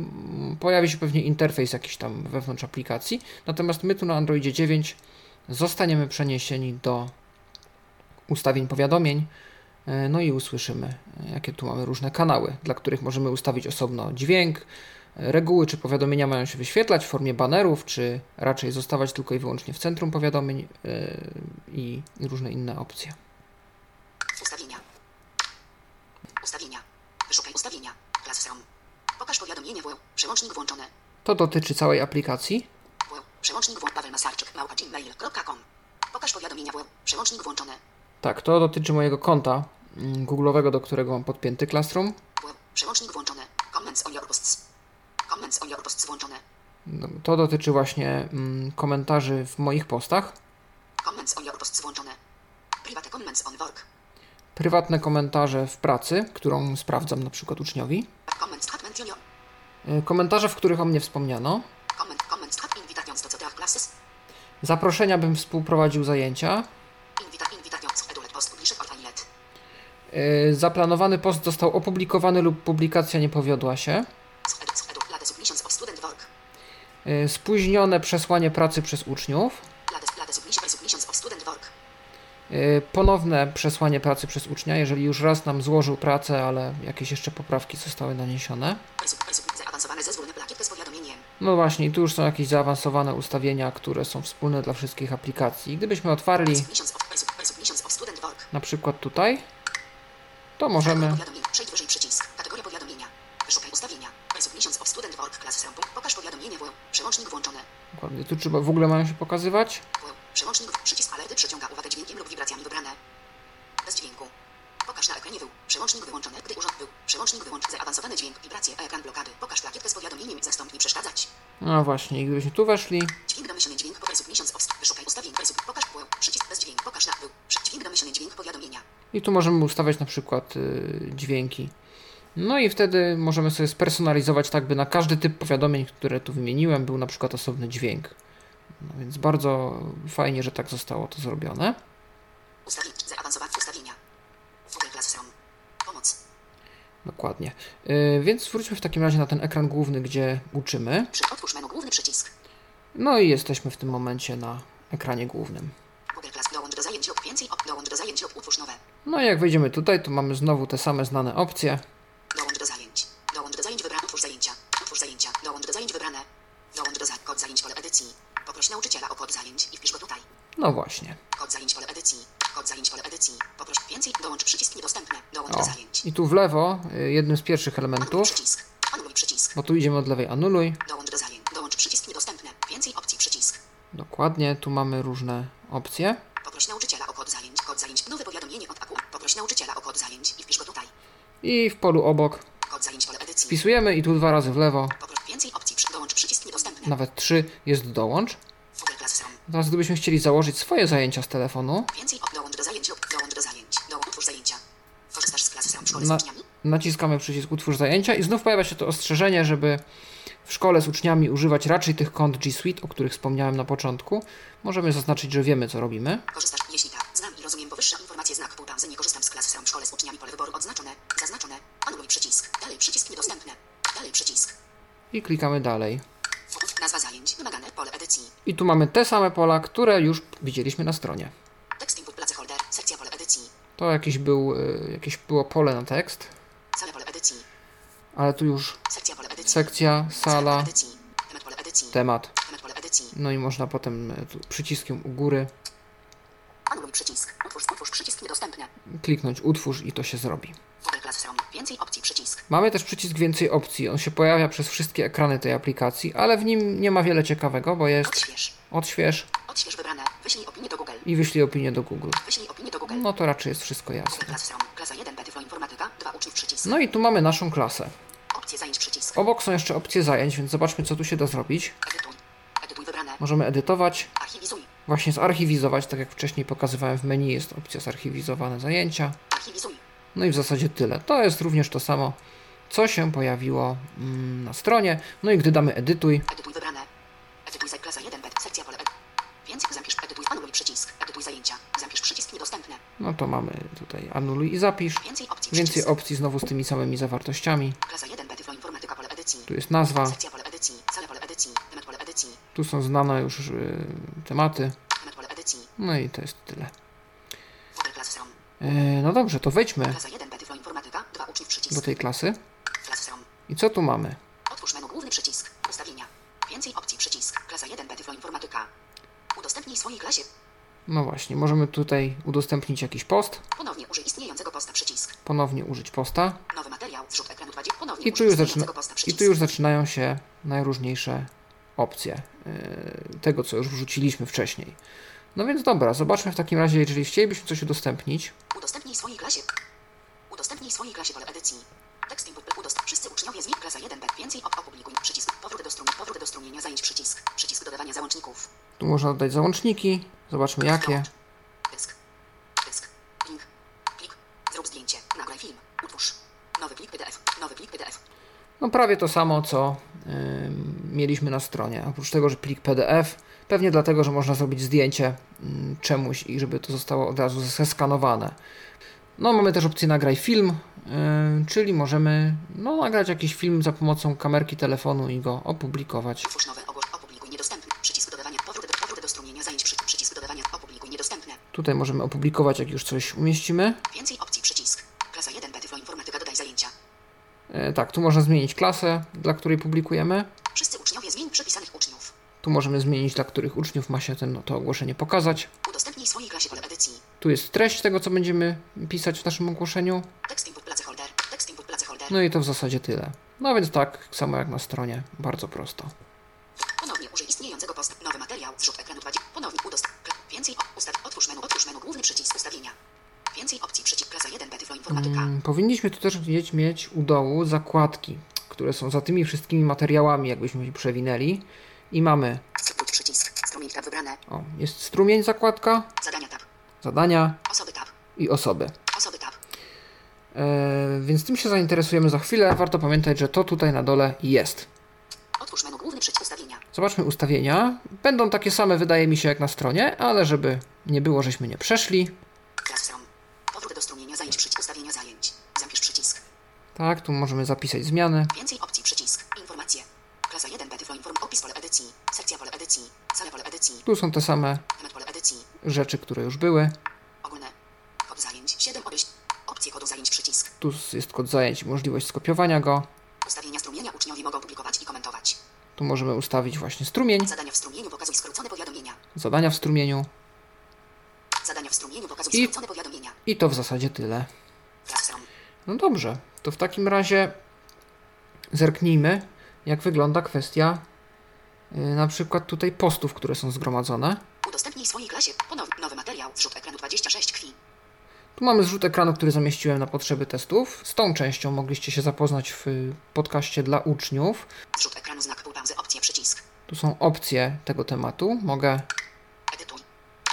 [0.60, 4.96] pojawi się pewnie interfejs jakiś tam wewnątrz aplikacji, natomiast my tu na Androidzie 9
[5.50, 7.10] zostaniemy przeniesieni do
[8.28, 9.26] ustawień powiadomień,
[9.86, 10.94] e, no i usłyszymy,
[11.34, 14.66] jakie tu mamy różne kanały, dla których możemy ustawić osobno dźwięk,
[15.16, 19.74] reguły, czy powiadomienia mają się wyświetlać w formie banerów, czy raczej zostawać tylko i wyłącznie
[19.74, 21.18] w centrum powiadomień e,
[21.68, 23.14] i różne inne opcje.
[24.42, 24.78] Ustawienia.
[26.44, 26.80] Ustawienia.
[27.28, 27.92] Wyszukaj ustawienia.
[28.24, 28.60] Classroom.
[29.20, 30.84] Pokaż powiadomienie w Przełącznik włączone.
[31.24, 32.68] To dotyczy całej aplikacji.
[33.48, 33.96] Przełącznik włączony.
[33.96, 34.56] Paweł Masarczyk.
[34.56, 35.58] Małpa gmail.com.
[36.14, 37.74] Pokaż powiadomienia w Przełącznik włączone.
[38.22, 39.64] Tak, to dotyczy mojego konta
[39.98, 42.14] mm, Google'owego, do którego mam podpięty Classroom.
[42.74, 43.42] Przełącznik włączone.
[43.74, 44.66] Comments on your posts.
[45.30, 46.36] Comments on your posts włączone.
[46.88, 50.34] No, To dotyczy właśnie mm, komentarzy w moich postach.
[51.06, 52.12] Comments on your posts włączone.
[52.84, 53.82] Private comments on work.
[54.56, 58.08] Prywatne komentarze w pracy, którą sprawdzam na przykład uczniowi.
[58.40, 58.68] Comments.
[59.88, 61.62] E, Komentarze, w których o mnie wspomniano.
[64.64, 66.64] Zaproszenia, bym współprowadził zajęcia.
[70.14, 74.06] E, Zaplanowany post został opublikowany lub publikacja nie powiodła się.
[77.06, 79.62] E, Spóźnione przesłanie pracy przez uczniów.
[82.52, 87.32] E, Ponowne przesłanie pracy przez ucznia, jeżeli już raz nam złożył pracę, ale jakieś jeszcze
[87.32, 88.76] poprawki zostały naniesione.
[88.98, 91.18] Presub, presub, zaawansowane zezwólne plakietkę z powiadomieniem.
[91.42, 95.78] No właśnie, i tu już są jakieś zaawansowane ustawienia, które są wspólne dla wszystkich aplikacji.
[95.78, 96.56] Gdybyśmy otwarli
[98.54, 99.42] na przykład tutaj,
[100.58, 101.18] to możemy.
[107.94, 108.24] Dokładnie.
[108.24, 109.82] Tu trzeba w ogóle mają się pokazywać.
[110.34, 112.90] Przełącznik przycisk alerty przyciąga uwagę dźwiękiem lub wibracjami wybrane.
[114.98, 115.50] Pokaż na ekranie był.
[115.68, 116.88] Przełącznik wyłączony, gdy urząd był.
[117.08, 117.72] Przełącznik wyłączony.
[117.78, 119.32] Zaawansowany dźwięk, wibracje, ekran blokady.
[119.40, 120.44] Pokaż plakietkę z powiadomieniem.
[120.44, 121.28] Zastąpnij przeszkadzać.
[121.62, 125.34] No właśnie, gdybyśmy tu weszli, Dźwięk domyślny dźwięk po submissions of Wyszukaj ustawień.
[125.34, 125.58] Presub.
[125.68, 126.02] Pokaż był.
[126.20, 126.84] Przycisk bez dźwięku.
[126.84, 127.30] Pokaż na był.
[127.64, 128.80] Dźwięk domyślny dźwięk powiadomienia.
[129.14, 131.70] i tu możemy ustawiać na przykład y, dźwięki.
[132.36, 136.86] No i wtedy możemy sobie spersonalizować tak, by na każdy typ powiadomień, które tu wymieniłem,
[136.86, 138.16] był na przykład osobny dźwięk.
[138.82, 141.76] No więc bardzo fajnie, że tak zostało to zrobione.
[142.66, 142.94] Ustawień.
[143.08, 144.07] Zaawansowane ustawienia.
[147.06, 147.52] Dokładnie.
[147.90, 151.08] Y, więc wróćmy w takim razie na ten ekran główny, gdzie uczymy.
[151.32, 152.32] Otwórz menu główny przycisk.
[152.96, 154.62] No i jesteśmy w tym momencie na
[154.92, 155.70] ekranie głównym.
[159.06, 161.80] No i jak wejdziemy tutaj, to mamy znowu te same znane opcje.
[162.38, 163.08] Dołącz do zajęć.
[163.36, 164.04] Dołącz do zajęć wybrane.
[164.04, 164.52] Utwórz zajęcia.
[164.82, 165.30] Utwórz zajęcia.
[165.44, 166.18] Dołącz do zajęć wybrane.
[166.76, 168.08] Dołącz do za kod zajęć pole edycji.
[168.46, 170.20] Poproś nauczyciela o kod zajęć i wpisz go tutaj.
[170.58, 171.16] No właśnie.
[171.40, 172.18] Kod zajęć pole edycji.
[172.58, 173.34] Kod zajęć pole edycji.
[173.58, 174.14] Poproś więcej.
[174.24, 175.20] Dołącz przycisk niedostępne.
[175.34, 175.58] Dołącz O.
[175.58, 176.06] do zajęć.
[176.06, 178.66] I tu w lewo, y, jednym z pierwszych Anuluj elementów, przycisk.
[178.92, 179.56] Anuluj przycisk.
[179.56, 180.74] bo tu idziemy od lewej anuluj.
[180.88, 181.42] Dołącz do zajęć.
[181.56, 182.50] Dołącz przycisk niedostępne.
[182.70, 183.60] Więcej opcji przycisk.
[183.94, 186.16] Dokładnie, tu mamy różne opcje.
[186.46, 187.62] Poproś nauczyciela o kod zajęć.
[187.62, 188.08] Kod zajęć.
[188.08, 188.96] Nowe powiadomienie od AKU.
[189.12, 190.86] Poproś nauczyciela o kod zajęć i wpisz go tutaj.
[191.44, 192.40] I w polu obok
[193.46, 194.90] wpisujemy i tu dwa razy w lewo,
[195.28, 195.76] więcej opcji.
[195.94, 198.38] Dołącz nawet trzy, jest dołącz.
[199.52, 203.36] Teraz gdybyśmy chcieli założyć swoje zajęcia z telefonu, Więcej op- dołącz do zajęć lub dołącz
[203.36, 203.68] do zajęć.
[203.90, 204.56] Dołącz utwórz zajęcia.
[205.14, 206.40] Korzystasz z klasy w szkole z na, uczniami?
[206.64, 209.80] naciskamy przycisk utwórz zajęcia i znów pojawia się to ostrzeżenie, żeby
[210.46, 214.24] w szkole z uczniami używać raczej tych kont G Suite, o których wspomniałem na początku.
[214.64, 216.22] Możemy zaznaczyć, że wiemy co robimy.
[216.34, 219.58] Korzystasz, jeśli tak, znam i rozumiem powyższe informacje znak pół pauzy, nie korzystam z klasy
[219.64, 221.56] w szkole z uczniami pole wyboru odznaczone, zaznaczone,
[221.88, 223.08] anuluj przycisk, dalej przycisk
[223.96, 224.54] dalej przycisk,
[225.14, 226.00] I klikamy dalej.
[226.82, 230.94] Nazwa zajęć, wymagane, pole edycji, I tu mamy te same pola, które już widzieliśmy na
[230.94, 231.30] stronie.
[231.80, 233.42] tekst input placeholder, sekcja pole edycji,
[233.78, 236.28] To jakiś był, y, jakieś było pole na tekst,
[236.78, 237.36] sale pole edycji,
[238.16, 240.64] ale tu już sekcja pole edycji, sekcja, sala,
[241.30, 242.32] temat pole edycji, temat.
[243.16, 244.16] No i można potem y,
[244.50, 245.48] przyciskiem u góry
[246.72, 248.68] anuluj przycisk, utwórz, utwórz przycisk niedostępne,
[249.02, 250.54] kliknąć utwórz i to się zrobi.
[251.54, 253.90] Więcej opcji przycisk, Mamy też przycisk więcej opcji.
[253.90, 257.76] On się pojawia przez wszystkie ekrany tej aplikacji, ale w nim nie ma wiele ciekawego,
[257.76, 262.10] bo jest odśwież, odśwież odśwież wybrane, wyślij opinię do Google, i wyślij opinię do Google.
[262.26, 264.36] wyślij opinię do Google, No to raczej jest wszystko jasne.
[264.76, 265.90] Klasa 1 B Tyflo Informatyka.
[266.00, 266.66] 2 uczniów przycisk.
[266.66, 267.90] No i tu mamy naszą klasę.
[268.36, 269.18] Opcje zajęć przycisk.
[269.18, 271.74] Obok są jeszcze opcje zajęć, więc zobaczmy, co tu się da zrobić.
[271.92, 272.14] Edytuj.
[272.64, 273.12] Edytuj wybrane.
[273.20, 274.62] Możemy edytować, Archiwizuj.
[274.88, 279.12] Właśnie zarchiwizować, tak jak wcześniej pokazywałem w menu, jest opcja zarchiwizowane zajęcia.
[280.16, 281.00] No i w zasadzie tyle.
[281.00, 282.14] To jest również to samo,
[282.70, 285.00] co się pojawiło mm, na stronie.
[285.24, 286.80] No i gdy damy edytuj, Edytuj wybrane.
[287.48, 288.30] Edytuj klasa 1 B.
[288.40, 288.88] Sekcja pole ed.
[289.48, 289.96] Więcej zapisz.
[290.04, 290.26] Edytuj.
[290.30, 290.94] Anuluj przycisk.
[291.04, 291.56] Edytuj zajęcia.
[291.80, 292.76] Zapisz przycisk niedostępny.
[293.00, 294.96] no to mamy tutaj anuluj i zapisz.
[295.06, 295.52] Więcej opcji.
[295.52, 295.90] Więcej przycisk.
[295.90, 297.74] opcji znowu z tymi samymi zawartościami.
[297.90, 299.40] Klasa 1 B Tyflo Informatyka pole edycji.
[299.46, 300.76] Tu jest nazwa, Sekcja pole edycji.
[301.08, 301.52] Pole edycji.
[302.58, 303.86] Tu są znane już y,
[304.26, 304.72] tematy.
[305.78, 306.70] No i to jest tyle.
[308.62, 308.72] E,
[309.02, 311.04] no dobrze, to wejdźmy Klasa 1 B Tyflo Informatyka.
[311.14, 311.76] 2 uczniów przycisk.
[311.76, 312.34] do tej klasy.
[313.50, 314.16] I co tu mamy?
[314.52, 315.50] Otwórz menu główny przycisk.
[315.70, 316.06] Ustawienia.
[316.50, 317.46] Więcej opcji przycisk.
[317.48, 318.66] Klasa 1 B Tyflo Informatyka.
[319.40, 320.22] Udostępnij swojej klasie.
[320.88, 325.18] No właśnie, możemy tutaj udostępnić jakiś post, Ponownie użyj istniejącego posta przycisk.
[325.18, 327.06] ponownie użyć posta Nowy materiał.
[327.10, 327.80] Zrzut ekranu 20.
[327.80, 328.66] Ponownie i tu już, zaczyna,
[329.08, 331.26] i tu już zaczynają się najróżniejsze
[331.78, 334.76] opcje yy, tego, co już wrzuciliśmy wcześniej.
[335.36, 339.42] No więc dobra, zobaczmy w takim razie, jeżeli chcielibyśmy coś udostępnić, Udostępnij swojej klasie.
[340.32, 341.58] Udostępnij swojej klasie pole edycji.
[342.10, 342.58] Tekst input.
[342.58, 342.86] Udostęp.
[342.86, 344.08] Wszyscy uczniowie z nich klasa 1 B.
[344.18, 344.94] Więcej op opublikuj.
[345.02, 345.34] Przycisk.
[345.42, 345.98] Powrót do strumienia.
[345.98, 346.82] Powrót do strumienia zajęć.
[346.82, 347.32] Przycisk.
[347.36, 348.50] Przycisk dodawania załączników.
[348.78, 351.04] tu można dodać załączniki, zobaczmy jakie.
[351.72, 351.96] Dysk.
[352.66, 352.90] Dysk.
[353.30, 353.42] Link.
[353.98, 354.16] Plik.
[354.54, 354.98] Zrób zdjęcie.
[355.18, 355.58] Nagraj film.
[355.84, 356.14] Utwórz.
[356.62, 357.20] Nowy plik PDF.
[357.42, 358.00] Nowy plik PDF.
[358.62, 359.76] No prawie to samo, co
[360.06, 360.14] yy,
[360.92, 361.84] mieliśmy na stronie.
[361.90, 363.16] Oprócz tego, że plik PDF,
[363.48, 365.14] pewnie dlatego, że można zrobić zdjęcie
[365.44, 368.32] mm, czemuś i żeby to zostało od razu zeskanowane.
[369.20, 370.54] No mamy też opcję nagraj film,
[370.86, 370.92] yy,
[371.48, 376.26] czyli możemy no, nagrać jakiś film za pomocą kamerki telefonu i go opublikować.
[376.26, 376.86] Ogłosz.
[376.94, 377.72] Opublikuj niedostępny.
[377.82, 378.38] Przycisk dodawania.
[378.46, 379.64] Powrót do, powrót do strumienia zajęć.
[379.64, 380.44] Przy, przycisk dodawania.
[380.54, 381.34] Opublikuj niedostępne.
[381.52, 383.74] Tutaj możemy opublikować, jak już coś umieścimy.
[383.96, 384.37] Więcej opcji.
[387.76, 390.26] Tak, tu można zmienić klasę, dla której publikujemy.
[390.54, 392.14] Wszyscy uczniowie zmień przypisanych uczniów.
[392.42, 395.50] Tu możemy zmienić, dla których uczniów ma się ten, to ogłoszenie pokazać.
[395.70, 396.94] Udostępnij swojej klasie pole edycji.
[397.20, 398.58] Tu jest treść tego, co będziemy
[398.90, 400.02] pisać w naszym ogłoszeniu.
[400.30, 401.06] Tekst input place holder.
[401.32, 402.12] Tekst input place holder.
[402.12, 403.12] No i to w zasadzie tyle.
[403.40, 405.90] No więc tak, samo jak na stronie, bardzo prosto.
[406.82, 407.96] Ponownie użyj istniejącego posta.
[408.04, 408.54] Nowy materiał.
[408.58, 409.22] Zrzut ekranu 20.
[409.34, 409.94] Ponownie udostęp.
[410.32, 410.96] Więcej ustaw.
[411.04, 411.42] Otwórz menu.
[411.42, 411.80] Otwórz menu.
[411.80, 412.72] Główny przycisk ustawienia.
[413.38, 413.84] Więcej opcji.
[413.84, 415.22] Przycisk klasa 1 B Tyflo Informatyka.
[415.22, 418.18] Mm, Powinniśmy tu też gdzieś mieć u dołu zakładki,
[418.50, 421.42] które są za tymi wszystkimi materiałami, jakbyśmy je przewinęli.
[421.92, 423.48] I mamy, Skrót przycisk.
[423.48, 424.18] Strumień tab wybrane.
[424.30, 426.42] o, jest strumień zakładka, Zadania tab.
[426.84, 427.86] zadania Osoby tab.
[428.18, 428.70] i osoby.
[428.98, 429.34] Osoby tab.
[430.36, 430.46] E,
[431.02, 432.56] więc tym się zainteresujemy za chwilę.
[432.56, 434.68] Warto pamiętać, że to tutaj na dole jest.
[435.40, 435.78] Otwórz menu.
[435.78, 436.56] Główny przycisk ustawienia.
[436.74, 437.80] Zobaczmy ustawienia.
[438.04, 441.58] Będą takie same, wydaje mi się, jak na stronie, ale żeby nie było, żeśmy nie
[441.58, 442.10] przeszli.
[442.56, 443.02] Klas stron.
[443.54, 444.38] Powrót do strumienia zajęć.
[444.38, 445.34] Przycisk ustawienia zajęć.
[445.60, 446.22] Zapisz przycisk.
[446.76, 448.26] Tak, tu możemy zapisać zmiany.
[448.36, 448.84] Więcej opcji.
[448.84, 449.26] Przycisk.
[449.42, 449.84] Informacje.
[450.30, 451.16] Klasa 1 B Tyflo Inform.
[451.22, 451.86] Opis pole edycji.
[452.14, 452.84] Sekcja pole edycji.
[453.16, 453.76] Sale pole edycji.
[453.86, 455.38] Tu są te same Temat pole edycji.
[455.66, 456.70] rzeczy, które już były.
[457.24, 457.48] Ogólne.
[458.10, 458.56] Kod zajęć.
[458.60, 459.08] 7 odejść.
[459.48, 460.10] Opcje kodu zajęć.
[460.10, 460.50] Przycisk.
[460.60, 462.88] Tu jest kod zajęć i możliwość skopiowania go.
[463.28, 465.38] Ustawienia strumienia uczniowie mogą publikować i komentować.
[465.76, 468.94] Tu możemy ustawić właśnie strumień, Zadania w strumieniu pokazuj skrócone powiadomienia.
[469.16, 470.06] zadania w strumieniu
[471.46, 473.07] Zadania w strumieniu pokazuj skrócone powiadomienia.
[473.28, 474.26] I to w zasadzie tyle.
[475.68, 477.32] No dobrze, to w takim razie
[478.52, 479.28] zerknijmy,
[479.66, 480.78] jak wygląda kwestia
[481.72, 484.18] yy, na przykład tutaj postów, które są zgromadzone.
[484.48, 485.32] Udostępnij swojej klasie.
[485.50, 485.82] Ponownie.
[485.82, 486.32] Nowy materiał.
[486.36, 487.54] Zrzut ekranu 26 kwi.
[488.36, 490.82] Tu mamy zrzut ekranu, który zamieściłem na potrzeby testów.
[490.84, 494.48] Z tą częścią mogliście się zapoznać w y, podcaście dla uczniów.
[494.78, 495.76] Zrzut ekranu znak półpauzy.
[495.76, 496.44] Opcje przycisk.
[496.68, 498.40] Tu są opcje tego tematu.
[498.44, 498.82] Mogę,
[499.54, 499.80] Edytuj.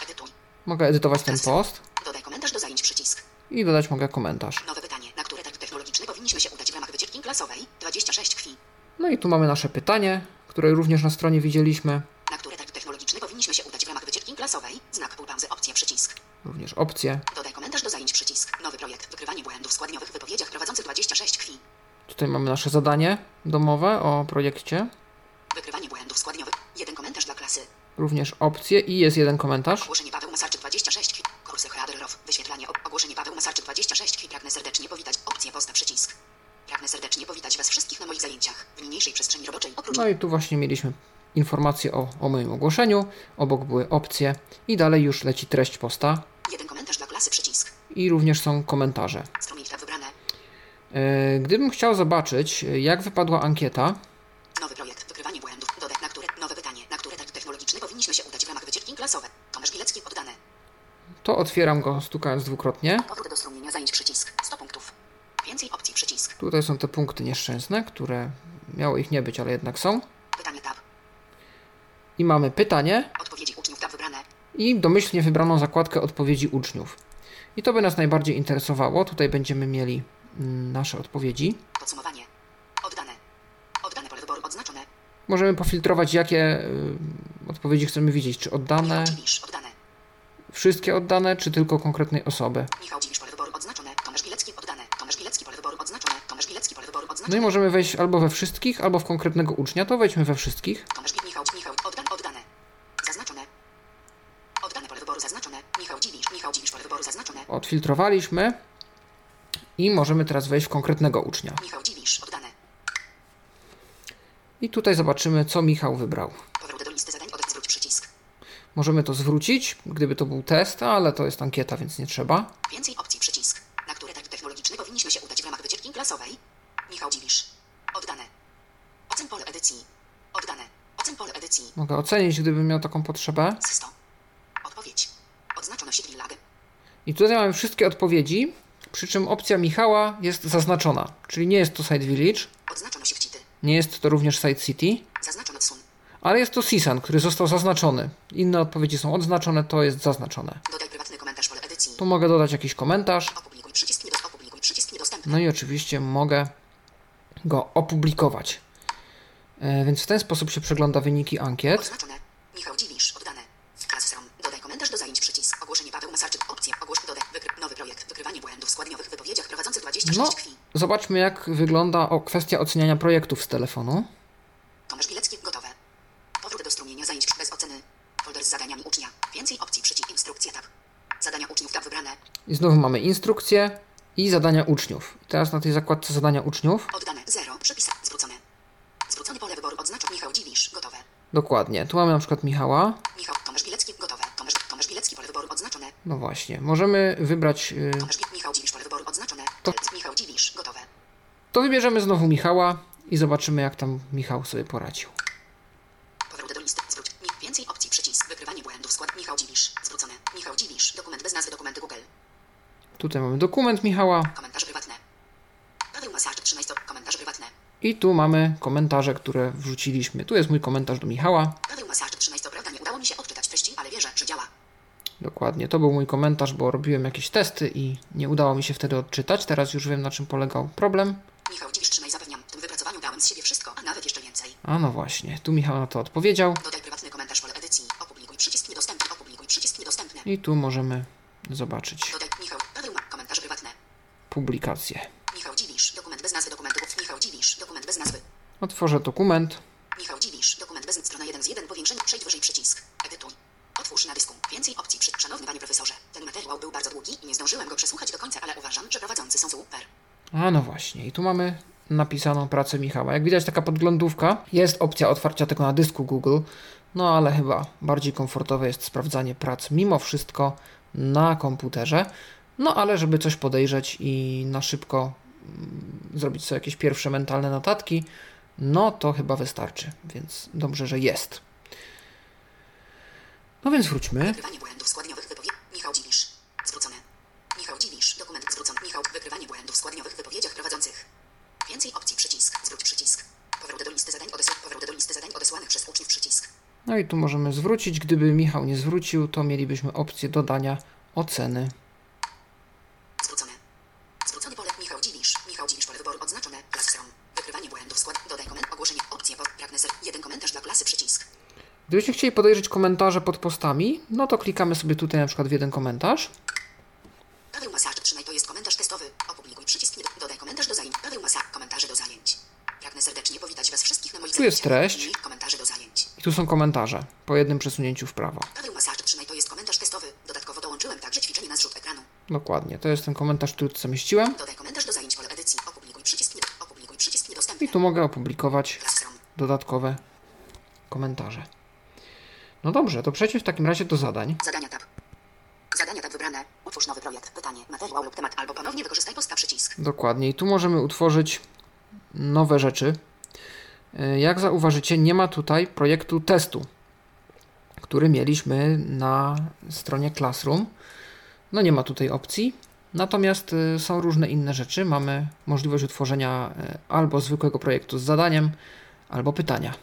[0.03, 0.29] Edytuj.
[0.67, 3.23] mogę edytować ten post Dodaj komentarz do zajęć przycisk.
[3.51, 4.67] I dodać mogę komentarz.
[4.67, 5.09] Nowe pytanie.
[5.17, 7.67] Na które targ technologiczny powinniśmy się udać w ramach wycieczki klasowej?
[7.81, 8.57] 26 kwi.
[8.99, 12.01] No i tu mamy nasze pytanie, które również na stronie widzieliśmy.
[12.31, 14.81] Na które targ technologiczny powinniśmy się udać w ramach wycieczki klasowej?
[14.93, 15.49] Znak półpauzy.
[15.49, 16.15] Opcje przycisk.
[16.45, 17.21] Również opcje.
[17.37, 18.63] Dodaj komentarz do zajęć przycisk.
[18.63, 19.11] Nowy projekt.
[19.11, 21.59] Wykrywanie błędów składniowych w wypowiedziach prowadzący 26 kwi.
[22.09, 24.87] Tutaj mamy nasze zadanie domowe o projekcie.
[25.55, 26.55] Wykrywanie błędów składniowych.
[26.77, 27.61] Jeden komentarz dla klasy.
[27.99, 29.89] Również opcje i jest jeden komentarz.
[40.05, 40.93] No i tu właśnie mieliśmy
[41.35, 43.07] informacje o, o moim ogłoszeniu.
[43.37, 44.35] Obok były opcje
[44.69, 46.23] i dalej już leci treść posta.
[46.53, 47.73] jeden komentarz dla klasy przycisk.
[47.97, 49.23] I również są komentarze.
[49.41, 50.07] Strumień tab wybrane.
[50.93, 53.95] E, Gdybym chciał zobaczyć, jak wypadła ankieta,
[54.61, 55.09] Nowy projekt.
[55.09, 55.69] Wykrywanie błędów.
[56.03, 56.27] Na które.
[56.41, 56.81] Nowe pytanie.
[56.91, 59.31] Na które targ technologiczny powinniśmy się udać w ramach wycieczki klasowej?
[59.53, 60.31] Tomasz Bilecki oddane.
[61.23, 63.03] to otwieram go stukając dwukrotnie.
[63.09, 64.33] Powrót do strumienia zajęć przycisk.
[64.45, 64.93] 100 punktów.
[65.47, 66.35] Więcej opcji przycisk.
[66.39, 68.31] Tutaj są te punkty nieszczęsne, które
[68.77, 70.01] miało ich nie być, ale jednak są.
[70.39, 70.75] Pytanie tab.
[72.19, 74.17] I mamy pytanie Odpowiedzi uczniów tab wybrane.
[74.55, 76.97] i domyślnie wybraną zakładkę odpowiedzi uczniów.
[77.57, 79.05] I to by nas najbardziej interesowało.
[79.05, 80.03] Tutaj będziemy mieli
[80.41, 81.55] mm, nasze odpowiedzi.
[81.81, 82.23] Podsumowanie.
[82.85, 83.13] Oddane.
[83.83, 84.81] Oddane pole wyboru odznaczone.
[85.29, 88.39] Możemy pofiltrować, jakie y, odpowiedzi chcemy widzieć.
[88.39, 89.45] Czy oddane, Dziwisz.
[89.45, 89.69] Oddane.
[90.53, 92.67] wszystkie oddane, czy tylko konkretnej osoby.
[92.83, 93.91] Michał Dziwisz pole wyboru odznaczone.
[94.05, 94.83] Tomasz Bilecki oddane.
[94.99, 96.15] Tomasz Bilecki pole wyboru odznaczone.
[96.29, 99.85] Tomasz Bilecki pole wyboru No i możemy wejść albo we wszystkich, albo w konkretnego ucznia.
[99.85, 100.85] To wejdźmy we wszystkich.
[101.27, 102.11] Michał Michał oddane.
[102.11, 102.41] Oddane.
[103.07, 103.41] Zaznaczone.
[104.63, 105.57] Oddane pole wyboru zaznaczone.
[105.79, 106.27] Michał Dziwisz.
[106.33, 107.41] Michał Dziwisz pole wyboru zaznaczone.
[107.49, 108.53] Odfiltrowaliśmy
[109.79, 111.53] i możemy teraz wejść w konkretnego ucznia.
[111.63, 112.21] Michał Dziwisz.
[112.21, 112.49] Oddane.
[114.61, 116.31] I tutaj zobaczymy, co Michał wybrał.
[116.61, 117.29] Powrót do listy zadań.
[117.49, 118.09] Zwróć przycisk.
[118.77, 122.53] Możemy to zwrócić, gdyby to był test, ale to jest ankieta, więc nie trzeba.
[122.73, 123.61] Więcej opcji przycisk.
[123.89, 126.37] Na które taki technologiczny powinniśmy się udać w ramach wycieczki klasowej?
[127.05, 127.45] Michał Dziwisz.
[127.95, 128.23] Oddane.
[129.09, 129.77] Ocen pole edycji.
[130.33, 130.63] Oddane.
[130.99, 131.65] Ocen pole edycji.
[131.77, 133.57] Mogę ocenić, gdybym miał taką potrzebę.
[133.61, 133.87] 100.
[134.65, 135.09] Odpowiedź.
[135.57, 136.03] Odznaczono się.
[137.07, 138.53] I tutaj mamy wszystkie odpowiedzi,
[138.93, 142.41] przy czym opcja Michała jest zaznaczona, czyli nie jest to Site Village,
[142.73, 143.15] Odznaczono się
[143.63, 144.87] nie jest to również Site City,
[145.23, 145.79] Zaznaczono sun.
[146.21, 148.11] ale jest to Sisan, który został zaznaczony.
[148.33, 150.59] Inne odpowiedzi są odznaczone, to jest zaznaczone.
[150.73, 151.93] Dodaj prywatny komentarz pole edycji.
[151.97, 155.33] Tu mogę dodać jakiś komentarz, Opublikuj przycisk niedos- opublikuj przycisk niedostępny.
[155.33, 156.49] no i oczywiście mogę
[157.45, 158.61] go opublikować.
[159.61, 161.81] E, więc w ten sposób się przegląda wyniki ankiet.
[161.81, 162.15] Oznaczone.
[162.57, 163.13] Michał Dziwisz.
[163.17, 163.41] Oddane.
[164.45, 165.63] Dodaj komentarz do zajęć przycisk.
[165.63, 166.53] Ogłoszenie Paweł Masarczyk.
[166.53, 166.75] Opcja.
[166.83, 166.99] Ogłosz.
[167.07, 167.23] Dodaj.
[167.35, 168.09] Wykry- nowy projekt.
[168.09, 170.51] Wykrywanie błędów w składniowych wypowiedziach prowadzących 26 No, krwi.
[170.75, 174.05] zobaczmy jak wygląda o kwestia oceniania projektów z telefonu.
[174.89, 175.39] Tomasz Bilecki.
[175.43, 175.69] Gotowe.
[176.43, 177.75] Powrót do strumienia zajęć bez oceny.
[178.25, 179.09] Folder z zadaniami ucznia.
[179.35, 180.11] Więcej opcji przycisk.
[180.11, 180.65] Instrukcja tab.
[181.21, 182.11] Zadania uczniów tab wybrane.
[182.49, 183.79] I znowu mamy instrukcje
[184.17, 185.19] i zadania uczniów.
[185.29, 186.89] Teraz na tej zakładce zadania uczniów.
[186.95, 187.21] Oddane.
[187.27, 187.59] 0.
[187.59, 187.89] Przepis.
[188.03, 188.35] Zwrócone.
[189.09, 189.77] Zwrócone pole wyboru
[190.11, 190.71] Michał Dziwisz.
[190.75, 190.97] Gotowe.
[191.33, 191.87] Dokładnie.
[191.87, 192.93] Tu mamy na przykład Michała.
[193.19, 193.35] Michał.
[193.47, 193.95] Tomasz Bilecki.
[194.01, 194.23] Gotowe.
[194.37, 195.17] Tomasz, Tomasz Bilecki.
[195.17, 195.87] Pole wyboru odznaczone.
[196.07, 196.61] No właśnie.
[196.61, 197.73] Możemy wybrać.
[197.73, 198.73] y, Tomasz Michał Dziwisz.
[198.73, 199.43] Pole wyboru odznaczone.
[199.63, 200.53] To- Michał Dziwisz.
[200.57, 200.79] Gotowe.
[201.53, 202.79] To wybierzemy znowu Michała
[203.11, 205.09] i zobaczymy, jak tam Michał sobie poradził.
[206.31, 206.83] Powrót do listy.
[206.89, 207.07] Zwróć.
[207.43, 207.91] Więcej opcji.
[207.91, 208.29] Przycisk.
[208.29, 208.93] Wykrywanie błędów.
[208.93, 209.17] Skład.
[209.17, 209.73] Michał Dziwisz.
[209.83, 210.13] Zwrócone.
[210.35, 210.93] Michał Dziwisz.
[210.97, 211.51] Dokument bez nazwy.
[211.51, 211.95] Dokumenty Google.
[212.99, 214.95] Tutaj mamy dokument Michała Komentarze prywatne.
[215.95, 216.45] Paweł Masarczyk.
[216.45, 216.75] 13.
[216.87, 217.47] Komentarze prywatne.
[217.83, 220.25] i tu mamy komentarze, które wrzuciliśmy.
[220.25, 221.55] Tu jest mój komentarz do Michała.
[221.69, 222.21] Paweł Masarczyk.
[222.21, 222.51] 13.
[222.51, 224.43] Prawda nie udało mi się odczytać treści, ale wierzę, że działa.
[225.21, 225.69] Dokładnie.
[225.69, 229.47] To był mój komentarz, bo robiłem jakieś testy i nie udało mi się wtedy odczytać.
[229.47, 231.15] Teraz już wiem, na czym polegał problem.
[231.51, 231.91] Michał Dziwisz.
[231.91, 232.41] Trzymaj zapewniam.
[232.47, 234.51] W tym wypracowaniu dałem z siebie wszystko, a nawet jeszcze więcej.
[234.63, 235.39] A no właśnie.
[235.43, 236.55] Tu Michał na to odpowiedział.
[236.65, 237.85] Dodaj prywatny komentarz pole edycji.
[238.01, 239.11] Opublikuj przycisk niedostępny.
[239.13, 240.21] Opublikuj przycisk niedostępny.
[240.27, 241.05] I tu możemy
[241.51, 242.59] zobaczyć Dodaj Michał.
[242.75, 243.71] Paweł ma komentarze prywatne.
[244.35, 245.01] Publikację.
[245.35, 245.93] Michał Dziwisz.
[245.93, 247.01] Dokument bez nazwy dokumentów.
[247.01, 247.57] Michał Dziwisz.
[247.57, 248.19] Dokument bez nazwy.
[248.61, 249.59] Otworzę dokument.
[249.99, 250.57] Michał Dziwisz.
[250.57, 251.67] Dokument bez strona 1 z 1.
[251.67, 252.01] Powiększenie.
[252.05, 252.83] Przejdź wyżej przycisk.
[253.07, 253.31] Edytuj.
[253.81, 254.35] Otwórz na dysku.
[254.53, 255.11] Więcej opcji przy...
[255.19, 255.95] Szanowny panie profesorze.
[256.13, 258.99] Ten materiał był bardzo długi i nie zdążyłem go przesłuchać do końca, ale uważam, że
[258.99, 259.81] prowadzący są super.
[260.33, 261.59] A no właśnie, i tu mamy
[261.91, 263.13] napisaną pracę Michała.
[263.13, 264.45] Jak widać, taka podglądówka.
[264.53, 266.39] Jest opcja otwarcia tego na dysku Google,
[266.95, 270.57] no ale chyba bardziej komfortowe jest sprawdzanie prac mimo wszystko
[270.95, 272.11] na komputerze.
[272.59, 275.13] No ale żeby coś podejrzeć i na szybko
[275.49, 278.05] mm, zrobić sobie jakieś pierwsze mentalne notatki,
[278.59, 281.41] no to chyba wystarczy, więc dobrze, że jest.
[283.65, 284.25] No więc wróćmy.
[284.25, 285.51] Wykrywanie błędów składniowych wypowiedzi.
[285.75, 286.29] Michał Dziwisz.
[286.65, 286.97] Zwrócone.
[287.59, 288.17] Michał Dziwisz.
[288.19, 288.79] Dokument zwrócony.
[288.83, 289.03] Michał.
[289.13, 291.05] Wykrywanie błędów składniowych w wypowiedziach prowadzących.
[291.69, 292.67] Więcej opcji przycisk.
[292.67, 293.25] Zwróć przycisk.
[293.63, 294.55] Powrót do listy zadań odesła...
[294.65, 296.49] Powrót do listy zadań odesłanych przez uczniów przycisk.
[296.87, 298.01] No i tu możemy zwrócić.
[298.01, 300.79] Gdyby Michał nie zwrócił, to mielibyśmy opcję dodania
[301.15, 301.69] oceny.
[303.25, 303.53] Zwrócone.
[304.27, 305.35] Zwrócony pole Michał Dziwisz.
[305.49, 306.57] Michał Dziwisz pole wyboru odznaczone.
[306.73, 307.07] Classroom.
[307.37, 308.17] Wykrywanie błędów skład.
[308.29, 308.67] Dodaj koment.
[308.73, 309.01] Ogłoszenie.
[309.11, 309.37] Opcje.
[309.37, 309.49] Pod.
[309.49, 309.91] Pragnę ser.
[310.03, 311.25] Jeden komentarz dla klasy przycisk.
[311.95, 315.71] Gdybyśmy chcieli podejrzeć komentarze pod postami, no to klikamy sobie tutaj na przykład w jeden
[315.71, 316.31] komentarz.
[317.53, 317.71] Paweł.
[318.03, 319.05] Trzymaj to jest komentarz testowy.
[319.29, 319.95] Opublikuj przycisk.
[320.21, 320.95] Dodaj komentarz do zajęć.
[321.03, 321.23] Paweł.
[321.53, 322.39] Komentarze do zajęć.
[322.81, 325.07] Pragnę serdecznie powitać Was wszystkich na moich Tu jest treść.
[325.07, 326.07] I Komentarze do zajęć.
[326.19, 328.41] I tu są komentarze po jednym przesunięciu w prawo.
[328.55, 328.75] Paweł.
[329.05, 330.07] Trzymaj to jest komentarz testowy.
[330.27, 332.01] Dodatkowo dołączyłem także ćwiczenie na zrzut ekranu.
[332.31, 334.35] Dokładnie, to jest ten komentarz, który tu zamieściłem.
[334.39, 335.59] Dodaj komentarz do zajęć pole edycji.
[335.67, 336.33] Opublikuj przycisk.
[336.61, 337.69] Opublikuj przycisk I niedostępny.
[337.69, 338.81] tu mogę opublikować
[339.37, 339.97] dodatkowe
[340.89, 341.54] komentarze.
[342.65, 344.37] No dobrze, to przejdźmy w takim razie do zadań.
[344.45, 344.83] Zadania tab.
[345.77, 346.45] Zadania tab wybrane.
[346.65, 347.31] Utwórz nowy projekt.
[347.31, 349.75] Pytanie, materiał lub temat albo ponownie wykorzystaj posta przycisk.
[349.81, 351.41] Dokładnie, i tu możemy utworzyć
[352.15, 352.93] nowe rzeczy.
[354.01, 356.67] Y, Jak zauważycie, nie ma tutaj projektu testu,
[357.81, 359.37] który mieliśmy na
[359.71, 360.67] stronie Classroom.
[361.53, 362.57] No nie ma tutaj opcji.
[362.95, 364.85] Natomiast y, są różne inne rzeczy.
[364.85, 368.51] Mamy możliwość utworzenia y, albo zwykłego projektu z zadaniem,
[369.09, 369.75] albo pytania.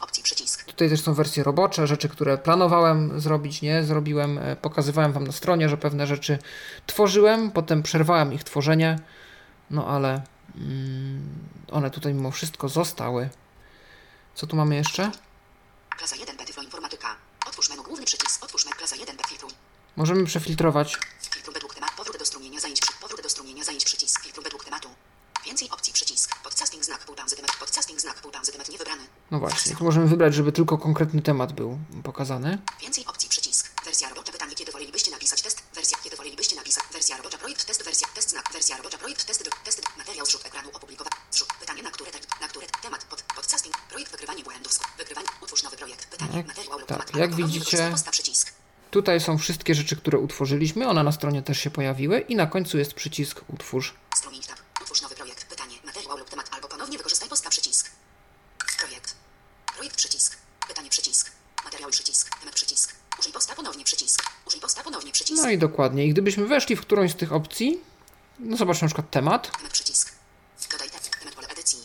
[0.00, 0.64] Opcji przycisk.
[0.64, 4.38] Tutaj też są wersje robocze, rzeczy, które planowałem zrobić, nie zrobiłem.
[4.38, 6.38] E, Pokazywałem Wam na stronie, że pewne rzeczy
[6.86, 8.98] tworzyłem, potem przerwałem ich tworzenie,
[9.70, 10.22] no ale
[10.56, 11.38] mm,
[11.70, 13.30] one tutaj mimo wszystko zostały.
[14.34, 15.10] Co tu mamy jeszcze?
[15.98, 17.16] Klasa 1 B Tyflo Informatyka.
[17.46, 18.44] Otwórz menu główny przycisk.
[18.44, 19.50] Otwórz menu klasa 1 B filtruj.
[19.96, 20.98] Możemy przefiltrować.
[21.30, 21.92] Filtruj według tematu.
[21.96, 22.80] Powrót do strumienia zajęć.
[22.80, 24.22] przy- Powrót do strumienia zajęć przycisk.
[24.22, 24.88] Filtruj według tematu.
[25.44, 26.36] Więcej opcji przycisk.
[26.44, 27.50] Podcasting znak pół pauzy temat.
[27.60, 29.02] Podcasting znak pół pauzy temat niewybrany.
[29.30, 32.58] No właśnie, tu możemy wybrać, żeby tylko konkretny temat był pokazany.
[32.80, 33.84] Więcej opcji przycisk.
[33.84, 35.62] Wersja robocza pytanie, kiedy wolelibyście napisać test?
[35.74, 36.84] Wersja, kiedy wolelibyście napisać?
[36.92, 40.68] Wersja robocza projekt test, wersja test znak, wersja robocza projekt test, test, materiał zrzut ekranu
[40.72, 41.16] opublikowany.
[41.30, 45.76] Zrzut pytanie na które na które temat pod podcasting, projekt wykrywanie błędów, wykrywanie, utwórz nowy
[45.76, 47.16] projekt, pytanie, Tak, materiał lub tak, temat.
[47.20, 47.92] jak widzicie-.
[48.90, 50.88] Tutaj są wszystkie rzeczy, które utworzyliśmy.
[50.88, 53.94] One na stronie też się pojawiły i na końcu jest przycisk utwórz.
[54.16, 54.58] Strumień tab.
[54.82, 55.44] Utwórz nowy projekt.
[55.44, 57.90] Pytanie, materiał lub temat albo ponownie wykorzystaj posta przycisk.
[58.78, 59.14] Projekt.
[59.76, 60.36] Projekt przycisk.
[60.68, 61.30] Pytanie przycisk.
[61.64, 62.38] Materiał przycisk.
[62.40, 62.94] Temat przycisk.
[63.18, 64.22] Użyj posta ponownie przycisk.
[64.46, 64.82] Użyj posta
[65.58, 65.66] ponownie przycisk.
[65.66, 66.06] No i dokładnie.
[66.06, 67.80] I gdybyśmy weszli w którąś z tych opcji,
[68.38, 69.50] no zobaczmy na przykład temat.
[69.72, 70.12] Przycisk.
[70.72, 71.10] Dodaj temat.
[71.20, 71.78] Temat pole edycji.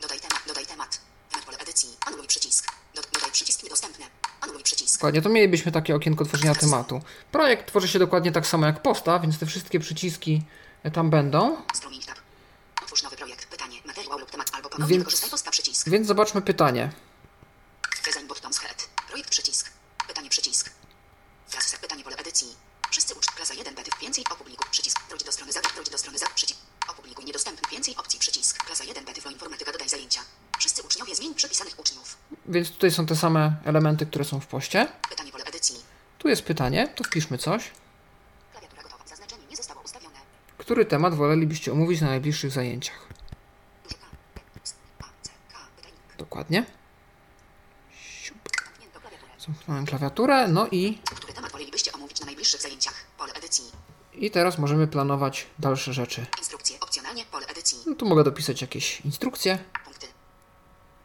[0.00, 0.42] Dodaj temat.
[0.46, 1.00] Dodaj temat.
[1.30, 1.88] Temat pole edycji.
[2.06, 2.72] Anuluj przycisk.
[2.94, 4.04] Do, dodaj przycisk niedostępny.
[4.40, 4.94] Anuluj przycisk.
[4.94, 7.00] Dokładnie, to mielibyśmy takie okienko tworzenia tematu.
[7.32, 10.42] Projekt tworzy się dokładnie tak samo jak posta, więc te wszystkie przyciski
[10.92, 11.56] tam będą.
[11.74, 12.18] Strumień tab.
[12.82, 13.46] Otwórz nowy projekt.
[13.46, 15.88] Pytanie, materiał lub temat albo ponownie Więc- wykorzystaj posta przycisk.
[15.88, 16.92] Więc zobaczmy pytanie.
[18.04, 18.88] Design buttons head.
[19.08, 19.70] Projekt przycisk.
[20.08, 20.70] Pytanie przycisk.
[21.50, 22.56] Klasa pytanie pole edycji.
[22.90, 25.00] Wszyscy ucz klasa 1 bety więcej opublikuj przycisk.
[25.08, 26.60] Wróć do strony za wróć do strony za przycisk.
[26.88, 28.64] Opublikuj niedostępny więcej opcji przycisk.
[28.64, 30.20] Klasa 1 bety flow informatyka dodaj zajęcia.
[30.58, 32.16] Wszyscy uczniowie zmień przypisanych uczniów.
[32.50, 34.88] Więc tutaj są te same elementy, które są w poście.
[35.10, 35.76] Pytanie pole edycji.
[36.18, 37.70] Tu jest pytanie, to wpiszmy coś.
[38.52, 39.04] Klawiatura gotowa.
[39.06, 40.14] Zaznaczenie nie zostało ustawione.
[40.58, 43.06] Który temat wolelibyście omówić na najbliższych zajęciach?
[46.18, 46.64] Dokładnie.
[49.38, 52.94] Zamknąłem klawiaturę, no i, Który temat wolelibyście omówić na najbliższych zajęciach?
[53.18, 53.64] Pole edycji.
[54.14, 56.26] i teraz możemy planować dalsze rzeczy.
[56.38, 56.80] Instrukcje.
[56.80, 57.78] Opcjonalnie pole edycji.
[57.86, 60.06] No tu mogę dopisać jakieś instrukcje, Punkty.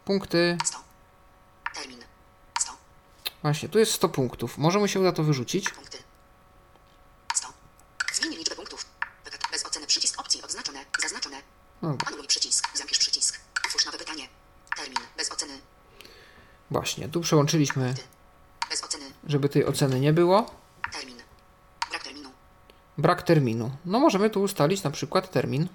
[0.06, 0.58] punkty.
[0.66, 0.85] 100.
[3.46, 3.52] Termin.
[3.52, 3.52] 100.
[3.52, 4.58] Właśnie, tu jest 100 punktów.
[4.58, 5.70] Może mu się uda to wyrzucić.
[5.70, 5.98] Punkty.
[7.36, 7.48] 100.
[8.14, 8.86] Zmień liczbę punktów.
[9.52, 10.86] Bez oceny przycisk opcji odznaczone.
[11.02, 11.42] Zaznaczone.
[11.82, 12.68] No, Anuluj przycisk.
[13.00, 13.40] Przycisk.
[13.66, 14.28] Utwórz nowe pytanie.
[14.78, 14.98] Termin.
[15.18, 15.54] Bez oceny.
[16.72, 17.94] właśnie, tu przełączyliśmy,
[18.70, 19.06] Bez oceny.
[19.28, 20.52] żeby tej oceny nie było.
[20.94, 21.18] Termin.
[21.90, 22.30] Brak terminu.
[22.98, 23.72] Brak terminu.
[23.86, 25.68] No możemy tu ustalić na przykład termin.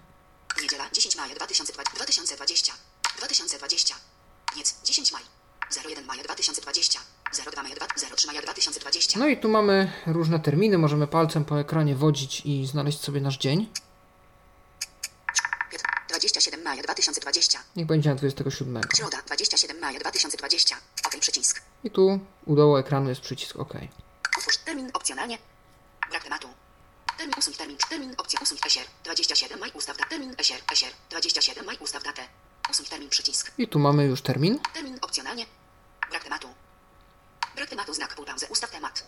[8.31, 9.19] Maja 2, 03 maja 2020.
[9.19, 10.79] No i tu mamy różne terminy.
[10.79, 13.69] Możemy palcem po ekranie wodzić i znaleźć sobie nasz dzień.
[15.71, 17.59] Piotr, 27 maja 2020.
[17.77, 18.81] Niech będzie na 27.
[18.97, 20.77] Środa 27 maja 2020.
[21.07, 21.63] OK przycisk.
[21.85, 23.75] I tu u dołu ekranu jest przycisk OK.
[24.39, 25.39] Utwórz termin opcjonalnie.
[26.11, 26.49] Brak tematu.
[27.19, 27.77] Termin usuń termin.
[27.91, 28.87] Termin opcja usuń esier.
[29.05, 30.11] 27 maj ustaw datę.
[30.11, 30.61] Termin esier.
[30.73, 30.93] Esier.
[31.11, 32.23] 27 maj ustaw datę.
[32.71, 33.53] Usuń termin przycisk.
[33.59, 34.59] I tu mamy już termin.
[34.75, 35.47] Termin opcjonalnie.
[36.11, 36.49] Brak tematu.
[37.61, 38.47] Brak tematu znak pół pauzy.
[38.51, 39.05] Ustaw temat.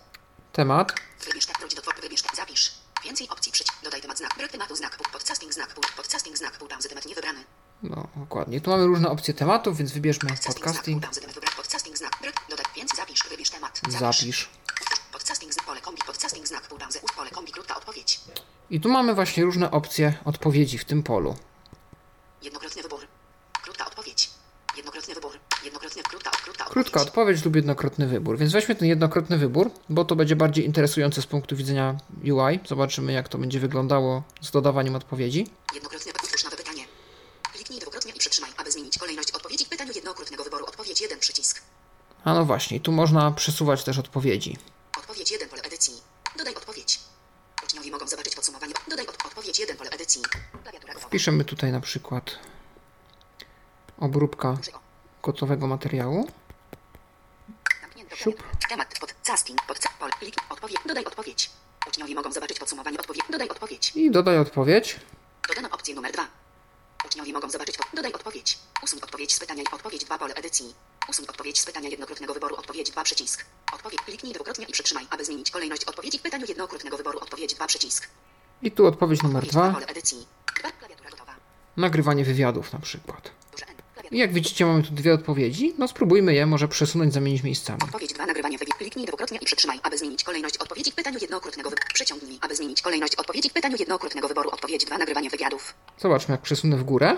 [0.53, 0.95] Temat.
[1.27, 2.73] Wybierz te wróć do wybierz te zapisz.
[3.05, 3.83] Więcej opcji przycisk.
[3.85, 4.35] Dodaj temat znak.
[4.37, 5.07] Brak tematu znak pół.
[5.13, 5.85] Podcasting znak pół.
[5.97, 6.89] Podcasting znak pół pauzy.
[6.89, 7.45] Temat niewybrany.
[7.83, 8.61] No, dokładnie.
[8.61, 11.35] Tu mamy różne opcje tematów, więc wybierzmy Podcasting znak pół podcasting.
[11.35, 11.57] pauzy.
[11.57, 12.13] Podcasting znak.
[12.23, 12.35] Brak.
[12.51, 13.21] Dodaj więcej zapisz.
[13.31, 13.81] Wybierz temat.
[13.89, 14.51] Zapisz.
[14.73, 16.03] Utwórz Podcasting pole kombi.
[16.07, 17.01] Podcasting znak pół pauzy.
[17.17, 17.53] Pole kombi.
[17.53, 18.21] Krótka odpowiedź.
[18.71, 21.37] I tu mamy właśnie różne opcje odpowiedzi w tym polu.
[22.43, 23.07] Jednokrotny wybór.
[23.63, 24.31] Krótka odpowiedź.
[24.77, 25.39] Jednokrotny wybór.
[25.65, 26.03] Jednokrotny
[26.73, 27.45] krótka, odpowiedź.
[27.45, 28.39] lub jednokrotny wybór.
[28.39, 32.61] Więc weźmy ten jednokrotny wybór, bo to będzie bardziej interesujące z punktu widzenia UI.
[32.69, 35.47] Zobaczymy, jak to będzie wyglądało z dodawaniem odpowiedzi.
[35.75, 36.85] Jednokrotny utwórz nowe pytanie.
[37.53, 40.65] Kliknij dwukrotnie i przytrzymaj, aby zmienić kolejność odpowiedzi w pytaniu jednokrotnego wyboru.
[40.65, 41.63] Odpowiedź 1 przycisk.
[42.25, 44.57] A no właśnie, tu można przesuwać też odpowiedzi.
[44.99, 45.95] Odpowiedź 1 pole edycji.
[46.39, 47.01] Dodaj odpowiedź.
[47.65, 48.75] Uczniowie mogą zobaczyć podsumowanie.
[48.91, 50.23] Dodaj od odpowiedź 1 pole edycji.
[50.63, 51.11] Klawiatura gotowa.
[51.11, 52.39] Piszemy tutaj na przykład
[53.99, 54.57] obróbka
[55.23, 56.29] gotowego materiału.
[58.15, 58.43] Siup.
[58.69, 59.63] Temat pod casting.
[59.67, 60.13] Pod pole.
[60.19, 60.35] Klik.
[60.49, 60.77] Odpowiedź.
[60.87, 61.51] Dodaj odpowiedź.
[61.89, 62.99] Uczniowie mogą zobaczyć podsumowanie.
[62.99, 63.23] Odpowiedź.
[63.31, 63.93] Dodaj odpowiedź.
[63.95, 64.97] I dodaj odpowiedź.
[65.49, 66.27] Dodano opcję numer 2.
[67.07, 67.77] Uczniowie mogą zobaczyć.
[67.77, 67.85] Po...
[67.97, 68.59] Dodaj odpowiedź.
[68.83, 70.75] Usuń odpowiedź z pytania i odpowiedź 2 pole edycji.
[71.09, 72.57] Usuń odpowiedź z pytania jednokrotnego wyboru.
[72.57, 73.45] Odpowiedź 2 przycisk.
[73.73, 74.01] Odpowiedź.
[74.01, 77.19] Kliknij dwukrotnie i przytrzymaj, aby zmienić kolejność odpowiedzi w pytaniu jednokrotnego wyboru.
[77.19, 78.09] Odpowiedź 2 przycisk.
[78.63, 79.75] I tu odpowiedź numer Odpowiedź 2 dwa.
[79.75, 80.27] pole edycji.
[80.61, 81.35] 2 klawiatura gotowa.
[81.77, 83.31] Nagrywanie wywiadów na przykład.
[83.53, 83.77] Duże N.
[83.77, 83.97] Klawiatura.
[83.97, 85.75] I jak widzicie, mamy tu dwie odpowiedzi.
[85.79, 87.79] No spróbujmy je może przesunąć, zamienić miejscami.
[87.85, 88.27] Odpowiedź 2.
[88.27, 88.79] Nagrywanie wywiadu.
[88.79, 91.83] Kliknij dwukrotnie i przytrzymaj, aby zmienić kolejność odpowiedzi w pytaniu jednokrotnego wyboru.
[92.41, 94.51] Aby zmienić kolejność odpowiedzi w pytaniu jednokrotnego wyboru.
[94.51, 94.99] Odpowiedź 2.
[94.99, 95.75] Nagrywanie wywiadów.
[95.99, 97.17] Zobaczmy, jak przesunę w górę.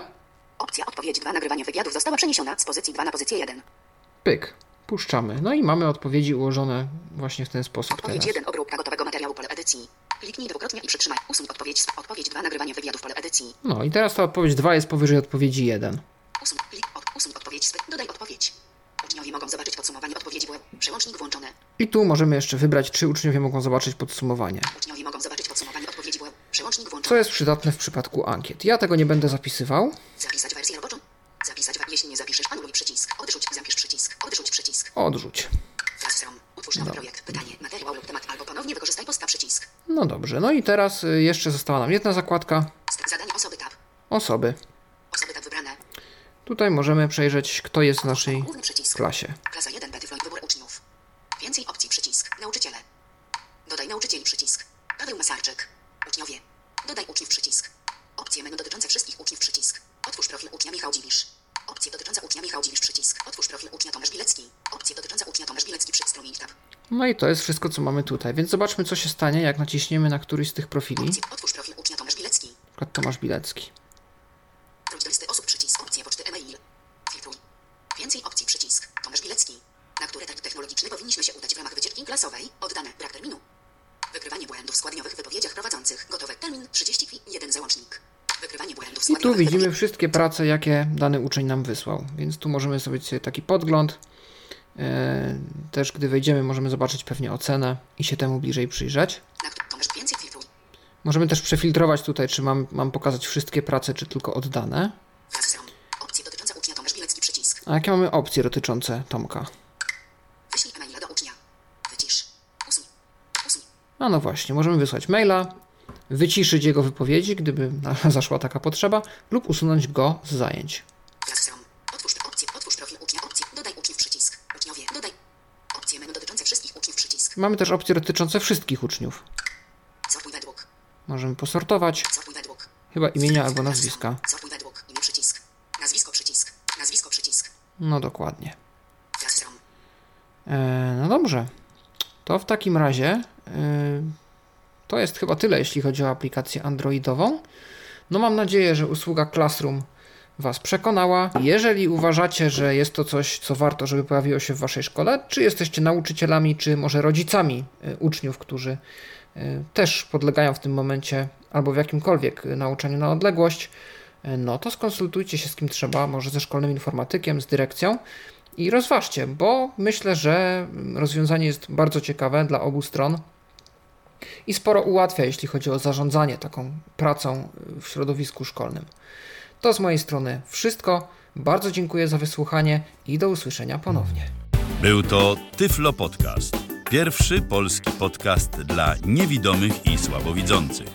[0.59, 1.33] Opcja odpowiedź 2.
[1.33, 3.61] Nagrywanie wywiadów została przeniesiona z pozycji 2 na pozycję 1.
[4.23, 4.53] Pyk.
[4.87, 5.39] Puszczamy.
[5.41, 8.35] No i mamy odpowiedzi ułożone właśnie w ten sposób Odpowiedź teraz.
[8.35, 8.49] 1.
[8.49, 9.87] Obróbka gotowego materiału pole edycji.
[10.19, 11.17] Kliknij dwukrotnie i przytrzymaj.
[11.29, 11.83] Usuń odpowiedź.
[11.97, 12.41] Odpowiedź 2.
[12.41, 13.53] Nagrywanie wywiadów pole edycji.
[13.63, 15.97] No i teraz ta odpowiedź 2 jest powyżej odpowiedzi 1.
[16.45, 17.67] Usuń, klik, od, usuń odpowiedź.
[17.67, 18.53] z- Dodaj odpowiedź.
[19.05, 20.47] Uczniowie mogą zobaczyć podsumowanie odpowiedzi.
[20.47, 21.47] w- Przełącznik włączony.
[21.79, 24.61] I tu możemy jeszcze wybrać, czy uczniowie mogą zobaczyć podsumowanie.
[24.77, 26.19] Uczniowie mogą zobaczyć podsumowanie odpowiedzi.
[26.19, 27.17] w- Przełącznik Co włączony.
[27.17, 28.65] jest przydatne w przypadku ankiet.
[28.65, 29.91] Ja tego nie będę zapisywał.
[30.19, 30.97] Zapisać wersję roboczą.
[31.45, 31.75] Zapisać.
[31.91, 33.23] Jeśli nie zapiszesz, anuluj przycisk.
[33.23, 33.45] Odrzuć.
[33.51, 34.25] Zapisz przycisk.
[34.27, 34.91] Odrzuć przycisk.
[34.95, 35.47] Odrzuć.
[36.55, 37.21] Utwórz nowy projekt.
[37.21, 37.51] Pytanie.
[37.61, 38.23] Materiał lub temat.
[38.29, 39.67] Albo ponownie wykorzystaj posta przycisk.
[39.87, 40.39] No dobrze.
[40.39, 42.65] No i teraz y, jeszcze została nam jedna zakładka.
[43.09, 43.69] Zadanie osoby tab.
[44.09, 44.53] Osoby.
[46.45, 48.43] Tutaj możemy przejrzeć, kto jest w naszej
[48.95, 49.33] klasie.
[49.51, 50.81] Klasa 1 B Tyfloid wybór uczniów.
[51.41, 52.41] Więcej opcji przycisk.
[52.41, 52.77] Nauczyciele.
[53.69, 54.65] Dodaj nauczycieli przycisk.
[54.99, 55.67] Paweł Masarczyk.
[56.07, 56.33] Uczniowie.
[56.87, 57.69] Dodaj uczniów przycisk.
[58.17, 59.81] Opcje menu dotyczące wszystkich uczniów przycisk.
[60.07, 61.27] Otwórz profil ucznia Michał Dziwisz.
[61.67, 63.27] Opcje dotyczące ucznia Michał Dziwisz przycisk.
[63.27, 64.49] Otwórz profil ucznia Tomasz Bilecki.
[64.71, 66.51] Opcje dotyczące ucznia Tomasz Bilecki przy strumień tab.
[66.91, 68.33] No i to jest wszystko, co mamy tutaj.
[68.33, 71.07] Więc zobaczmy, co się stanie, jak naciśniemy na któryś z tych profili.
[71.09, 71.21] Opcje.
[71.31, 72.47] Otwórz profil ucznia Tomasz Bilecki.
[72.47, 73.71] Na przykład Tomasz Bilecki.
[74.89, 75.81] Wróć do listy osób przycisk.
[75.81, 76.57] Opcje poczty e-mail.
[77.11, 77.35] Filtruj.
[78.05, 78.87] Więcej opcji przycisk.
[79.03, 79.53] Tomasz Bilecki.
[80.01, 82.49] Na które tak technologiczny powinniśmy się udać w ramach wycieczki klasowej.
[82.61, 82.89] Oddane.
[82.99, 83.39] Brak terminu.
[84.13, 86.07] Wykrywanie błędów w składniowych wypowiedziach prowadzących.
[86.11, 86.35] Gotowe.
[86.35, 87.19] Termin 30 kwi.
[87.27, 88.01] 1 załącznik.
[88.41, 92.05] Wykrywanie błędów w I tu składniowych widzimy wszystkie prace, jakie dany uczeń nam wysłał.
[92.17, 93.99] Więc tu możemy sobie sobie taki podgląd.
[94.79, 95.39] E,
[95.71, 99.21] Też gdy wejdziemy, możemy zobaczyć pewnie ocenę i się temu bliżej przyjrzeć.
[101.03, 104.91] Możemy też przefiltrować tutaj, czy mam, mam pokazać wszystkie prace, czy tylko oddane.
[105.31, 105.57] Wraz z
[105.99, 107.45] Opcje dotyczące ucznia Tomasz Bilecki przycisk.
[107.65, 109.45] A jakie mamy opcje dotyczące Tomka?
[110.51, 111.31] Wyślij e-maila do ucznia.
[111.89, 112.25] Wycisz.
[112.69, 112.83] Usuń.
[113.47, 113.61] Usuń.
[113.99, 115.53] A no właśnie, możemy wysłać maila,
[116.09, 117.71] wyciszyć jego wypowiedzi, gdyby
[118.15, 119.01] zaszła taka potrzeba,
[119.31, 120.83] lub usunąć go z zajęć.
[121.27, 121.51] Wraz z
[121.93, 122.47] Otwórz opcję.
[122.57, 123.21] Otwórz profil ucznia.
[123.21, 123.45] Opcje.
[123.55, 124.37] Dodaj uczniów przycisk.
[124.55, 124.81] Uczniowie.
[124.93, 125.11] Dodaj.
[125.77, 127.37] Opcje menu dotyczące wszystkich uczniów przycisk.
[127.37, 129.23] Mamy też opcje dotyczące wszystkich uczniów.
[130.09, 130.67] Sortuj według.
[131.07, 132.69] Możemy posortować, Sortuj według.
[132.93, 134.15] chyba imienia albo nazwiska.
[134.27, 134.83] Sortuj według.
[134.89, 135.41] Imię przycisk.
[135.81, 136.51] Nazwisko przycisk.
[136.79, 137.51] Nazwisko przycisk.
[137.79, 138.53] No dokładnie.
[140.47, 141.45] E, no dobrze.
[142.25, 144.01] To w takim razie e,
[144.87, 147.39] to jest chyba tyle, jeśli chodzi o aplikację Androidową.
[148.11, 149.81] No mam nadzieję, że usługa Classroom
[150.39, 151.29] Was przekonała.
[151.39, 155.41] Jeżeli uważacie, że jest to coś, co warto, żeby pojawiło się w Waszej szkole, czy
[155.41, 158.77] jesteście nauczycielami, czy może rodzicami e, uczniów, którzy
[159.73, 163.69] też podlegają w tym momencie albo w jakimkolwiek nauczaniu na odległość,
[164.37, 167.97] no to skonsultujcie się z kim trzeba, może ze szkolnym informatykiem, z dyrekcją
[168.57, 173.17] i rozważcie, bo myślę, że rozwiązanie jest bardzo ciekawe dla obu stron
[174.47, 177.49] i sporo ułatwia, jeśli chodzi o zarządzanie taką pracą
[177.81, 178.85] w środowisku szkolnym.
[179.61, 181.07] To z mojej strony wszystko.
[181.35, 184.25] Bardzo dziękuję za wysłuchanie i do usłyszenia ponownie.
[184.81, 186.57] Był to Tyflo Podcast.
[186.89, 190.94] Pierwszy polski podcast dla niewidomych i słabowidzących.